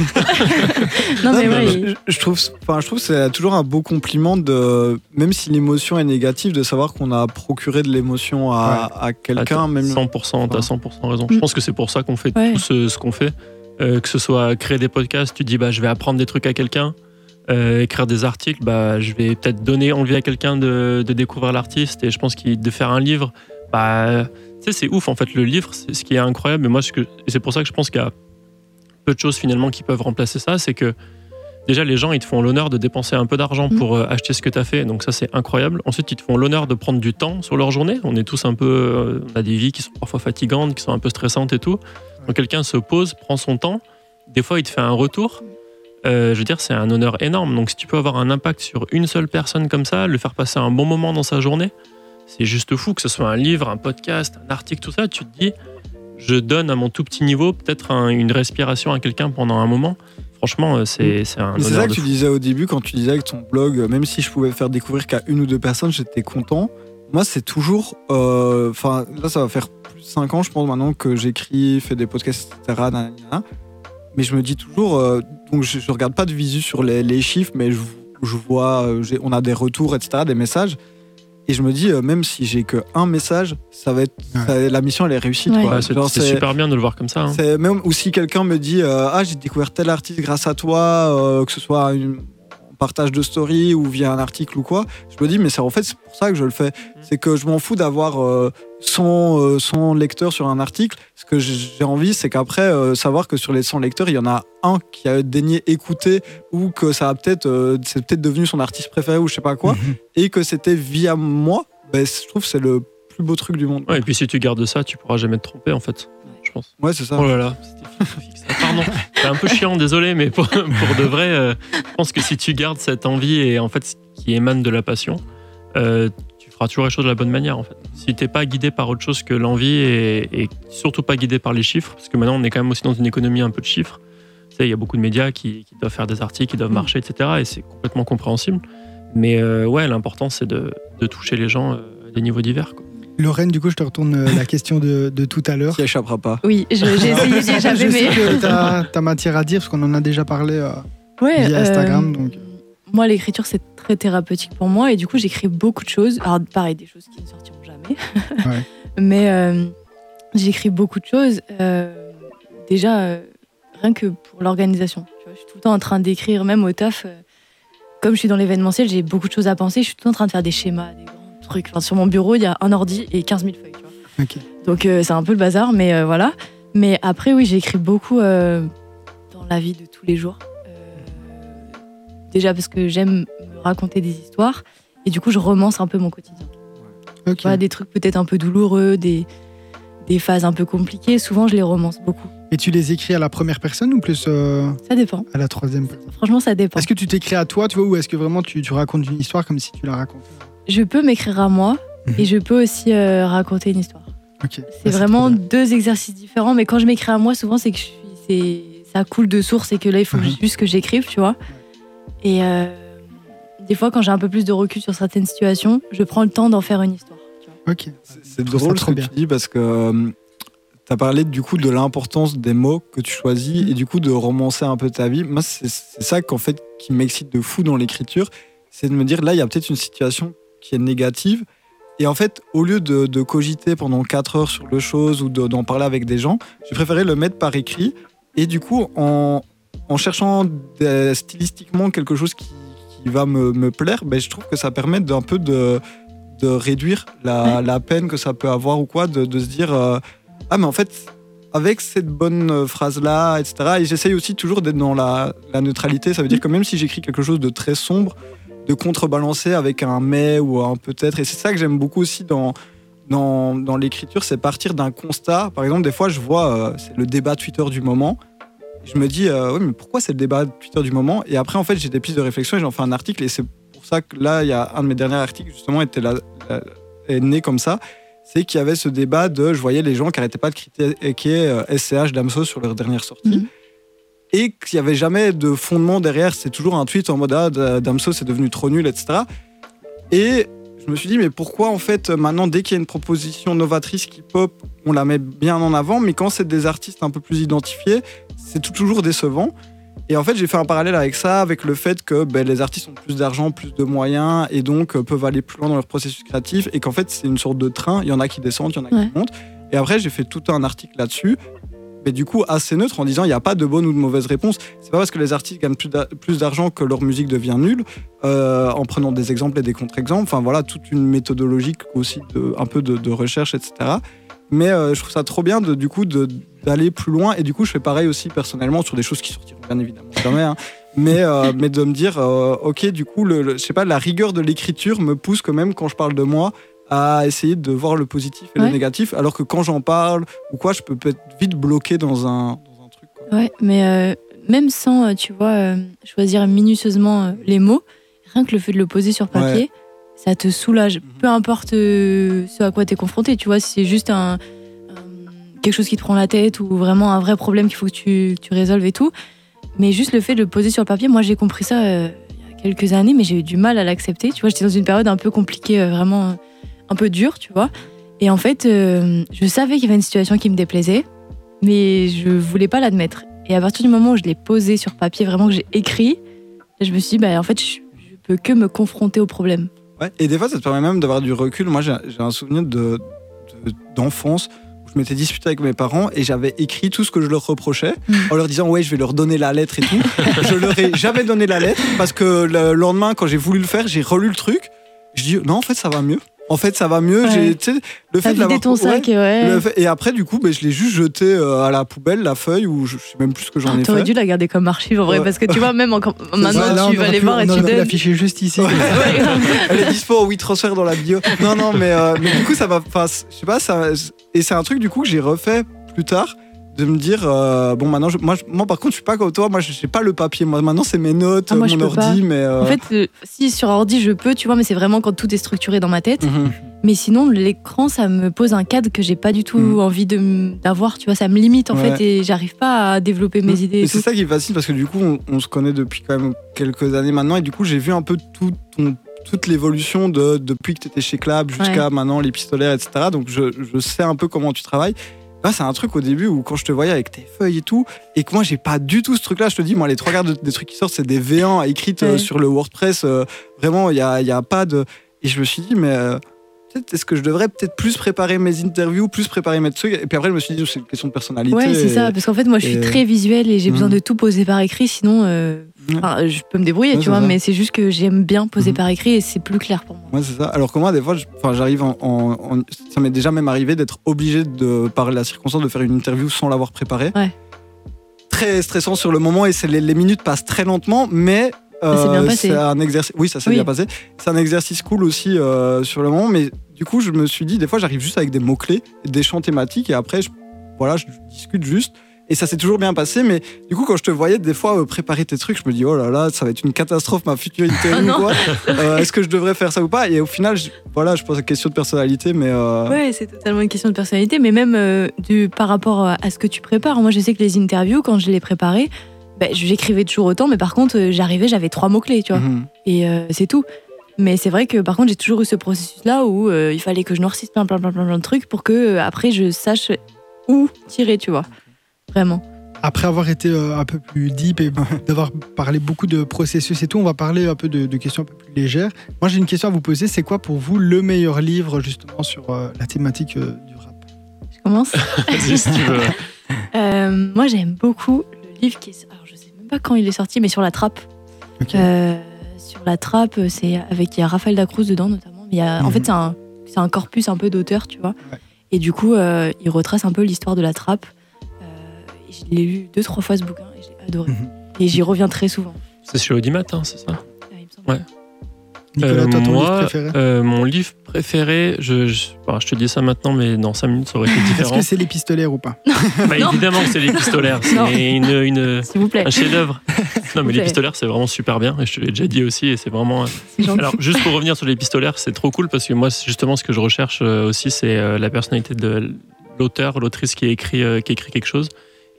[1.24, 4.36] non, mais ouais, je, je trouve, enfin, je trouve que c'est toujours un beau compliment
[4.36, 9.12] de, même si l'émotion est négative, de savoir qu'on a procuré de l'émotion à, à
[9.12, 9.84] quelqu'un, Attends, même.
[9.86, 11.26] 100%, t'as 100% raison.
[11.30, 11.40] Je Mm.
[11.40, 12.52] pense que c'est pour ça qu'on fait Ouais.
[12.52, 13.32] tout ce, ce qu'on fait.
[13.80, 16.46] Euh, que ce soit créer des podcasts, tu dis bah je vais apprendre des trucs
[16.46, 16.94] à quelqu'un.
[17.50, 21.52] Euh, écrire des articles, bah je vais peut-être donner envie à quelqu'un de, de découvrir
[21.52, 22.02] l'artiste.
[22.04, 23.32] Et je pense qu'il de faire un livre,
[23.72, 24.28] bah
[24.64, 26.66] sais c'est ouf en fait le livre, c'est ce qui est incroyable.
[26.66, 28.12] Et moi c'est pour ça que je pense qu'il y a
[29.04, 30.94] peu de choses finalement qui peuvent remplacer ça, c'est que
[31.68, 33.76] déjà les gens ils te font l'honneur de dépenser un peu d'argent Mm.
[33.76, 35.80] pour euh, acheter ce que tu as fait, donc ça c'est incroyable.
[35.84, 38.00] Ensuite ils te font l'honneur de prendre du temps sur leur journée.
[38.04, 40.82] On est tous un peu, euh, on a des vies qui sont parfois fatigantes, qui
[40.82, 41.78] sont un peu stressantes et tout.
[42.26, 43.80] Quand quelqu'un se pose, prend son temps,
[44.28, 45.42] des fois il te fait un retour.
[46.06, 47.54] Euh, je veux dire, c'est un honneur énorme.
[47.54, 50.34] Donc, si tu peux avoir un impact sur une seule personne comme ça, le faire
[50.34, 51.72] passer un bon moment dans sa journée,
[52.26, 52.94] c'est juste fou.
[52.94, 55.52] Que ce soit un livre, un podcast, un article, tout ça, tu te dis,
[56.18, 59.66] je donne à mon tout petit niveau peut-être un- une respiration à quelqu'un pendant un
[59.66, 59.96] moment.
[60.38, 62.06] Franchement, euh, c'est c'est un C'est ça que tu fou.
[62.06, 64.68] disais au début quand tu disais que ton blog, euh, même si je pouvais faire
[64.68, 66.70] découvrir qu'à une ou deux personnes, j'étais content.
[67.12, 67.94] Moi, c'est toujours.
[68.10, 71.80] euh, Enfin, là, ça va faire plus de 5 ans, je pense, maintenant que j'écris,
[71.80, 72.82] fais des podcasts, etc.
[74.16, 74.98] Mais je me dis toujours.
[74.98, 75.20] euh,
[75.52, 77.78] donc, je, je regarde pas de visu sur les, les chiffres, mais je,
[78.22, 78.86] je vois.
[79.22, 80.76] on a des retours, etc., des messages.
[81.46, 84.14] Et je me dis, euh, même si j'ai que un message, ça va être.
[84.34, 84.40] Ouais.
[84.46, 85.50] ça- la mission, elle est réussie.
[85.50, 85.66] Ouais.
[85.66, 87.20] Ouais, c'est Genre, c'est c'est- super bien de le voir comme ça.
[87.24, 87.32] hein.
[87.36, 90.54] c'est même ou si quelqu'un me dit euh, ah j'ai découvert tel artiste grâce à
[90.54, 92.16] toi, euh, que ce soit une un
[92.74, 95.70] partage de story ou via un article ou quoi, je me dis mais c'est en
[95.70, 96.70] fait c'est pour ça que je le fais.
[97.02, 98.50] C'est que je m'en fous d'avoir euh,
[98.80, 100.98] 100, euh, 100 lecteurs sur un article.
[101.14, 104.18] Ce que j'ai envie c'est qu'après euh, savoir que sur les 100 lecteurs il y
[104.18, 106.20] en a un qui a daigné écouter
[106.52, 109.40] ou que ça a peut-être euh, c'est peut-être devenu son artiste préféré ou je sais
[109.40, 109.94] pas quoi Mhm.
[110.16, 111.64] et que c'était via moi.
[111.92, 113.84] Ben, je trouve que c'est le plus beau truc du monde.
[113.88, 116.10] Ouais, et puis si tu gardes ça, tu pourras jamais te tromper en fait.
[116.54, 116.74] Pense.
[116.80, 117.18] Ouais c'est ça.
[117.20, 118.54] Oh là là, c'était philosophique, ça.
[118.60, 118.82] Pardon,
[119.14, 120.62] c'est un peu chiant, désolé, mais pour, pour
[120.98, 123.94] de vrai, euh, je pense que si tu gardes cette envie et en fait ce
[124.22, 125.16] qui émane de la passion,
[125.76, 127.76] euh, tu feras toujours les choses de la bonne manière en fait.
[127.94, 131.52] Si t'es pas guidé par autre chose que l'envie et, et surtout pas guidé par
[131.52, 133.60] les chiffres, parce que maintenant on est quand même aussi dans une économie un peu
[133.60, 134.00] de chiffres.
[134.50, 136.56] Tu sais, il y a beaucoup de médias qui, qui doivent faire des articles, qui
[136.56, 136.74] doivent Mm.
[136.74, 137.30] marcher, etc.
[137.40, 138.60] Et c'est complètement compréhensible.
[139.16, 141.76] Mais euh, ouais, l'important, c'est de, de toucher les gens euh,
[142.08, 142.74] à des niveaux divers.
[142.76, 142.84] quoi.
[143.18, 145.76] Lorraine, du coup, je te retourne euh, la question de, de tout à l'heure.
[145.76, 146.40] Qui échappera pas.
[146.44, 148.08] Oui, j'ai essayé d'y je sais mais.
[148.14, 150.54] que t'as as matière à dire parce qu'on en a déjà parlé.
[150.54, 150.70] euh,
[151.20, 152.32] Ouais, via Instagram, euh, donc.
[152.92, 154.92] Moi, l'écriture, c'est très thérapeutique pour moi.
[154.92, 156.18] Et du coup, j'écris beaucoup de choses.
[156.24, 157.96] Alors, pareil, des choses qui ne sortiront jamais.
[158.46, 158.62] Ouais.
[158.98, 159.66] Mais euh,
[160.34, 161.40] j'écris beaucoup de choses.
[161.60, 162.10] euh,
[162.68, 163.20] déjà, euh,
[163.80, 165.04] rien que pour l'organisation.
[165.24, 167.04] Tu Je suis tout le temps en train d'écrire, même au taf.
[167.06, 167.14] euh,
[168.02, 169.82] comme je suis dans l'événementiel, j'ai beaucoup de choses à penser.
[169.82, 171.68] Je suis tout le temps en train de faire des schémas, des grands trucs.
[171.70, 173.72] Enfin, sur mon bureau, il y a un ordi et 15 000 feuilles.
[173.72, 174.24] Tu vois.
[174.24, 174.36] Ok.
[174.66, 176.32] Donc, euh, c'est un peu le bazar, mais euh, voilà.
[176.74, 178.66] Mais après, oui, j'écris beaucoup euh,
[179.32, 180.38] dans la vie de tous les jours.
[182.32, 183.24] Déjà parce que j'aime
[183.54, 184.64] me raconter des histoires.
[185.06, 186.46] Et du coup, je romance un peu mon quotidien.
[187.26, 187.36] Ok.
[187.36, 189.26] Tu vois, des trucs peut-être un peu douloureux, des,
[190.08, 191.18] des phases un peu compliquées.
[191.18, 192.26] Souvent, je les romance beaucoup.
[192.50, 195.24] Et tu les écris à la première personne ou plus euh, Ça dépend.
[195.32, 196.10] à la troisième personne?
[196.12, 196.78] Franchement, ça dépend.
[196.78, 199.06] Est-ce que tu t'écris à toi, tu vois, ou est-ce que vraiment tu, tu racontes
[199.06, 200.24] une histoire comme si tu la racontais?
[200.68, 202.14] Je peux m'écrire à moi Mhm.
[202.18, 204.02] et je peux aussi euh, raconter une histoire.
[204.42, 204.60] Ok.
[204.60, 206.54] C'est Ah, vraiment deux exercices différents.
[206.54, 207.94] Mais quand je m'écris à moi, souvent, c'est que je suis,
[208.28, 208.62] c'est,
[208.92, 210.34] ça coule de source et que là, il faut Mhm.
[210.40, 211.34] juste que j'écrive, tu vois.
[212.22, 212.66] Et euh,
[213.68, 216.28] des fois, quand j'ai un peu plus de recul sur certaines situations, je prends le
[216.30, 217.18] temps d'en faire une histoire.
[217.42, 217.72] tu vois.
[217.72, 217.88] Ok.
[218.22, 219.06] C'est- drôle ce que bien.
[219.08, 220.12] tu dis parce que
[220.86, 223.68] tu as parlé du coup de l'importance des mots que tu choisis Mm.
[223.68, 225.24] et du coup de romancer un peu ta vie.
[225.24, 228.28] Moi, c'est c'est ça qu'en fait qui m'excite de fou dans l'écriture,
[228.70, 230.34] c'est de me dire là, il y a peut-être une situation
[230.64, 231.44] qui est négative.
[232.00, 235.28] Et en fait, au lieu de, de cogiter pendant 4 heures sur le chose ou
[235.28, 236.38] de- d'en parler avec des gens,
[236.68, 237.94] j'ai préféré le mettre par écrit.
[238.36, 239.42] Et du coup, en,
[239.88, 240.44] en cherchant
[240.80, 244.70] des- stylistiquement quelque chose qui, qui va me, me plaire, ben, je trouve que ça
[244.72, 245.78] permet d'un peu de,
[246.40, 249.72] de réduire la, la peine que ça peut avoir ou quoi, de, de se dire
[249.72, 249.98] euh,
[250.50, 250.90] Ah, mais en fait,
[251.52, 253.54] avec cette bonne euh, phrase-là, etc.
[253.78, 256.12] Et j'essaye aussi toujours d'être dans la, la neutralité.
[256.12, 258.16] Ça veut dire que même si j'écris quelque chose de très sombre,
[258.66, 261.18] de contrebalancer avec un mais ou un peut-être.
[261.20, 262.54] Et c'est ça que j'aime beaucoup aussi dans,
[263.08, 265.50] dans, l'écriture, c'est partir d'un constat.
[265.54, 268.18] Par exemple, des fois, je vois, euh, c'est le débat Twitter du moment.
[268.84, 271.58] Je me dis, euh, oui, mais pourquoi c'est le débat Twitter du moment Et après,
[271.58, 273.22] en fait, j'ai des pistes de réflexion et j'en fais un article.
[273.24, 275.80] Et c'est pour ça que là, il y a un de mes derniers articles, justement,
[275.82, 276.14] était là,
[277.08, 277.78] est né comme ça.
[278.24, 280.54] C'est qu'il y avait ce débat de, je voyais les gens qui n'arrêtaient pas de
[280.54, 283.38] critiquer euh, SCH, Damso sur leur dernière sortie.
[283.38, 283.46] Mhm.
[284.36, 286.34] Et qu'il n'y avait jamais de fondement derrière.
[286.34, 289.20] C'est toujours un tweet en mode, ah, Damso, c'est devenu trop nul, etc.
[290.10, 290.46] Et
[290.84, 293.54] je me suis dit, mais pourquoi en fait maintenant, dès qu'il y a une proposition
[293.54, 297.10] novatrice qui pop, on la met bien en avant, mais quand c'est des artistes un
[297.10, 298.02] peu plus identifiés,
[298.36, 299.50] c'est toujours décevant.
[300.08, 302.60] Et en fait, j'ai fait un parallèle avec ça, avec le fait que ben, les
[302.60, 305.76] artistes ont plus d'argent, plus de moyens, et donc euh, peuvent aller plus loin dans
[305.76, 308.02] leur processus créatif, et qu'en fait, c'est une sorte de train.
[308.02, 309.06] Il y en a qui descendent, il y en a Ouais.
[309.06, 309.32] qui montent.
[309.72, 311.38] Et après, j'ai fait tout un article là-dessus,
[312.04, 313.98] mais du coup assez neutre en disant il n'y a pas de bonne ou de
[313.98, 314.56] mauvaise réponse.
[314.80, 317.56] C'est pas parce que les artistes gagnent plus d'a- plus d'argent que leur musique devient
[317.58, 317.84] nulle,
[318.24, 320.22] euh, en prenant des exemples et des contre-exemples.
[320.24, 323.72] Enfin voilà, toute une méthodologie aussi, de, un peu de, de recherche, etc.
[324.50, 327.34] Mais euh, je trouve ça trop bien de, du coup d'aller plus loin.
[327.34, 330.10] Et du coup, je fais pareil aussi personnellement sur des choses qui sortiront bien évidemment
[330.22, 330.42] jamais.
[330.42, 330.54] hein.
[330.96, 333.98] mais, euh, mais de me dire, ok, du coup, le, le- je sais pas, la
[333.98, 336.52] rigueur de l'écriture me pousse quand même quand je parle de moi
[336.90, 338.66] à essayer de voir le positif et Ouais.
[338.66, 342.26] le négatif, alors que quand j'en parle ou quoi, je peux être vite bloqué dans
[342.26, 343.08] un, dans un truc.
[343.16, 343.38] quoi.
[343.38, 344.14] Ouais, mais euh,
[344.48, 347.82] même sans, euh, tu vois, euh, choisir minutieusement euh, les mots,
[348.34, 349.70] rien que le fait de le poser sur papier,
[350.16, 350.96] ça te soulage.
[350.96, 351.02] Mhm.
[351.20, 355.60] Peu importe ce à quoi tu es confronté, tu vois, si c'est juste un, un-
[355.62, 357.90] quelque chose qui te prend la tête ou vraiment un vrai problème qu'il faut que
[357.92, 359.10] tu, que tu résolves et tout.
[359.78, 362.52] Mais juste le fait de le poser sur papier, moi j'ai compris ça il y
[362.52, 364.30] a quelques années, mais j'ai eu du mal à l'accepter.
[364.30, 366.36] Tu vois, j'étais dans une période un peu compliquée, vraiment
[366.88, 367.70] un peu dure, tu vois.
[368.20, 371.04] Et en fait, euh, je savais qu'il y avait une situation qui me déplaisait,
[371.62, 373.24] mais je voulais pas l'admettre.
[373.46, 376.18] Et à partir du moment où je l'ai posé sur papier, vraiment que j'ai écrit,
[376.80, 377.66] je me suis dit, bah, en fait, je,
[377.98, 379.68] je peux que me confronter au problème.
[380.00, 380.10] Ouais.
[380.18, 381.66] Et des fois, ça te permet même d'avoir du recul.
[381.68, 382.98] Moi, j'ai un souvenir de-
[383.64, 384.48] de- d'enfance
[384.84, 387.46] où je m'étais disputé avec mes parents et j'avais écrit tout ce que je leur
[387.46, 388.14] reprochais Mm.
[388.30, 389.96] en leur disant, ouais, je vais leur donner la lettre et tout.
[390.50, 393.66] je leur ai jamais donné la lettre parce que le lendemain, quand j'ai voulu le
[393.66, 394.70] faire, j'ai relu le truc.
[395.14, 396.18] Je dis, non, en fait, ça va mieux.
[396.50, 397.24] En fait, ça va mieux.
[397.24, 397.30] Ouais.
[397.30, 397.56] J'ai,
[398.12, 399.60] le fait de ton sac, et ouais.
[399.62, 402.34] fait- et après, du coup, ben, je l'ai juste jeté euh, à la poubelle, la
[402.34, 404.04] feuille, ou je, je sais même plus ce que j'en ai Ah, T'aurais fait.
[404.04, 405.90] dû la garder comme archive en vrai, parce que tu vois, même
[406.36, 407.76] maintenant, là, tu vas les voir et tu donnes.
[407.78, 408.60] l'afficher juste ici.
[409.70, 411.20] Elle est dispo en WeTransfer dans la bio.
[411.40, 412.82] Non, non, mais, euh, mais du coup, ça va.
[412.86, 413.88] enfin, Je sais pas, ça,
[414.34, 415.62] et c'est un truc du coup que j'ai refait
[415.94, 416.36] plus tard,
[416.76, 419.30] de me dire euh, bon maintenant je- moi, moi par contre je suis pas comme
[419.30, 421.96] toi moi j'ai pas le papier moi maintenant c'est mes notes Ah, moi, mon ordi
[421.96, 422.14] pas.
[422.14, 425.00] mais euh, En fait, euh, si sur ordi je peux, tu vois, mais c'est vraiment
[425.00, 426.24] quand tout est structuré dans ma tête.
[426.24, 426.50] mhm.
[426.86, 429.78] Mais sinon, l'écran, ça me pose un cadre que j'ai pas du tout Mhm.
[429.80, 431.96] envie de d'avoir, tu vois, ça me limite en Ouais.
[431.96, 433.78] fait et j'arrive pas à développer mes idées.
[433.78, 435.72] Et Et c'est ça qui est facile parce que du coup, on, on se connaît
[435.72, 438.96] depuis quand même quelques années maintenant et du coup, j'ai vu un peu tout ton-
[439.24, 443.06] toute l'évolution de, depuis que tu étais chez Clap jusqu'à maintenant les pistolaires, etc.
[443.10, 444.94] Donc, je, je sais un peu comment tu travailles.
[445.44, 447.62] Là, c'est un truc au début où quand je te voyais avec tes feuilles et
[447.62, 447.84] tout,
[448.16, 449.50] et que moi, j'ai pas du tout ce truc-là.
[449.50, 451.62] Je te dis, moi, les trois quarts de- des trucs qui sortent, c'est des V1
[451.68, 452.18] écrites euh, Ouais.
[452.18, 453.04] sur le WordPress.
[453.04, 453.24] euh,
[453.58, 454.84] vraiment, il y a, y a pas de.
[455.22, 455.88] Et je me suis dit, mais.
[455.94, 456.18] euh,
[456.92, 460.16] Est-ce que je devrais peut-être plus préparer mes interviews, plus préparer mes trucs Et puis
[460.16, 461.54] après, je me suis dit, c'est une question de personnalité.
[461.54, 463.86] Ouais, c'est ça, parce qu'en fait, moi je suis et- très visuelle et j'ai besoin
[463.86, 463.94] Mhm.
[463.94, 465.62] de tout poser par écrit, sinon euh.
[465.96, 467.26] Enfin, je peux me débrouiller, Ouais, tu vois, ça.
[467.26, 468.76] mais c'est juste que j'aime bien poser Mhm.
[468.76, 470.06] par écrit et c'est plus clair pour moi.
[470.12, 470.46] Ouais, c'est ça.
[470.48, 471.16] Alors que moi, des fois,
[471.52, 472.60] j'arrive en, en- en-
[472.92, 476.28] Ça m'est déjà même arrivé d'être obligé, de, par la circonstance, de faire une interview
[476.30, 477.12] sans l'avoir préparée.
[477.14, 477.30] Ouais.
[478.30, 481.50] Très stressant sur le moment et les, les minutes passent très lentement, mais.
[481.82, 482.48] Euh, passé.
[482.48, 483.12] c'est un exercice.
[483.18, 483.56] Oui, ça s'est Oui.
[483.56, 483.84] bien passé.
[484.16, 487.44] C'est un exercice cool aussi euh, sur le moment, mais du coup, je me suis
[487.44, 490.30] dit, des fois, j'arrive juste avec des mots-clés, des champs thématiques, et après, je,
[490.78, 491.94] voilà, je discute juste.
[492.30, 494.80] Et ça s'est toujours bien passé, mais du coup, quand je te voyais des fois
[494.80, 497.26] euh, préparer tes trucs, je me dis, oh là là, ça va être une catastrophe,
[497.26, 498.12] ma future interview.
[498.14, 498.32] Ah quoi.
[498.68, 500.08] Euh, Est-ce que je devrais faire ça ou pas?
[500.08, 502.48] Et au final, je, voilà, je pense c'est question de personnalité, mais.
[502.48, 506.30] euh, Ouais, c'est totalement une question de personnalité, mais même euh, du, par rapport à
[506.30, 507.00] ce que tu prépares.
[507.00, 508.88] Moi, je sais que les interviews, quand je les préparais,
[509.38, 512.66] ben, j'écrivais toujours autant, mais par contre, j'arrivais, j'avais trois mots-clés, tu vois, mhm.
[512.86, 513.64] et c'est tout.
[514.16, 517.14] Mais c'est vrai que par contre, j'ai toujours eu ce processus-là où il fallait que
[517.14, 519.90] je noircisse plein, plein, plein, plein, plein de trucs pour que après je sache
[520.48, 521.44] où tirer, tu vois.
[522.14, 522.42] Vraiment.
[522.82, 524.70] Après avoir été euh, un peu plus deep et
[525.06, 528.22] d'avoir parlé beaucoup de processus et tout, on va parler un peu de, de questions
[528.22, 528.90] un peu plus légères.
[529.22, 530.06] Moi, j'ai une question à vous poser.
[530.06, 533.94] C'est quoi pour vous le meilleur livre justement sur euh, la thématique euh, du rap?
[534.54, 534.92] Je commence.
[535.28, 535.98] Vas-y, si tu veux.
[536.74, 539.06] Euh, moi, j'aime beaucoup le livre qui est.
[539.10, 541.00] Alors, je sais même pas quand il est sorti, mais sur la trappe.
[541.62, 541.74] Ok.
[541.74, 542.20] Euh,
[542.58, 545.44] sur la trappe, c'est avec il y a Raphaël Dacruz dedans notamment.
[545.50, 545.92] Mais il y a, en Mhm.
[545.92, 546.04] fait,
[546.66, 548.14] c'est un, corpus un peu d'auteur, tu vois.
[548.30, 548.38] Ouais.
[548.72, 551.06] Et du coup, euh, il retrace un peu l'histoire de la trappe.
[552.42, 554.30] Euh, je l'ai lu deux, trois fois ce bouquin et je l'ai adoré.
[554.32, 554.48] Mhm.
[554.80, 555.74] Et j'y reviens très souvent.
[556.02, 557.06] C'est chez Audimat, hein, c'est ça?
[557.12, 557.14] Euh,
[557.58, 557.90] il me semble.
[557.90, 558.00] Ouais.
[558.96, 560.10] Nicolas, Euh, toi, ton moi, livre préféré?
[560.14, 563.88] euh, Mon livre préféré, je, je, bon, je te dis ça maintenant, mais dans 5
[563.88, 564.76] minutes, ça aurait été Est-ce différent.
[564.76, 565.78] que c'est l'épistolaire ou pas?
[566.28, 566.50] Bah, Non.
[566.52, 567.58] évidemment que c'est l'épistolaire.
[567.74, 567.86] Non.
[567.88, 569.24] C'est une, une- S'il vous plaît.
[569.26, 569.80] un chef-d'œuvre.
[570.36, 570.52] Non, mais Ouais.
[570.54, 571.76] l'épistolaire, c'est vraiment super bien.
[571.80, 572.66] Et je te l'ai déjà dit aussi.
[572.68, 573.24] Et c'est vraiment.
[573.58, 573.78] Gentil.
[573.80, 576.72] Alors, juste pour revenir sur l'épistolaire, c'est trop cool parce que moi, justement, ce que
[576.72, 579.12] je recherche euh, aussi, c'est euh, la personnalité de
[579.60, 581.68] l'auteur, l'autrice qui écrit, euh, qui écrit quelque chose.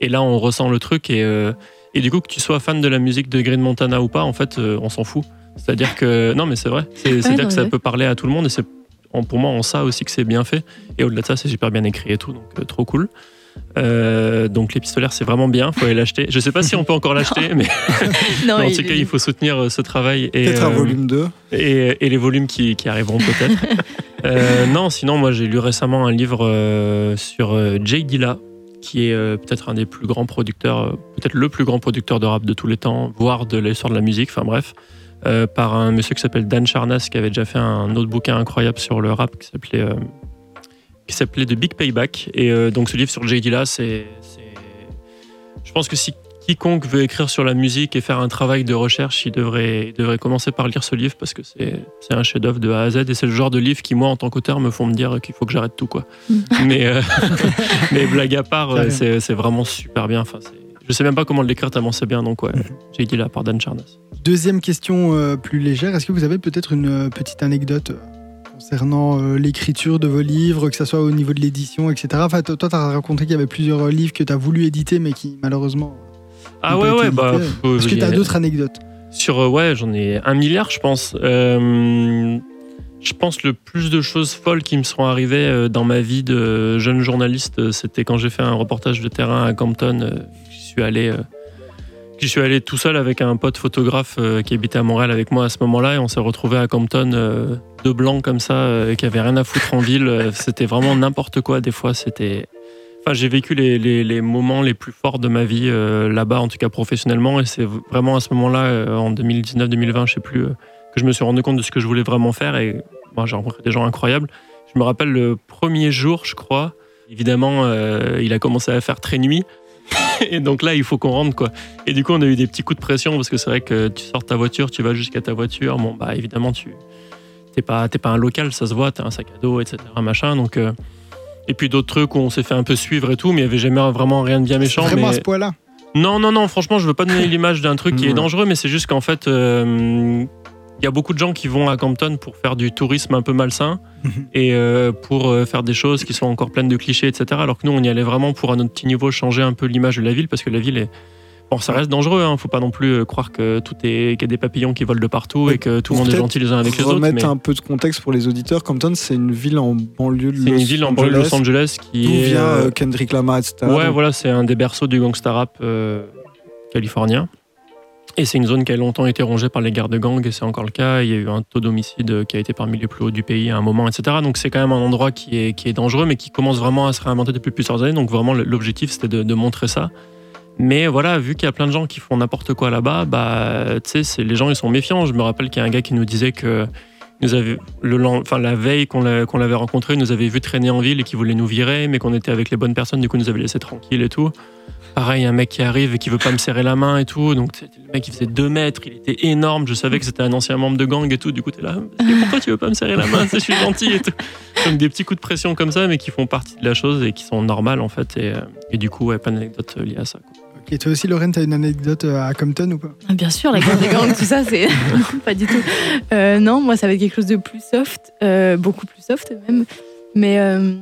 [0.01, 1.09] Et là, on ressent le truc.
[1.09, 1.53] Et, euh,
[1.93, 4.23] et du coup, que tu sois fan de la musique de Green Montana ou pas,
[4.23, 5.23] en fait, euh, on s'en fout.
[5.57, 6.33] C'est-à-dire que.
[6.33, 6.85] Non, mais c'est vrai.
[6.95, 8.45] C'est- C'est-à-dire que ça peut parler à tout le monde.
[8.45, 8.65] Et c'est
[9.29, 10.65] pour moi, en ça aussi que c'est bien fait.
[10.97, 12.33] Et au-delà de ça, c'est super bien écrit et tout.
[12.33, 13.07] Donc, euh, trop cool.
[13.77, 16.25] Euh, donc l'épistolaire c'est vraiment bien, faut aller l'acheter.
[16.27, 17.65] Je sais pas si on peut encore l'acheter, mais
[18.45, 21.27] Non, en il- tout cas il faut soutenir ce travail Peut-être un euh, volume 2.
[21.53, 23.57] et, et les volumes qui, qui arriveront peut-être.
[24.25, 28.39] Euh, non, sinon moi j'ai lu récemment un livre euh, sur euh, Jay Dilla,
[28.85, 32.19] qui est euh, peut-être un des plus grands producteurs, euh, peut-être le plus grand producteur
[32.19, 34.29] de rap de tous les temps, voire de l'histoire de la musique.
[34.29, 34.73] Enfin bref,
[35.25, 38.37] euh, par un monsieur qui s'appelle Dan Charnas, qui avait déjà fait un autre bouquin
[38.37, 39.85] incroyable sur le rap qui s'appelait
[41.07, 42.29] qui s'appelait The Big Payback.
[42.33, 44.05] Et donc ce livre sur Jay Dilla, c'est-
[45.63, 46.13] je pense que si
[46.45, 49.93] quiconque veut écrire sur la musique et faire un travail de recherche, il devrait, il
[49.93, 52.89] devrait commencer par lire ce livre parce que c'est, c'est un chef-d'œuvre de A à
[52.89, 54.93] Z et c'est le genre de livre qui, moi, en tant qu'auteur, me font me
[54.93, 55.87] dire qu'il faut que j'arrête tout.
[55.87, 56.05] Quoi.
[56.29, 56.35] Mm.
[56.65, 57.01] mais, euh,
[57.91, 60.21] mais blague à part, euh, c'est, c'est vraiment super bien.
[60.21, 60.51] Enfin, c'est,
[60.87, 62.23] je sais même pas comment l'écrire tellement c'est bien.
[62.23, 62.51] Donc, ouais,
[62.97, 63.97] j'ai dit là par Dan Charnas.
[64.23, 65.95] Deuxième question euh, plus légère.
[65.95, 67.91] Est-ce que vous avez peut-être une petite anecdote
[68.53, 72.07] concernant euh, l'écriture de vos livres, que ce soit au niveau de l'édition, etc.
[72.23, 74.99] Enfin, toi, tu as raconté qu'il y avait plusieurs livres que tu as voulu éditer,
[74.99, 75.95] mais qui malheureusement.
[76.61, 77.33] Ah ouais, ouais, bah.
[77.35, 78.77] Est-ce que il y tu as a- d'autres anecdotes
[79.11, 81.15] Sur, euh, ouais, j'en ai un milliard, je pense.
[81.21, 82.37] Euh,
[83.01, 86.23] je pense le plus de choses folles qui me sont arrivées euh, dans ma vie
[86.23, 90.25] de jeune journaliste, c'était quand j'ai fait un reportage de terrain à Campton.
[90.51, 91.11] J'y suis allé.
[92.17, 95.45] J'y suis allé tout seul avec un pote photographe qui habitait à Montréal avec moi
[95.45, 99.05] à ce moment-là et on s'est retrouvé à Campton euh, deux blancs comme ça qui
[99.05, 100.29] avaient rien à foutre en ville.
[100.33, 101.59] C'était vraiment n'importe quoi.
[101.59, 102.45] Des fois, c'était.
[103.07, 106.57] Enfin, j'ai vécu les, moments les plus forts de ma vie euh, là-bas, en tout
[106.57, 110.49] cas professionnellement, et c'est vraiment à ce moment-là, euh, en 2019-2020, je sais plus, euh,
[110.91, 112.55] que je me suis rendu compte de ce que je voulais vraiment faire.
[112.55, 112.81] Et
[113.15, 114.27] moi, j'ai rencontré des gens incroyables.
[114.73, 116.73] Je me rappelle le premier jour, je crois.
[117.07, 117.71] Évidemment,
[118.19, 119.43] il a commencé à faire très nuit.
[120.31, 121.51] Et donc là, il faut qu'on rentre, quoi.
[121.85, 123.61] Et du coup, on a eu des petits coups de pression parce que c'est vrai
[123.61, 125.77] que tu sors de ta voiture, tu vas jusqu'à ta voiture.
[125.77, 126.73] Bon, bah évidemment, tu
[127.53, 129.77] t'es pas, pas un local, ça se voit, t'as un sac à dos, etc.
[130.01, 130.35] Machin.
[130.35, 130.57] Donc,
[131.47, 133.43] Et puis d'autres trucs où on s'est fait un peu suivre et tout, mais il
[133.43, 134.83] n'y avait jamais vraiment rien de bien méchant.
[134.83, 135.13] Vraiment mais...
[135.13, 135.51] à ce point-là.
[135.93, 138.55] Non, non, non, franchement, je veux pas donner l'image d'un truc qui est dangereux, mais
[138.55, 140.25] c'est juste qu'en fait, euh,
[140.79, 143.21] il y a beaucoup de gens qui vont à Campton pour faire du tourisme un
[143.21, 144.27] peu malsain Mhm.
[144.33, 147.39] et euh, pour euh, faire des choses qui sont encore pleines de clichés, etc.
[147.41, 149.65] Alors que nous, on y allait vraiment pour, à notre petit niveau, changer un peu
[149.65, 150.89] l'image de la ville parce que la ville est.
[151.51, 152.37] Bon, ça reste dangereux, hein.
[152.37, 154.83] faut pas non plus euh, croire que tout est qu'il y a des papillons qui
[154.83, 156.95] volent de partout et que tout le monde est gentil les uns avec les autres.
[156.95, 160.31] Remettre mais un peu de contexte pour les auditeurs, Compton, c'est une ville en banlieue
[160.31, 162.23] de C'est une Los ville en banlieue de Los Angeles qui D'où est.
[162.23, 163.55] vient euh, euh, Kendrick Lamar, etc.
[163.63, 166.03] Ouais, voilà, c'est un des berceaux du gangsta rap euh,
[166.73, 167.29] californien.
[168.17, 170.31] Et c'est une zone qui a longtemps été rongée par les guerres de gang, et
[170.31, 171.03] c'est encore le cas.
[171.03, 173.23] Il y a eu un taux d'homicide qui a été parmi les plus hauts du
[173.23, 174.17] pays à un moment, etc.
[174.23, 176.87] Donc c'est quand même un endroit qui est, qui est dangereux, mais qui commence vraiment
[176.87, 177.93] à se réinventer depuis plusieurs années.
[177.93, 179.91] Donc vraiment, l'objectif, c'était de, de montrer ça.
[180.57, 183.65] Mais voilà, vu qu'il y a plein de gens qui font n'importe quoi là-bas, bah,
[183.83, 185.05] tu sais, les gens, ils sont méfiants.
[185.05, 186.65] Je me rappelle qu'il y a un gars qui nous disait que
[187.21, 187.57] nous avait,
[188.05, 190.99] enfin, la veille qu'on l'a- qu'on l'avait rencontré, il nous avait vu traîner en ville
[190.99, 193.21] et qui voulait nous virer, mais qu'on était avec les bonnes personnes, du coup, il
[193.21, 194.31] nous avait laissé tranquille et tout.
[194.95, 197.35] Pareil, un mec qui arrive et qui veut pas me serrer la main et tout.
[197.35, 199.67] Donc, le mec, il faisait 2 mètres, il était énorme.
[199.67, 201.33] Je savais que c'était un ancien membre de gang et tout.
[201.33, 201.75] Du coup, t'es là,
[202.21, 203.25] pourquoi tu veux pas me serrer la main?
[203.31, 204.11] Je suis gentil et tout.
[204.65, 207.03] Donc, des petits coups de pression comme ça, mais qui font partie de la chose
[207.03, 208.15] et qui sont normales en fait.
[208.15, 210.19] Et, euh, du coup, ouais, pas d'anecdote liée à ça.
[210.67, 212.95] Ok, toi aussi, Lorraine, t'as une anecdote euh, à Compton ou pas?
[213.07, 214.67] Ah, Bien sûr, la guerre des gangs, tout ça, c'est
[215.25, 215.61] pas du tout.
[216.11, 219.31] Euh, non, moi, ça va être quelque chose de plus soft, euh, beaucoup plus soft
[219.47, 219.65] même.
[220.15, 220.75] Mais euh,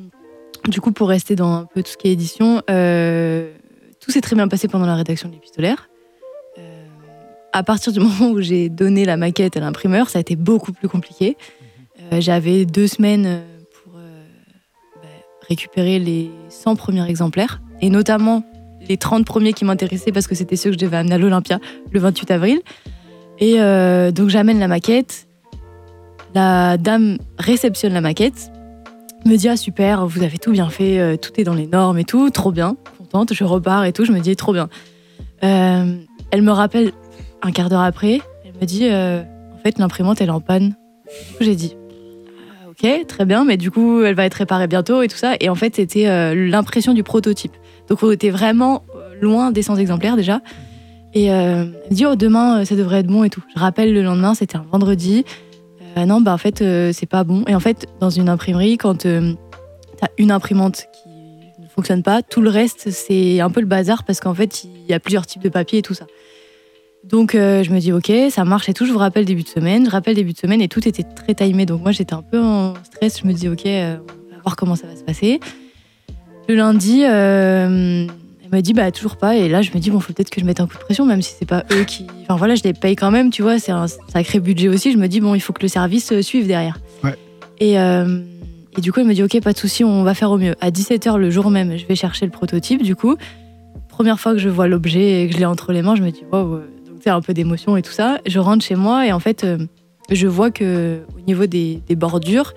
[0.70, 4.38] du coup, pour rester dans un peu tout ce qui est édition, tout s'est très
[4.38, 5.90] bien passé pendant la rédaction de l'épistolaire.
[7.52, 10.72] À partir du moment où j'ai donné la maquette à l'imprimeur, ça a été beaucoup
[10.72, 11.36] plus compliqué.
[12.20, 13.42] J'avais deux semaines
[13.84, 15.10] pour bah,
[15.50, 18.46] récupérer les 100 premiers exemplaires, et notamment
[18.90, 21.60] les 30 premiers qui m'intéressaient parce que c'était ceux que je devais amener à l'Olympia
[21.92, 22.62] le 28 avril.
[23.40, 25.28] Et euh, donc j'amène la maquette.
[26.36, 28.52] La dame réceptionne la maquette,
[29.26, 32.00] me dit ah super, vous avez tout bien fait, euh, tout est dans les normes
[32.00, 33.34] et tout, trop bien, contente.
[33.34, 34.68] Je repars et tout, je me dis trop bien.
[35.44, 35.96] Euh,
[36.32, 36.92] elle me rappelle
[37.44, 40.76] un quart d'heure après, elle me dit en fait l'imprimante elle est en panne.
[41.40, 41.76] J'ai dit
[42.66, 45.36] Ah, ok très bien, mais du coup elle va être réparée bientôt et tout ça.
[45.40, 47.54] Et en fait c'était l'impression du prototype.
[47.90, 50.42] Donc on était vraiment euh, loin des 100 exemplaires déjà.
[51.14, 53.44] Et euh, me dit, oh, demain, euh, ça devrait être bon et tout.
[53.56, 55.26] Je rappelle le lendemain, c'était un vendredi.
[55.98, 57.44] Euh, non, bah en fait, c'est pas bon.
[57.48, 62.42] Et en fait, dans une imprimerie, quand t'as une imprimante qui ne fonctionne pas, tout
[62.42, 65.44] le reste, c'est un peu le bazar parce qu'en fait, il y a plusieurs types
[65.44, 66.08] de papier et tout ça.
[67.04, 68.86] Donc je me dis, ok, ça marche et tout.
[68.86, 69.86] Je vous rappelle début de semaine.
[69.86, 71.68] Je rappelle début de semaine et tout était très timé.
[71.68, 73.20] Donc moi, j'étais un peu en stress.
[73.22, 75.40] Je me dis, ok, on va voir comment ça va se passer.
[76.50, 78.06] Le lundi, euh,
[78.44, 79.36] elle me dit bah toujours pas.
[79.38, 81.06] Et là je me dis bon faut peut-être que je mette un coup de pression
[81.06, 83.60] même si c'est pas eux qui enfin voilà je les paye quand même tu vois
[83.60, 84.92] c'est un sacré budget aussi.
[84.92, 86.78] Je me dis bon il faut que le service euh, suive derrière.
[87.04, 87.16] Ouais.
[87.60, 88.20] et, euh,
[88.78, 90.56] et du coup elle me dit ok pas de souci on va faire au mieux.
[90.60, 93.16] À 17h le jour même je vais chercher le prototype du coup.
[93.88, 96.12] Première fois que je vois l'objet et que je l'ai entre les mains je me
[96.12, 98.20] dis wow euh, donc c'est un peu d'émotion et tout ça.
[98.26, 99.46] Je rentre chez moi et en fait
[100.12, 102.54] je vois que au niveau des, des bordures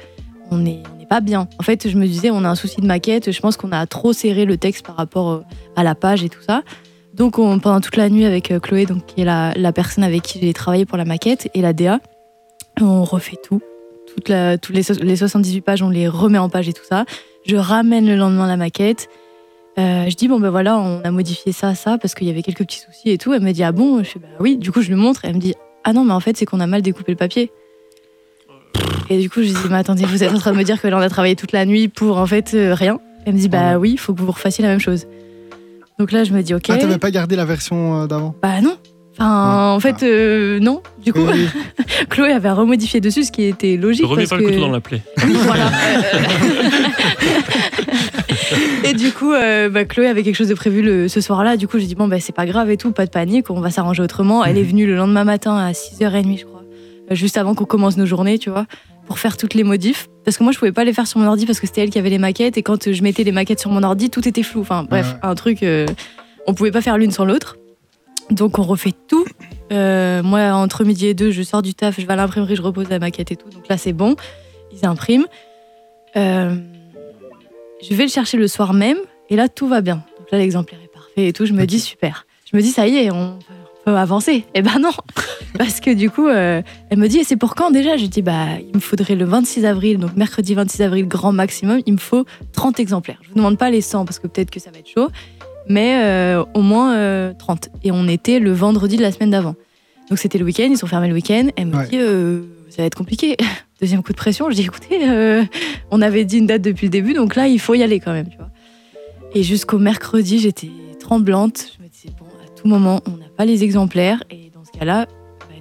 [0.51, 1.49] on est, on n'est pas bien.
[1.59, 3.31] En fait, je me disais, on a un souci de maquette.
[3.33, 5.41] Je pense qu'on a trop serré le texte par rapport euh,
[5.77, 6.63] à la page et tout ça.
[7.15, 10.23] Donc, on- pendant toute la nuit avec euh, Chloé, donc, qui est la, personne avec
[10.23, 12.01] qui j'ai travaillé pour la maquette, et la DA,
[12.81, 13.61] on refait tout.
[14.09, 14.29] Toutes
[14.71, 17.05] les 78 pages, on les remet en page et tout ça.
[17.45, 19.09] Je ramène le lendemain la maquette.
[19.79, 22.43] Euh, je dis, bon, ben voilà, on a modifié ça, ça, parce qu'il y avait
[22.43, 23.35] quelques petits soucis et tout.
[23.35, 23.99] Elle me dit, ah bon?
[24.03, 24.57] Je fais, bah oui.
[24.57, 26.47] Du coup, je lui montre et elle me dit, ah non, mais en fait, c'est
[26.47, 27.51] qu'on a mal découpé le papier.
[29.11, 30.81] Et du coup, je lui dis, mais attendez, vous êtes en train de me dire
[30.81, 33.39] que là, on a travaillé toute la nuit pour en fait euh, rien Elle me
[33.39, 35.07] dit, bah oui, il faut que vous refassiez la même chose.
[35.99, 36.65] Donc là, je me dis, ok.
[36.69, 38.35] Ah, t'avais pas gardé la version euh, d'avant?
[38.43, 38.77] Bah non.
[39.19, 40.83] Enfin, en fait, euh, non.
[41.03, 41.49] Du coup, Oui,
[42.11, 44.05] Chloé avait remodifié dessus, ce qui était logique.
[44.05, 44.49] Remets parce pas le que...
[44.49, 45.01] couteau dans la plaie.
[45.27, 45.71] Oui, voilà.
[48.85, 51.57] et du coup, euh, bah, Chloé avait quelque chose de prévu le, ce soir-là.
[51.57, 53.61] Du coup, j'ai dit, bon, bah, c'est pas grave et tout, pas de panique, on
[53.61, 54.45] va s'arranger autrement.
[54.45, 54.69] Elle est Mhm.
[54.69, 56.63] venue le lendemain matin à 6h30, je crois,
[57.11, 58.67] euh, juste avant qu'on commence nos journées, tu vois,
[59.07, 60.09] pour faire toutes les modifs.
[60.25, 61.91] Parce que moi, je pouvais pas les faire sur mon ordi parce que c'était elle
[61.91, 62.59] qui avait les maquettes.
[62.59, 64.61] Et quand je mettais les maquettes sur mon ordi, tout était flou.
[64.63, 65.19] Enfin, bref, Ouais.
[65.23, 65.87] un truc, euh,
[66.47, 67.57] on pouvait pas faire l'une sans l'autre.
[68.31, 69.25] Donc, on refait tout.
[69.73, 72.63] Euh, moi, entre midi et deux, je sors du taf, je vais à l'imprimerie, je
[72.63, 73.49] repose la maquette et tout.
[73.51, 74.17] Donc là, c'est bon.
[74.73, 75.27] Ils impriment.
[76.17, 76.57] Euh,
[77.89, 78.99] je vais le chercher le soir même,
[79.31, 80.03] et là, tout va bien.
[80.19, 81.47] Donc là, l'exemplaire est parfait et tout.
[81.47, 82.27] Je me dis, super.
[82.51, 83.39] Je me dis, ça y est, on
[83.87, 84.45] peut avancer.
[84.55, 84.91] Eh ben non
[85.59, 86.61] Parce que du coup, euh,
[86.91, 87.97] elle me dit, et c'est pour quand déjà?
[87.97, 91.81] Je dis, bah, il me faudrait le 26 avril, donc mercredi 26 avril, grand maximum,
[91.87, 93.19] il me faut 30 exemplaires.
[93.23, 95.09] Je vous demande pas les 100, parce que peut-être que ça va être chaud,
[95.69, 97.71] mais euh, au moins euh, 30.
[97.85, 99.55] Et on était le vendredi de la semaine d'avant.
[100.11, 101.49] Donc c'était le week-end, ils sont fermés le week-end.
[101.57, 101.89] Elle me Ouais.
[101.89, 103.37] dit, euh, ça va être compliqué.
[103.81, 105.45] Deuxième coup de pression, je dis, écoutez, euh,
[105.91, 108.13] on avait dit une date depuis le début, donc là, il faut y aller quand
[108.13, 108.51] même, tu vois.
[109.35, 111.76] Et jusqu'au mercredi, j'étais tremblante.
[112.67, 114.23] Tout moment, on n'a pas les exemplaires.
[114.31, 115.55] Et dans ce cas-là, bah,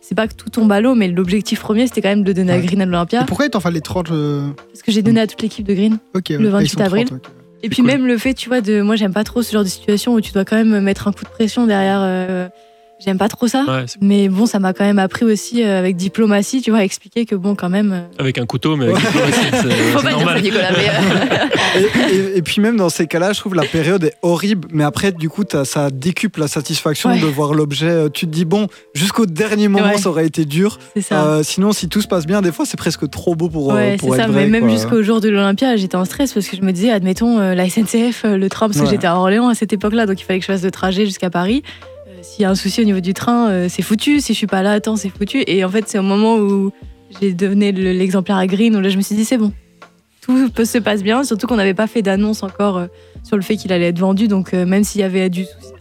[0.00, 2.52] c'est pas que tout tombe à l'eau, mais l'objectif premier, c'était quand même de donner
[2.52, 2.58] à.
[2.58, 3.22] Green à l'Olympia.
[3.22, 5.74] Et pourquoi il t'en fallait 30 euh, Parce que j'ai donné à toute l'équipe de
[5.74, 5.98] Green.
[6.14, 6.22] Ouais.
[6.30, 7.06] Le Ah, ils 28 sont 30, avril.
[7.62, 7.86] Et puis cool.
[7.86, 10.20] même le fait, tu vois, de moi j'aime pas trop ce genre de situation où
[10.20, 12.00] tu dois quand même mettre un coup de pression derrière.
[12.00, 12.48] euh,
[13.04, 13.64] j'aime pas trop ça.
[13.66, 16.84] Ouais, Mais bon, ça m'a quand même appris aussi euh, avec diplomatie, tu vois, à
[16.84, 17.92] expliquer que bon, quand même.
[17.92, 20.42] euh, avec un couteau, mais avec diplomatie, c'est Faut c'est pas dire ça, normal.
[20.42, 20.70] Nicolas.
[20.72, 21.46] Mais, euh,
[21.76, 24.82] Et, et- et puis même dans ces cas-là, je trouve la période est horrible, mais
[24.84, 27.20] après, du coup, ça décuple la satisfaction Ouais.
[27.20, 27.86] de voir l'objet.
[27.88, 29.98] Euh, Tu te dis, bon, jusqu'au dernier moment, Ouais.
[29.98, 30.78] ça aurait été dur.
[30.94, 31.24] c'est ça.
[31.24, 33.96] Euh, sinon, si tout se passe bien, des fois, c'est presque trop beau pour, ouais,
[33.98, 34.32] pour c'est être ça.
[34.32, 34.46] vrai.
[34.48, 37.38] mais même jusqu'au jour de l'Olympia, j'étais en stress parce que je me disais, admettons,
[37.38, 40.24] euh, la SNCF, le train, parce que j'étais à Orléans à cette époque-là, donc il
[40.24, 41.62] fallait que je fasse le trajet jusqu'à Paris.
[42.20, 44.20] Euh, S'il y a un souci au niveau du train, euh, c'est foutu.
[44.20, 45.42] Si je suis pas là, attends, c'est foutu.
[45.46, 46.70] Et en fait, c'est au moment où
[47.20, 49.52] j'ai le- l'exemplaire à Green où là, je me suis dit, c'est bon.
[50.20, 52.86] Tout peut se passe bien, surtout qu'on n'avait pas fait d'annonce encore euh,
[53.24, 54.28] sur le fait qu'il allait être vendu.
[54.28, 55.30] Donc, même s'il y avait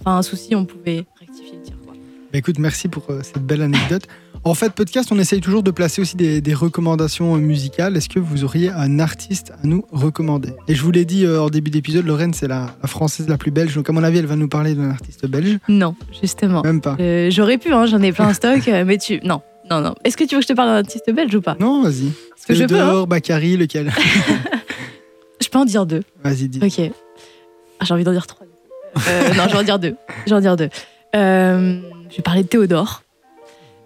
[0.06, 1.76] un souci, on pouvait rectifier le tir.
[1.86, 1.94] Bah,
[2.38, 4.04] écoute, merci pour cette belle anecdote.
[4.46, 7.96] En fait, podcast, on essaye toujours de placer aussi des, des recommandations musicales.
[7.98, 10.54] Est-ce que vous auriez un artiste à nous recommander?
[10.68, 13.38] Et je vous l'ai dit euh, en début d'épisode, Lorraine, c'est la, la française la
[13.38, 13.76] plus belge.
[13.76, 15.60] Donc, à mon avis, elle va nous parler d'un artiste belge.
[15.68, 16.62] Non, justement.
[16.64, 16.96] Même pas.
[17.00, 19.20] Euh, J'aurais pu, hein, j'en ai plein en stock, euh, mais tu.
[19.24, 19.94] Non, non, non.
[20.06, 21.58] Est-ce que tu veux que je te parle d'un artiste belge ou pas?
[21.60, 22.12] Non, vas-y.
[22.30, 23.04] Parce que je peux, hein.
[23.08, 23.92] Bakary, lequel?
[25.42, 26.04] Je peux en dire deux.
[26.24, 26.60] Vas-y, dis.
[26.62, 26.92] Ok.
[27.80, 28.46] Ah, j'ai envie d'en dire trois.
[29.08, 29.96] Euh, non, je vais en dire deux.
[30.26, 30.70] Je vais en dire deux.
[31.14, 31.80] Je
[32.18, 33.02] vais parler de Théodore.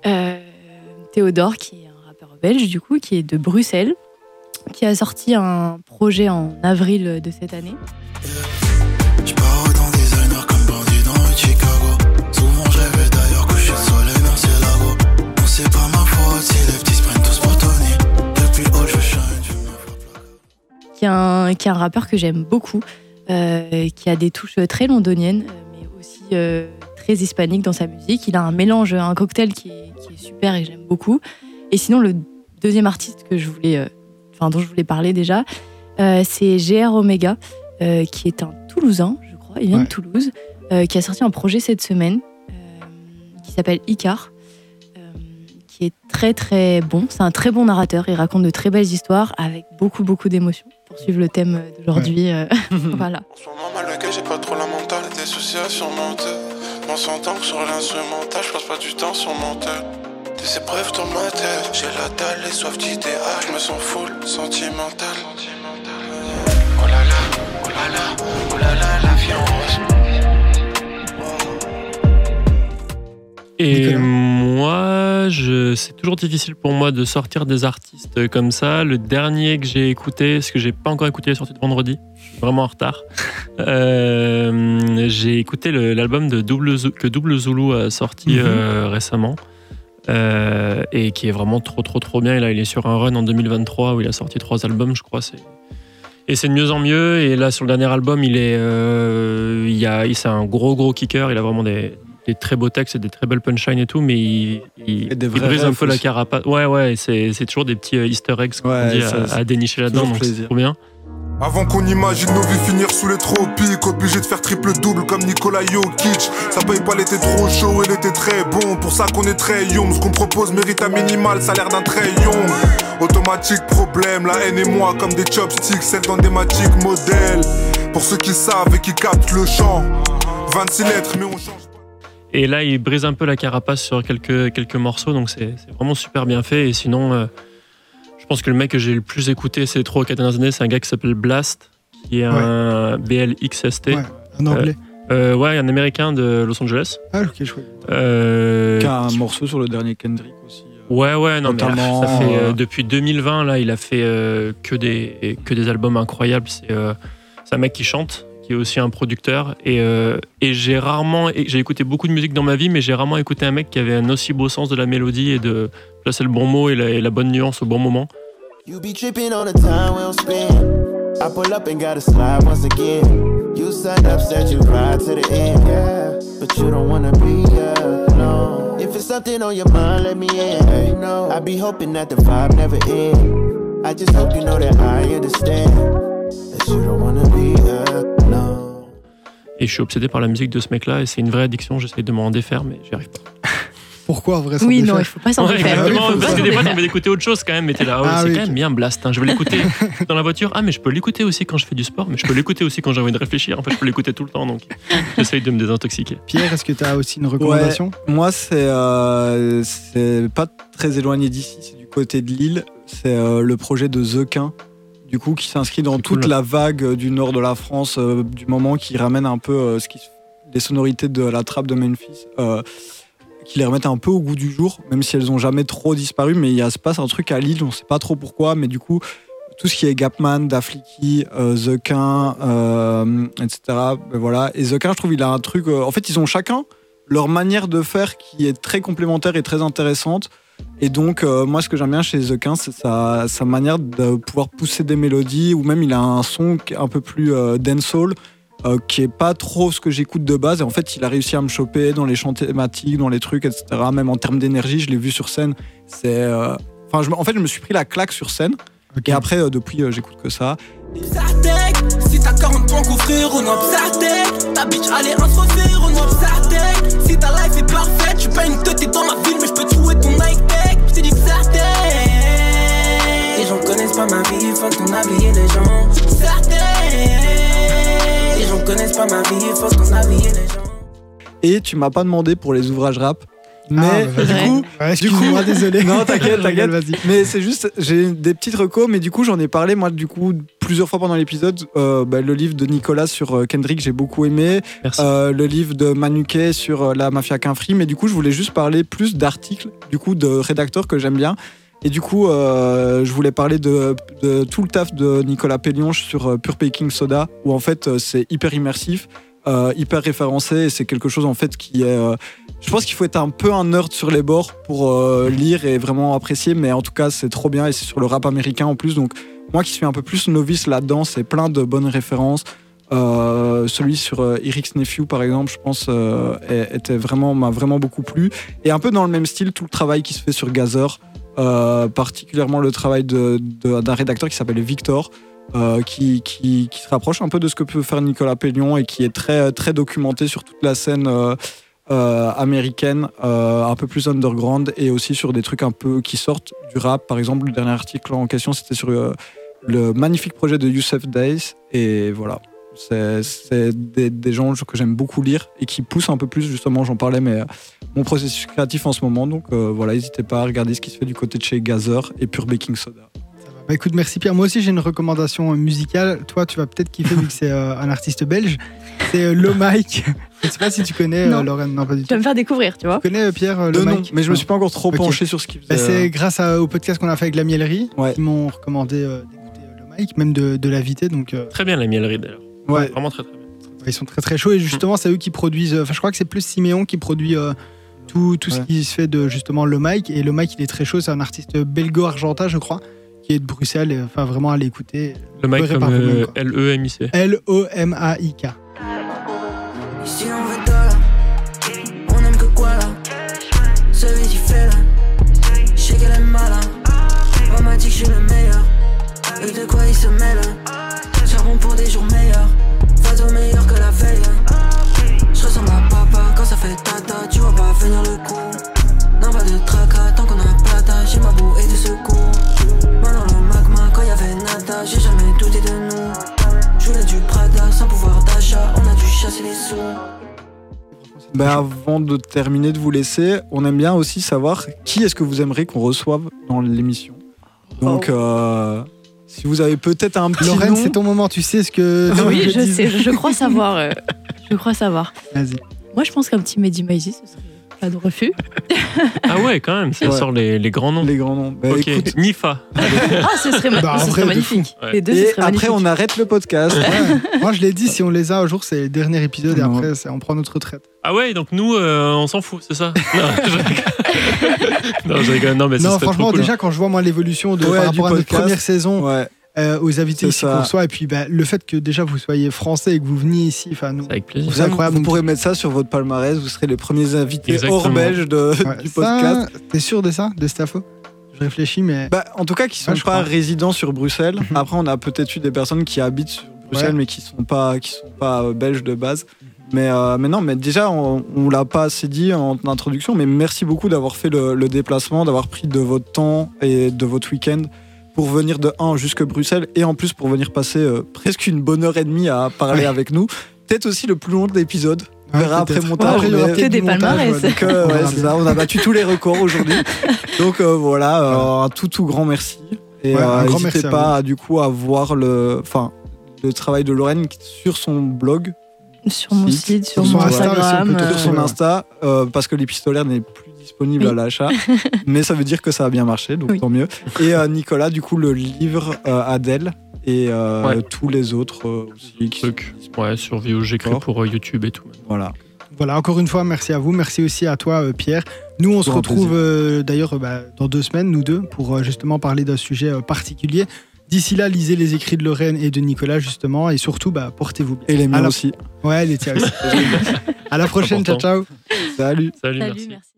[0.05, 0.39] Euh,
[1.13, 3.93] Théodore, qui est un rappeur belge, du coup, qui est de Bruxelles,
[4.73, 7.75] qui a sorti un projet en avril de cette année.
[20.95, 22.80] Qui est un, qui est un rappeur que j'aime beaucoup,
[23.30, 26.67] euh, qui a des touches très londoniennes, mais aussi euh,
[27.03, 28.27] très hispaniques dans sa musique.
[28.27, 31.19] Il a un mélange, un cocktail qui est, qui est super et que j'aime beaucoup.
[31.71, 32.15] Et sinon, le
[32.61, 33.85] deuxième artiste que je voulais, euh,
[34.34, 35.43] enfin, dont je voulais parler déjà,
[35.99, 37.38] euh, c'est GR Omega,
[37.81, 39.57] euh, qui est un Toulousain, je crois.
[39.61, 39.84] Il vient Ouais.
[39.84, 40.31] de Toulouse,
[40.71, 42.19] euh, qui a sorti un projet cette semaine
[42.49, 42.53] euh,
[43.43, 44.31] qui s'appelle Icar.
[44.97, 45.01] euh,
[45.67, 47.05] qui est très très bon.
[47.09, 48.05] C'est un très bon narrateur.
[48.07, 50.67] Il raconte de très belles histoires avec beaucoup beaucoup d'émotions.
[50.88, 53.19] Pour suivre le thème d'aujourd'hui, euh, voilà.
[53.31, 55.03] En ce moment, j'ai pas trop la mentale.
[55.17, 56.23] Des soucis à surmonter.
[56.94, 59.84] M'en s'entend que sur l'instrumental, je passe pas du temps sur mon tel.
[60.38, 61.72] Des épreuves dans ma tête.
[61.74, 63.20] J'ai la dalle et soif d'idéal.
[63.48, 65.07] Je me sens full, sentimental.
[66.84, 67.15] Oh là là,
[67.64, 69.93] oh là là, oh là là, la vie en rose.
[73.64, 73.98] Et Nicolas.
[73.99, 75.27] moi,
[75.76, 78.84] c'est toujours difficile pour moi de sortir des artistes comme ça.
[78.84, 81.98] Le dernier que j'ai écouté, ce que j'ai pas encore écouté, est sorti de vendredi.
[82.15, 83.02] Je suis vraiment en retard.
[83.60, 88.41] Euh, j'ai écouté l'album de Double Zou- que Double Zulu a sorti Mhm.
[88.45, 89.35] euh, récemment.
[90.10, 92.35] euh, et qui est vraiment trop trop trop bien.
[92.35, 94.94] Et là, il est sur un run en 2023 où il a sorti trois albums,
[94.95, 95.22] je crois.
[96.27, 97.19] Et c'est de mieux en mieux.
[97.22, 101.31] Et là, sur le dernier album, il est, il a, c'est un gros gros kicker.
[101.31, 101.94] Il a vraiment des,
[102.28, 105.28] des très beaux textes et des très belles punchlines et tout, mais il, il, il
[105.30, 106.45] vrais brise un peu la carapace.
[106.45, 106.95] Ouais, ouais.
[106.95, 110.04] C'est, c'est toujours des petits euh, Easter eggs qu'on Ouais, dit ça, à, dénicher là-dedans.
[110.04, 110.45] Donc c'est plaisir.
[110.45, 110.76] trop bien.
[111.41, 115.60] Avant qu'on imagine nos vies finir sous les tropiques, obligé de faire triple-double comme Nikola
[115.66, 116.30] Jokic.
[116.52, 118.78] Ça paye pas l'été trop chaud et l'été très bon.
[118.78, 119.94] Pour ça qu'on est très young.
[119.94, 122.50] Ce qu'on propose mérite un minimal salaire d'un très young.
[123.02, 127.41] Automatique problème, la haine et moi comme des chopsticks, celle dans des matiques modèles.
[127.91, 129.84] Pour ceux qui savent et qui captent le chant.
[130.54, 131.73] 26 lettres, mais on change pas.
[132.34, 135.72] Et là, il brise un peu la carapace sur quelques, quelques morceaux, donc c'est, c'est
[135.76, 136.68] vraiment super bien fait.
[136.69, 137.26] Et sinon, euh,
[138.19, 140.35] je pense que le mec que j'ai le plus écouté ces trois ou quatre dernières
[140.39, 141.69] années, c'est un gars qui s'appelle Blast,
[142.10, 143.88] qui est un BLXST.
[143.88, 143.97] Ouais,
[144.39, 144.76] en anglais.
[145.11, 146.97] Euh, ouais, un américain de Los Angeles.
[147.11, 147.64] Ah, ok, je vois.
[147.91, 150.64] Euh, Qui a un morceau sur le dernier Kendrick aussi.
[150.65, 150.93] euh.
[150.95, 154.01] Ouais, ouais, non, mais Notamment, ça fait euh, euh, depuis 2020 là, il a fait
[154.01, 156.47] euh, que des que des albums incroyables.
[156.47, 156.93] C'est euh,
[157.43, 161.59] c'est un mec qui chante, est aussi un producteur, et, euh, et j'ai rarement, j'ai
[161.59, 163.95] écouté beaucoup de musique dans ma vie, mais j'ai rarement écouté un mec qui avait
[163.95, 165.69] un aussi beau sens de la mélodie et de
[166.03, 168.07] placer le bon mot et la, et la bonne nuance au bon moment.
[168.65, 171.21] You be tripping on the time we don't spend.
[171.21, 173.55] I pull up and gotta slide once again.
[173.57, 176.19] You signed up, said you ride to the end, yeah.
[176.39, 177.43] But you don't wanna be
[177.81, 178.80] alone.
[178.80, 180.65] If it's something on your mind, let me in.
[180.67, 183.85] Hey, know, I be hoping that the vibe never end.
[183.85, 186.12] I just hope you know that I understand.
[189.60, 191.80] Et je suis obsédé par la musique de ce mec-là, et c'est une vraie addiction.
[191.80, 193.49] J'essaye de m'en défaire, mais j'y arrive pas.
[194.06, 195.73] Pourquoi en vrai Oui, non, défaire il faut pas s'en Ouais, faire.
[195.85, 197.73] exactement, oui, faut parce que des fois, t'as envie d'écouter autre chose quand même, mais
[197.73, 199.06] t'es là, oh, Ah c'est oui, quand même bien Blast.
[199.06, 199.14] hein.
[199.14, 199.57] Je vais l'écouter
[200.10, 200.52] dans la voiture.
[200.56, 202.65] Ah, mais je peux l'écouter aussi quand je fais du sport, mais je peux l'écouter
[202.65, 203.57] aussi quand j'ai envie de réfléchir.
[203.60, 204.61] En fait, je peux l'écouter tout le temps, donc
[205.18, 206.18] j'essaye de me désintoxiquer.
[206.26, 211.30] Pierre, est-ce que tu as aussi une recommandation Moi, c'est euh, c'est pas très éloigné
[211.30, 212.65] d'ici, c'est du côté de Lille.
[212.85, 214.52] C'est euh, le projet de Zequin,
[215.14, 216.30] du coup, qui s'inscrit dans toute cool.
[216.31, 219.53] la vague euh, du nord de la France, euh, du moment qui ramène un peu
[219.53, 219.99] euh, ce qui,
[220.52, 222.26] les sonorités de la trappe de Memphis,
[223.45, 225.94] qui les remettent un peu au goût du jour, même si elles ont jamais trop
[225.94, 226.34] disparu.
[226.34, 228.56] Mais il y a, se passe un truc à Lille, on sait pas trop pourquoi,
[228.56, 228.99] mais du coup.
[229.60, 233.60] Tout ce qui est Gapman, Dafliki, Zequin, euh, etc.
[233.68, 234.49] Ben voilà.
[234.56, 235.68] Et Zequin, je trouve, il a un truc.
[235.68, 236.65] en fait, ils ont chacun
[237.06, 240.31] leur manière de faire qui est très complémentaire et très intéressante.
[240.81, 243.80] Et donc, euh, moi, ce que j'aime bien chez The 15, c'est sa, sa manière
[243.80, 246.99] de pouvoir pousser des mélodies, ou même il a un son qui est un peu
[246.99, 248.13] plus euh, dancehall,
[248.65, 250.61] euh, qui est pas trop ce que j'écoute de base.
[250.61, 253.19] Et en fait, il a réussi à me choper dans les chants thématiques, dans les
[253.19, 253.63] trucs, etc.
[253.93, 255.53] Même en termes d'énergie, je l'ai vu sur scène.
[255.85, 256.55] C'est, euh,
[256.91, 258.55] enfin, en fait, je me suis pris la claque sur scène.
[258.97, 259.09] Ok.
[259.09, 260.57] Et après, euh, depuis, euh, j'écoute que ça.
[262.24, 264.54] T'as 40 points qu'offrir, on a Psartek.
[264.54, 267.02] Ta bitch allait introduire, on a Psartek.
[267.06, 269.54] Si ta life est parfaite, tu pas une tête, t'es dans ma ville, mais je
[269.54, 270.78] peux trouver ton Nike Tech.
[270.88, 271.62] J't'ai dit Psartek.
[273.38, 275.90] Les gens connaissent pas ma vie, faut qu'on habille les gens.
[276.08, 276.54] Psartek.
[278.38, 280.64] Les gens connaissent pas ma vie, faut qu'on habille les gens.
[281.41, 283.26] Et tu m'as pas demandé pour les ouvrages rap.
[283.69, 285.84] Mais Ah, bah, du coup, Ouais, Excuse-moi, désolé.
[285.85, 286.69] Non, t'inquiète, t'inquiète.
[286.69, 286.95] Vas-y.
[287.06, 290.07] Mais c'est juste, j'ai des petites recos, mais du coup, j'en ai parlé, moi, du
[290.07, 291.60] coup, plusieurs fois pendant l'épisode.
[291.76, 294.61] Euh, bah, le livre de Nicolas sur euh, Kendrick, j'ai beaucoup aimé.
[294.84, 295.02] Merci.
[295.03, 297.73] Euh, le livre de Manuquet sur euh, la mafia Quinfri.
[297.73, 301.15] Mais du coup, je voulais juste parler plus d'articles, du coup, de rédacteurs que j'aime
[301.15, 301.35] bien.
[301.85, 306.03] Et du coup, euh, je voulais parler de, de tout le taf de Nicolas Pellionche
[306.03, 309.10] sur Pure Baking Soda, où en fait, c'est hyper immersif,
[309.45, 311.86] euh, hyper référencé, c'est quelque chose en fait qui est.
[311.86, 312.15] euh,
[312.61, 315.65] je pense qu'il faut être un peu un nerd sur les bords pour euh, lire
[315.65, 318.26] et vraiment apprécier, mais en tout cas, c'est trop bien et c'est sur le rap
[318.26, 318.95] américain en plus.
[318.95, 319.11] Donc,
[319.52, 322.45] moi qui suis un peu plus novice là-dedans, c'est plein de bonnes références.
[322.91, 325.90] Celui sur Eric's Nephew, par exemple, je pense,
[326.72, 328.30] était vraiment, m'a vraiment beaucoup plu.
[328.64, 330.99] Et un peu dans le même style, tout le travail qui se fait sur Gazer,
[331.36, 335.10] particulièrement le travail d'un rédacteur qui s'appelle Victor.
[335.56, 339.03] Euh, qui, se rapproche un peu de ce que peut faire Nicolas Pellion et qui
[339.03, 341.36] est très, documenté sur toute la scène euh,
[341.91, 346.53] euh, américaine, un peu plus underground et aussi sur des trucs un peu qui sortent
[346.72, 347.06] du rap.
[347.07, 351.53] Par exemple, le dernier article en question, c'était sur le magnifique projet de Youssef Days.
[351.72, 352.40] Et voilà,
[352.74, 356.84] c'est des, des gens que j'aime beaucoup lire et qui poussent un peu plus, justement,
[356.84, 357.44] j'en parlais, mais
[357.95, 359.28] mon processus créatif en ce moment.
[359.28, 362.11] Donc voilà, n'hésitez pas à regarder ce qui se fait du côté de chez Gazer
[362.18, 363.12] et Pure Baking Soda.
[363.68, 364.35] Bah, écoute, merci Pierre.
[364.35, 366.19] Moi aussi, j'ai une recommandation musicale.
[366.27, 368.57] Toi, tu vas peut-être kiffer vu que c'est euh, un artiste belge.
[369.11, 370.03] C'est euh, Lo Mike.
[370.44, 371.44] Je sais pas si tu connais, euh, Non.
[371.44, 371.73] Lorraine.
[371.73, 372.14] Non, pas du Tu tout.
[372.14, 372.95] vas me faire découvrir, tu vois.
[372.98, 375.26] Tu connais euh, Pierre euh, nom, Mike mais je me suis pas encore trop penché
[375.26, 375.85] sur ce qu'il Bah, faisait.
[376.03, 378.14] c'est grâce à- au podcast qu'on a fait avec la Miellerie Ouais.
[378.14, 381.07] qui m'ont recommandé euh, d'écouter euh, Lo Mike, même de, de l'inviter.
[381.07, 382.41] Donc, euh, Très bien la miellerie d'ailleurs.
[382.68, 382.88] Ouais.
[382.90, 383.41] Vraiment très très bien.
[383.88, 384.52] ils sont très très chauds.
[384.52, 385.73] Et justement, c'est eux qui produisent.
[385.73, 387.53] euh, Enfin, je crois que c'est plus Siméon qui produit euh,
[388.07, 390.10] tout, tout ce qui se fait de justement Le Mike.
[390.10, 390.99] Et Le Mike, il est très chaud.
[390.99, 392.81] C'est un artiste belgo-argentin, je crois,
[393.24, 393.91] qui est de Bruxelles.
[393.91, 395.14] Et, enfin, vraiment à l'écouter.
[395.41, 396.26] Le Verrez comme euh.
[396.36, 397.10] L-E-M-I-C.
[397.14, 398.48] L-O-M-A-I-K.
[431.35, 435.23] Ben, avant de terminer, de vous laisser, on aime bien aussi savoir qui est-ce que
[435.23, 437.15] vous aimeriez qu'on reçoive dans l'émission.
[437.81, 438.84] Donc, euh,
[439.26, 441.27] si vous avez peut-être un petit Lorraine, nom, c'est ton moment.
[441.27, 442.11] Tu sais ce que.
[442.27, 443.77] Oui, je sais, je, je crois savoir.
[443.77, 443.91] euh,
[444.51, 445.11] je crois savoir.
[445.34, 445.55] Vas-y.
[445.95, 447.41] Moi, je pense qu'un petit Mehdi Maizy, ce serait
[447.84, 448.31] pas de refus.
[449.23, 450.18] Ah ouais, quand même, ça Ouais.
[450.18, 451.03] sort les, les grands noms.
[451.03, 451.55] les grands noms.
[451.64, 452.60] Ok, écoute, Nifa.
[452.76, 452.81] Ah,
[453.41, 454.76] ce serait, ma- Bah, en ce vrai, serait de magnifique.
[454.84, 454.91] Ouais.
[454.93, 455.69] Les deux, ce et serait après, magnifique.
[455.72, 456.77] on arrête le podcast.
[456.77, 457.39] Ouais.
[457.41, 459.61] Moi, je l'ai dit, si on les a un jour, c'est le dernier épisode et
[459.61, 459.76] Non.
[459.77, 460.84] après, c'est- on prend notre retraite.
[461.03, 462.93] Ah ouais, donc nous, euh, on s'en fout, c'est ça?
[463.15, 463.84] Non, je rigole.
[465.05, 465.53] non, je rigole.
[465.53, 466.39] Non, mais ça non, serait franchement, cool.
[466.41, 468.41] déjà, quand je vois moi l'évolution de Ouais, par du rapport à notre podcast.
[468.41, 469.27] première saison Ouais.
[469.57, 472.49] Euh, aux invités ici qu'on reçoit, et puis bah, le fait que déjà vous soyez
[472.51, 474.51] français et que vous veniez ici, enfin, avec plaisir.
[474.53, 474.97] C'est incroyable.
[474.97, 476.38] Vous pourrez mettre ça sur votre palmarès.
[476.38, 477.77] Vous serez les premiers invités Exactement.
[477.80, 479.51] hors belge de, Ouais, du podcast.
[479.69, 480.84] T'es sûr de ça, de info?
[481.35, 482.09] Je réfléchis, mais.
[482.09, 483.23] Bah, en tout cas, qui sont Ouais, je pas crois.
[483.23, 484.35] résidents sur Bruxelles.
[484.51, 484.57] Mhm.
[484.57, 486.93] Après, on a peut-être eu des personnes qui habitent sur Bruxelles, Ouais.
[486.97, 489.25] mais qui sont pas, qui sont pas euh, belges de base.
[489.71, 493.25] Mais, euh, mais non, mais déjà, on, on l'a pas assez dit en introduction, mais
[493.25, 497.31] merci beaucoup d'avoir fait le, le déplacement, d'avoir pris de votre temps et de votre
[497.31, 497.61] week-end
[498.15, 501.61] pour venir de 1 jusque Bruxelles et en plus pour venir passer euh, presque une
[501.61, 502.88] bonne heure et demie à parler Ouais.
[502.88, 503.26] avec nous.
[503.68, 505.03] Peut-être aussi le plus long de l'épisode.
[505.34, 506.22] On Ouais, verra après montage.
[506.22, 507.34] Mais- peut-être Que des montage, palmarès.
[507.41, 509.73] ouais, Donc, euh, on ouais, ça, on a battu tous les records aujourd'hui.
[510.40, 512.60] Donc euh, voilà, euh, un tout tout grand merci.
[513.03, 515.91] Et Ouais, un euh, grand n'hésitez à pas du coup à voir le, enfin,
[516.44, 518.53] le travail de Lorraine sur son blog,
[519.07, 520.98] Sur mon Site, site, sur sur mon son on Instagram.
[521.10, 521.40] sur son Ouais.
[521.40, 524.11] Insta, euh, parce que l'épistolaire n'est plus disponible Oui.
[524.11, 524.49] à l'achat.
[525.07, 526.60] mais ça veut dire que ça a bien marché, donc Oui.
[526.60, 526.88] tant mieux.
[527.19, 529.72] Et euh, Nicolas, du coup, le livre euh, Adèle
[530.06, 530.81] et euh, Ouais.
[530.81, 532.30] tous les autres euh, aussi.
[532.30, 532.76] Qui sont Truc.
[532.98, 534.84] Ouais, sur j'écris pour euh, YouTube et tout.
[535.07, 535.31] Voilà.
[535.76, 536.91] Voilà, encore une fois, merci à vous.
[536.91, 538.23] Merci aussi à toi, euh, Pierre.
[538.60, 542.19] Nous, on se retrouve euh, d'ailleurs bah, dans deux semaines, nous deux, pour euh, justement
[542.19, 543.65] parler d'un sujet euh, particulier.
[544.10, 547.77] D'ici là, lisez les écrits de Lorraine et de Nicolas, justement, et surtout, bah, portez-vous
[547.77, 547.85] bien.
[547.88, 548.52] Et les miens la- aussi.
[548.84, 549.49] Ouais, les tiens aussi.
[550.52, 551.45] à la prochaine, ciao, ciao.
[551.98, 551.98] Salut.
[551.98, 552.88] Salut, Salut, merci.
[552.90, 553.12] merci.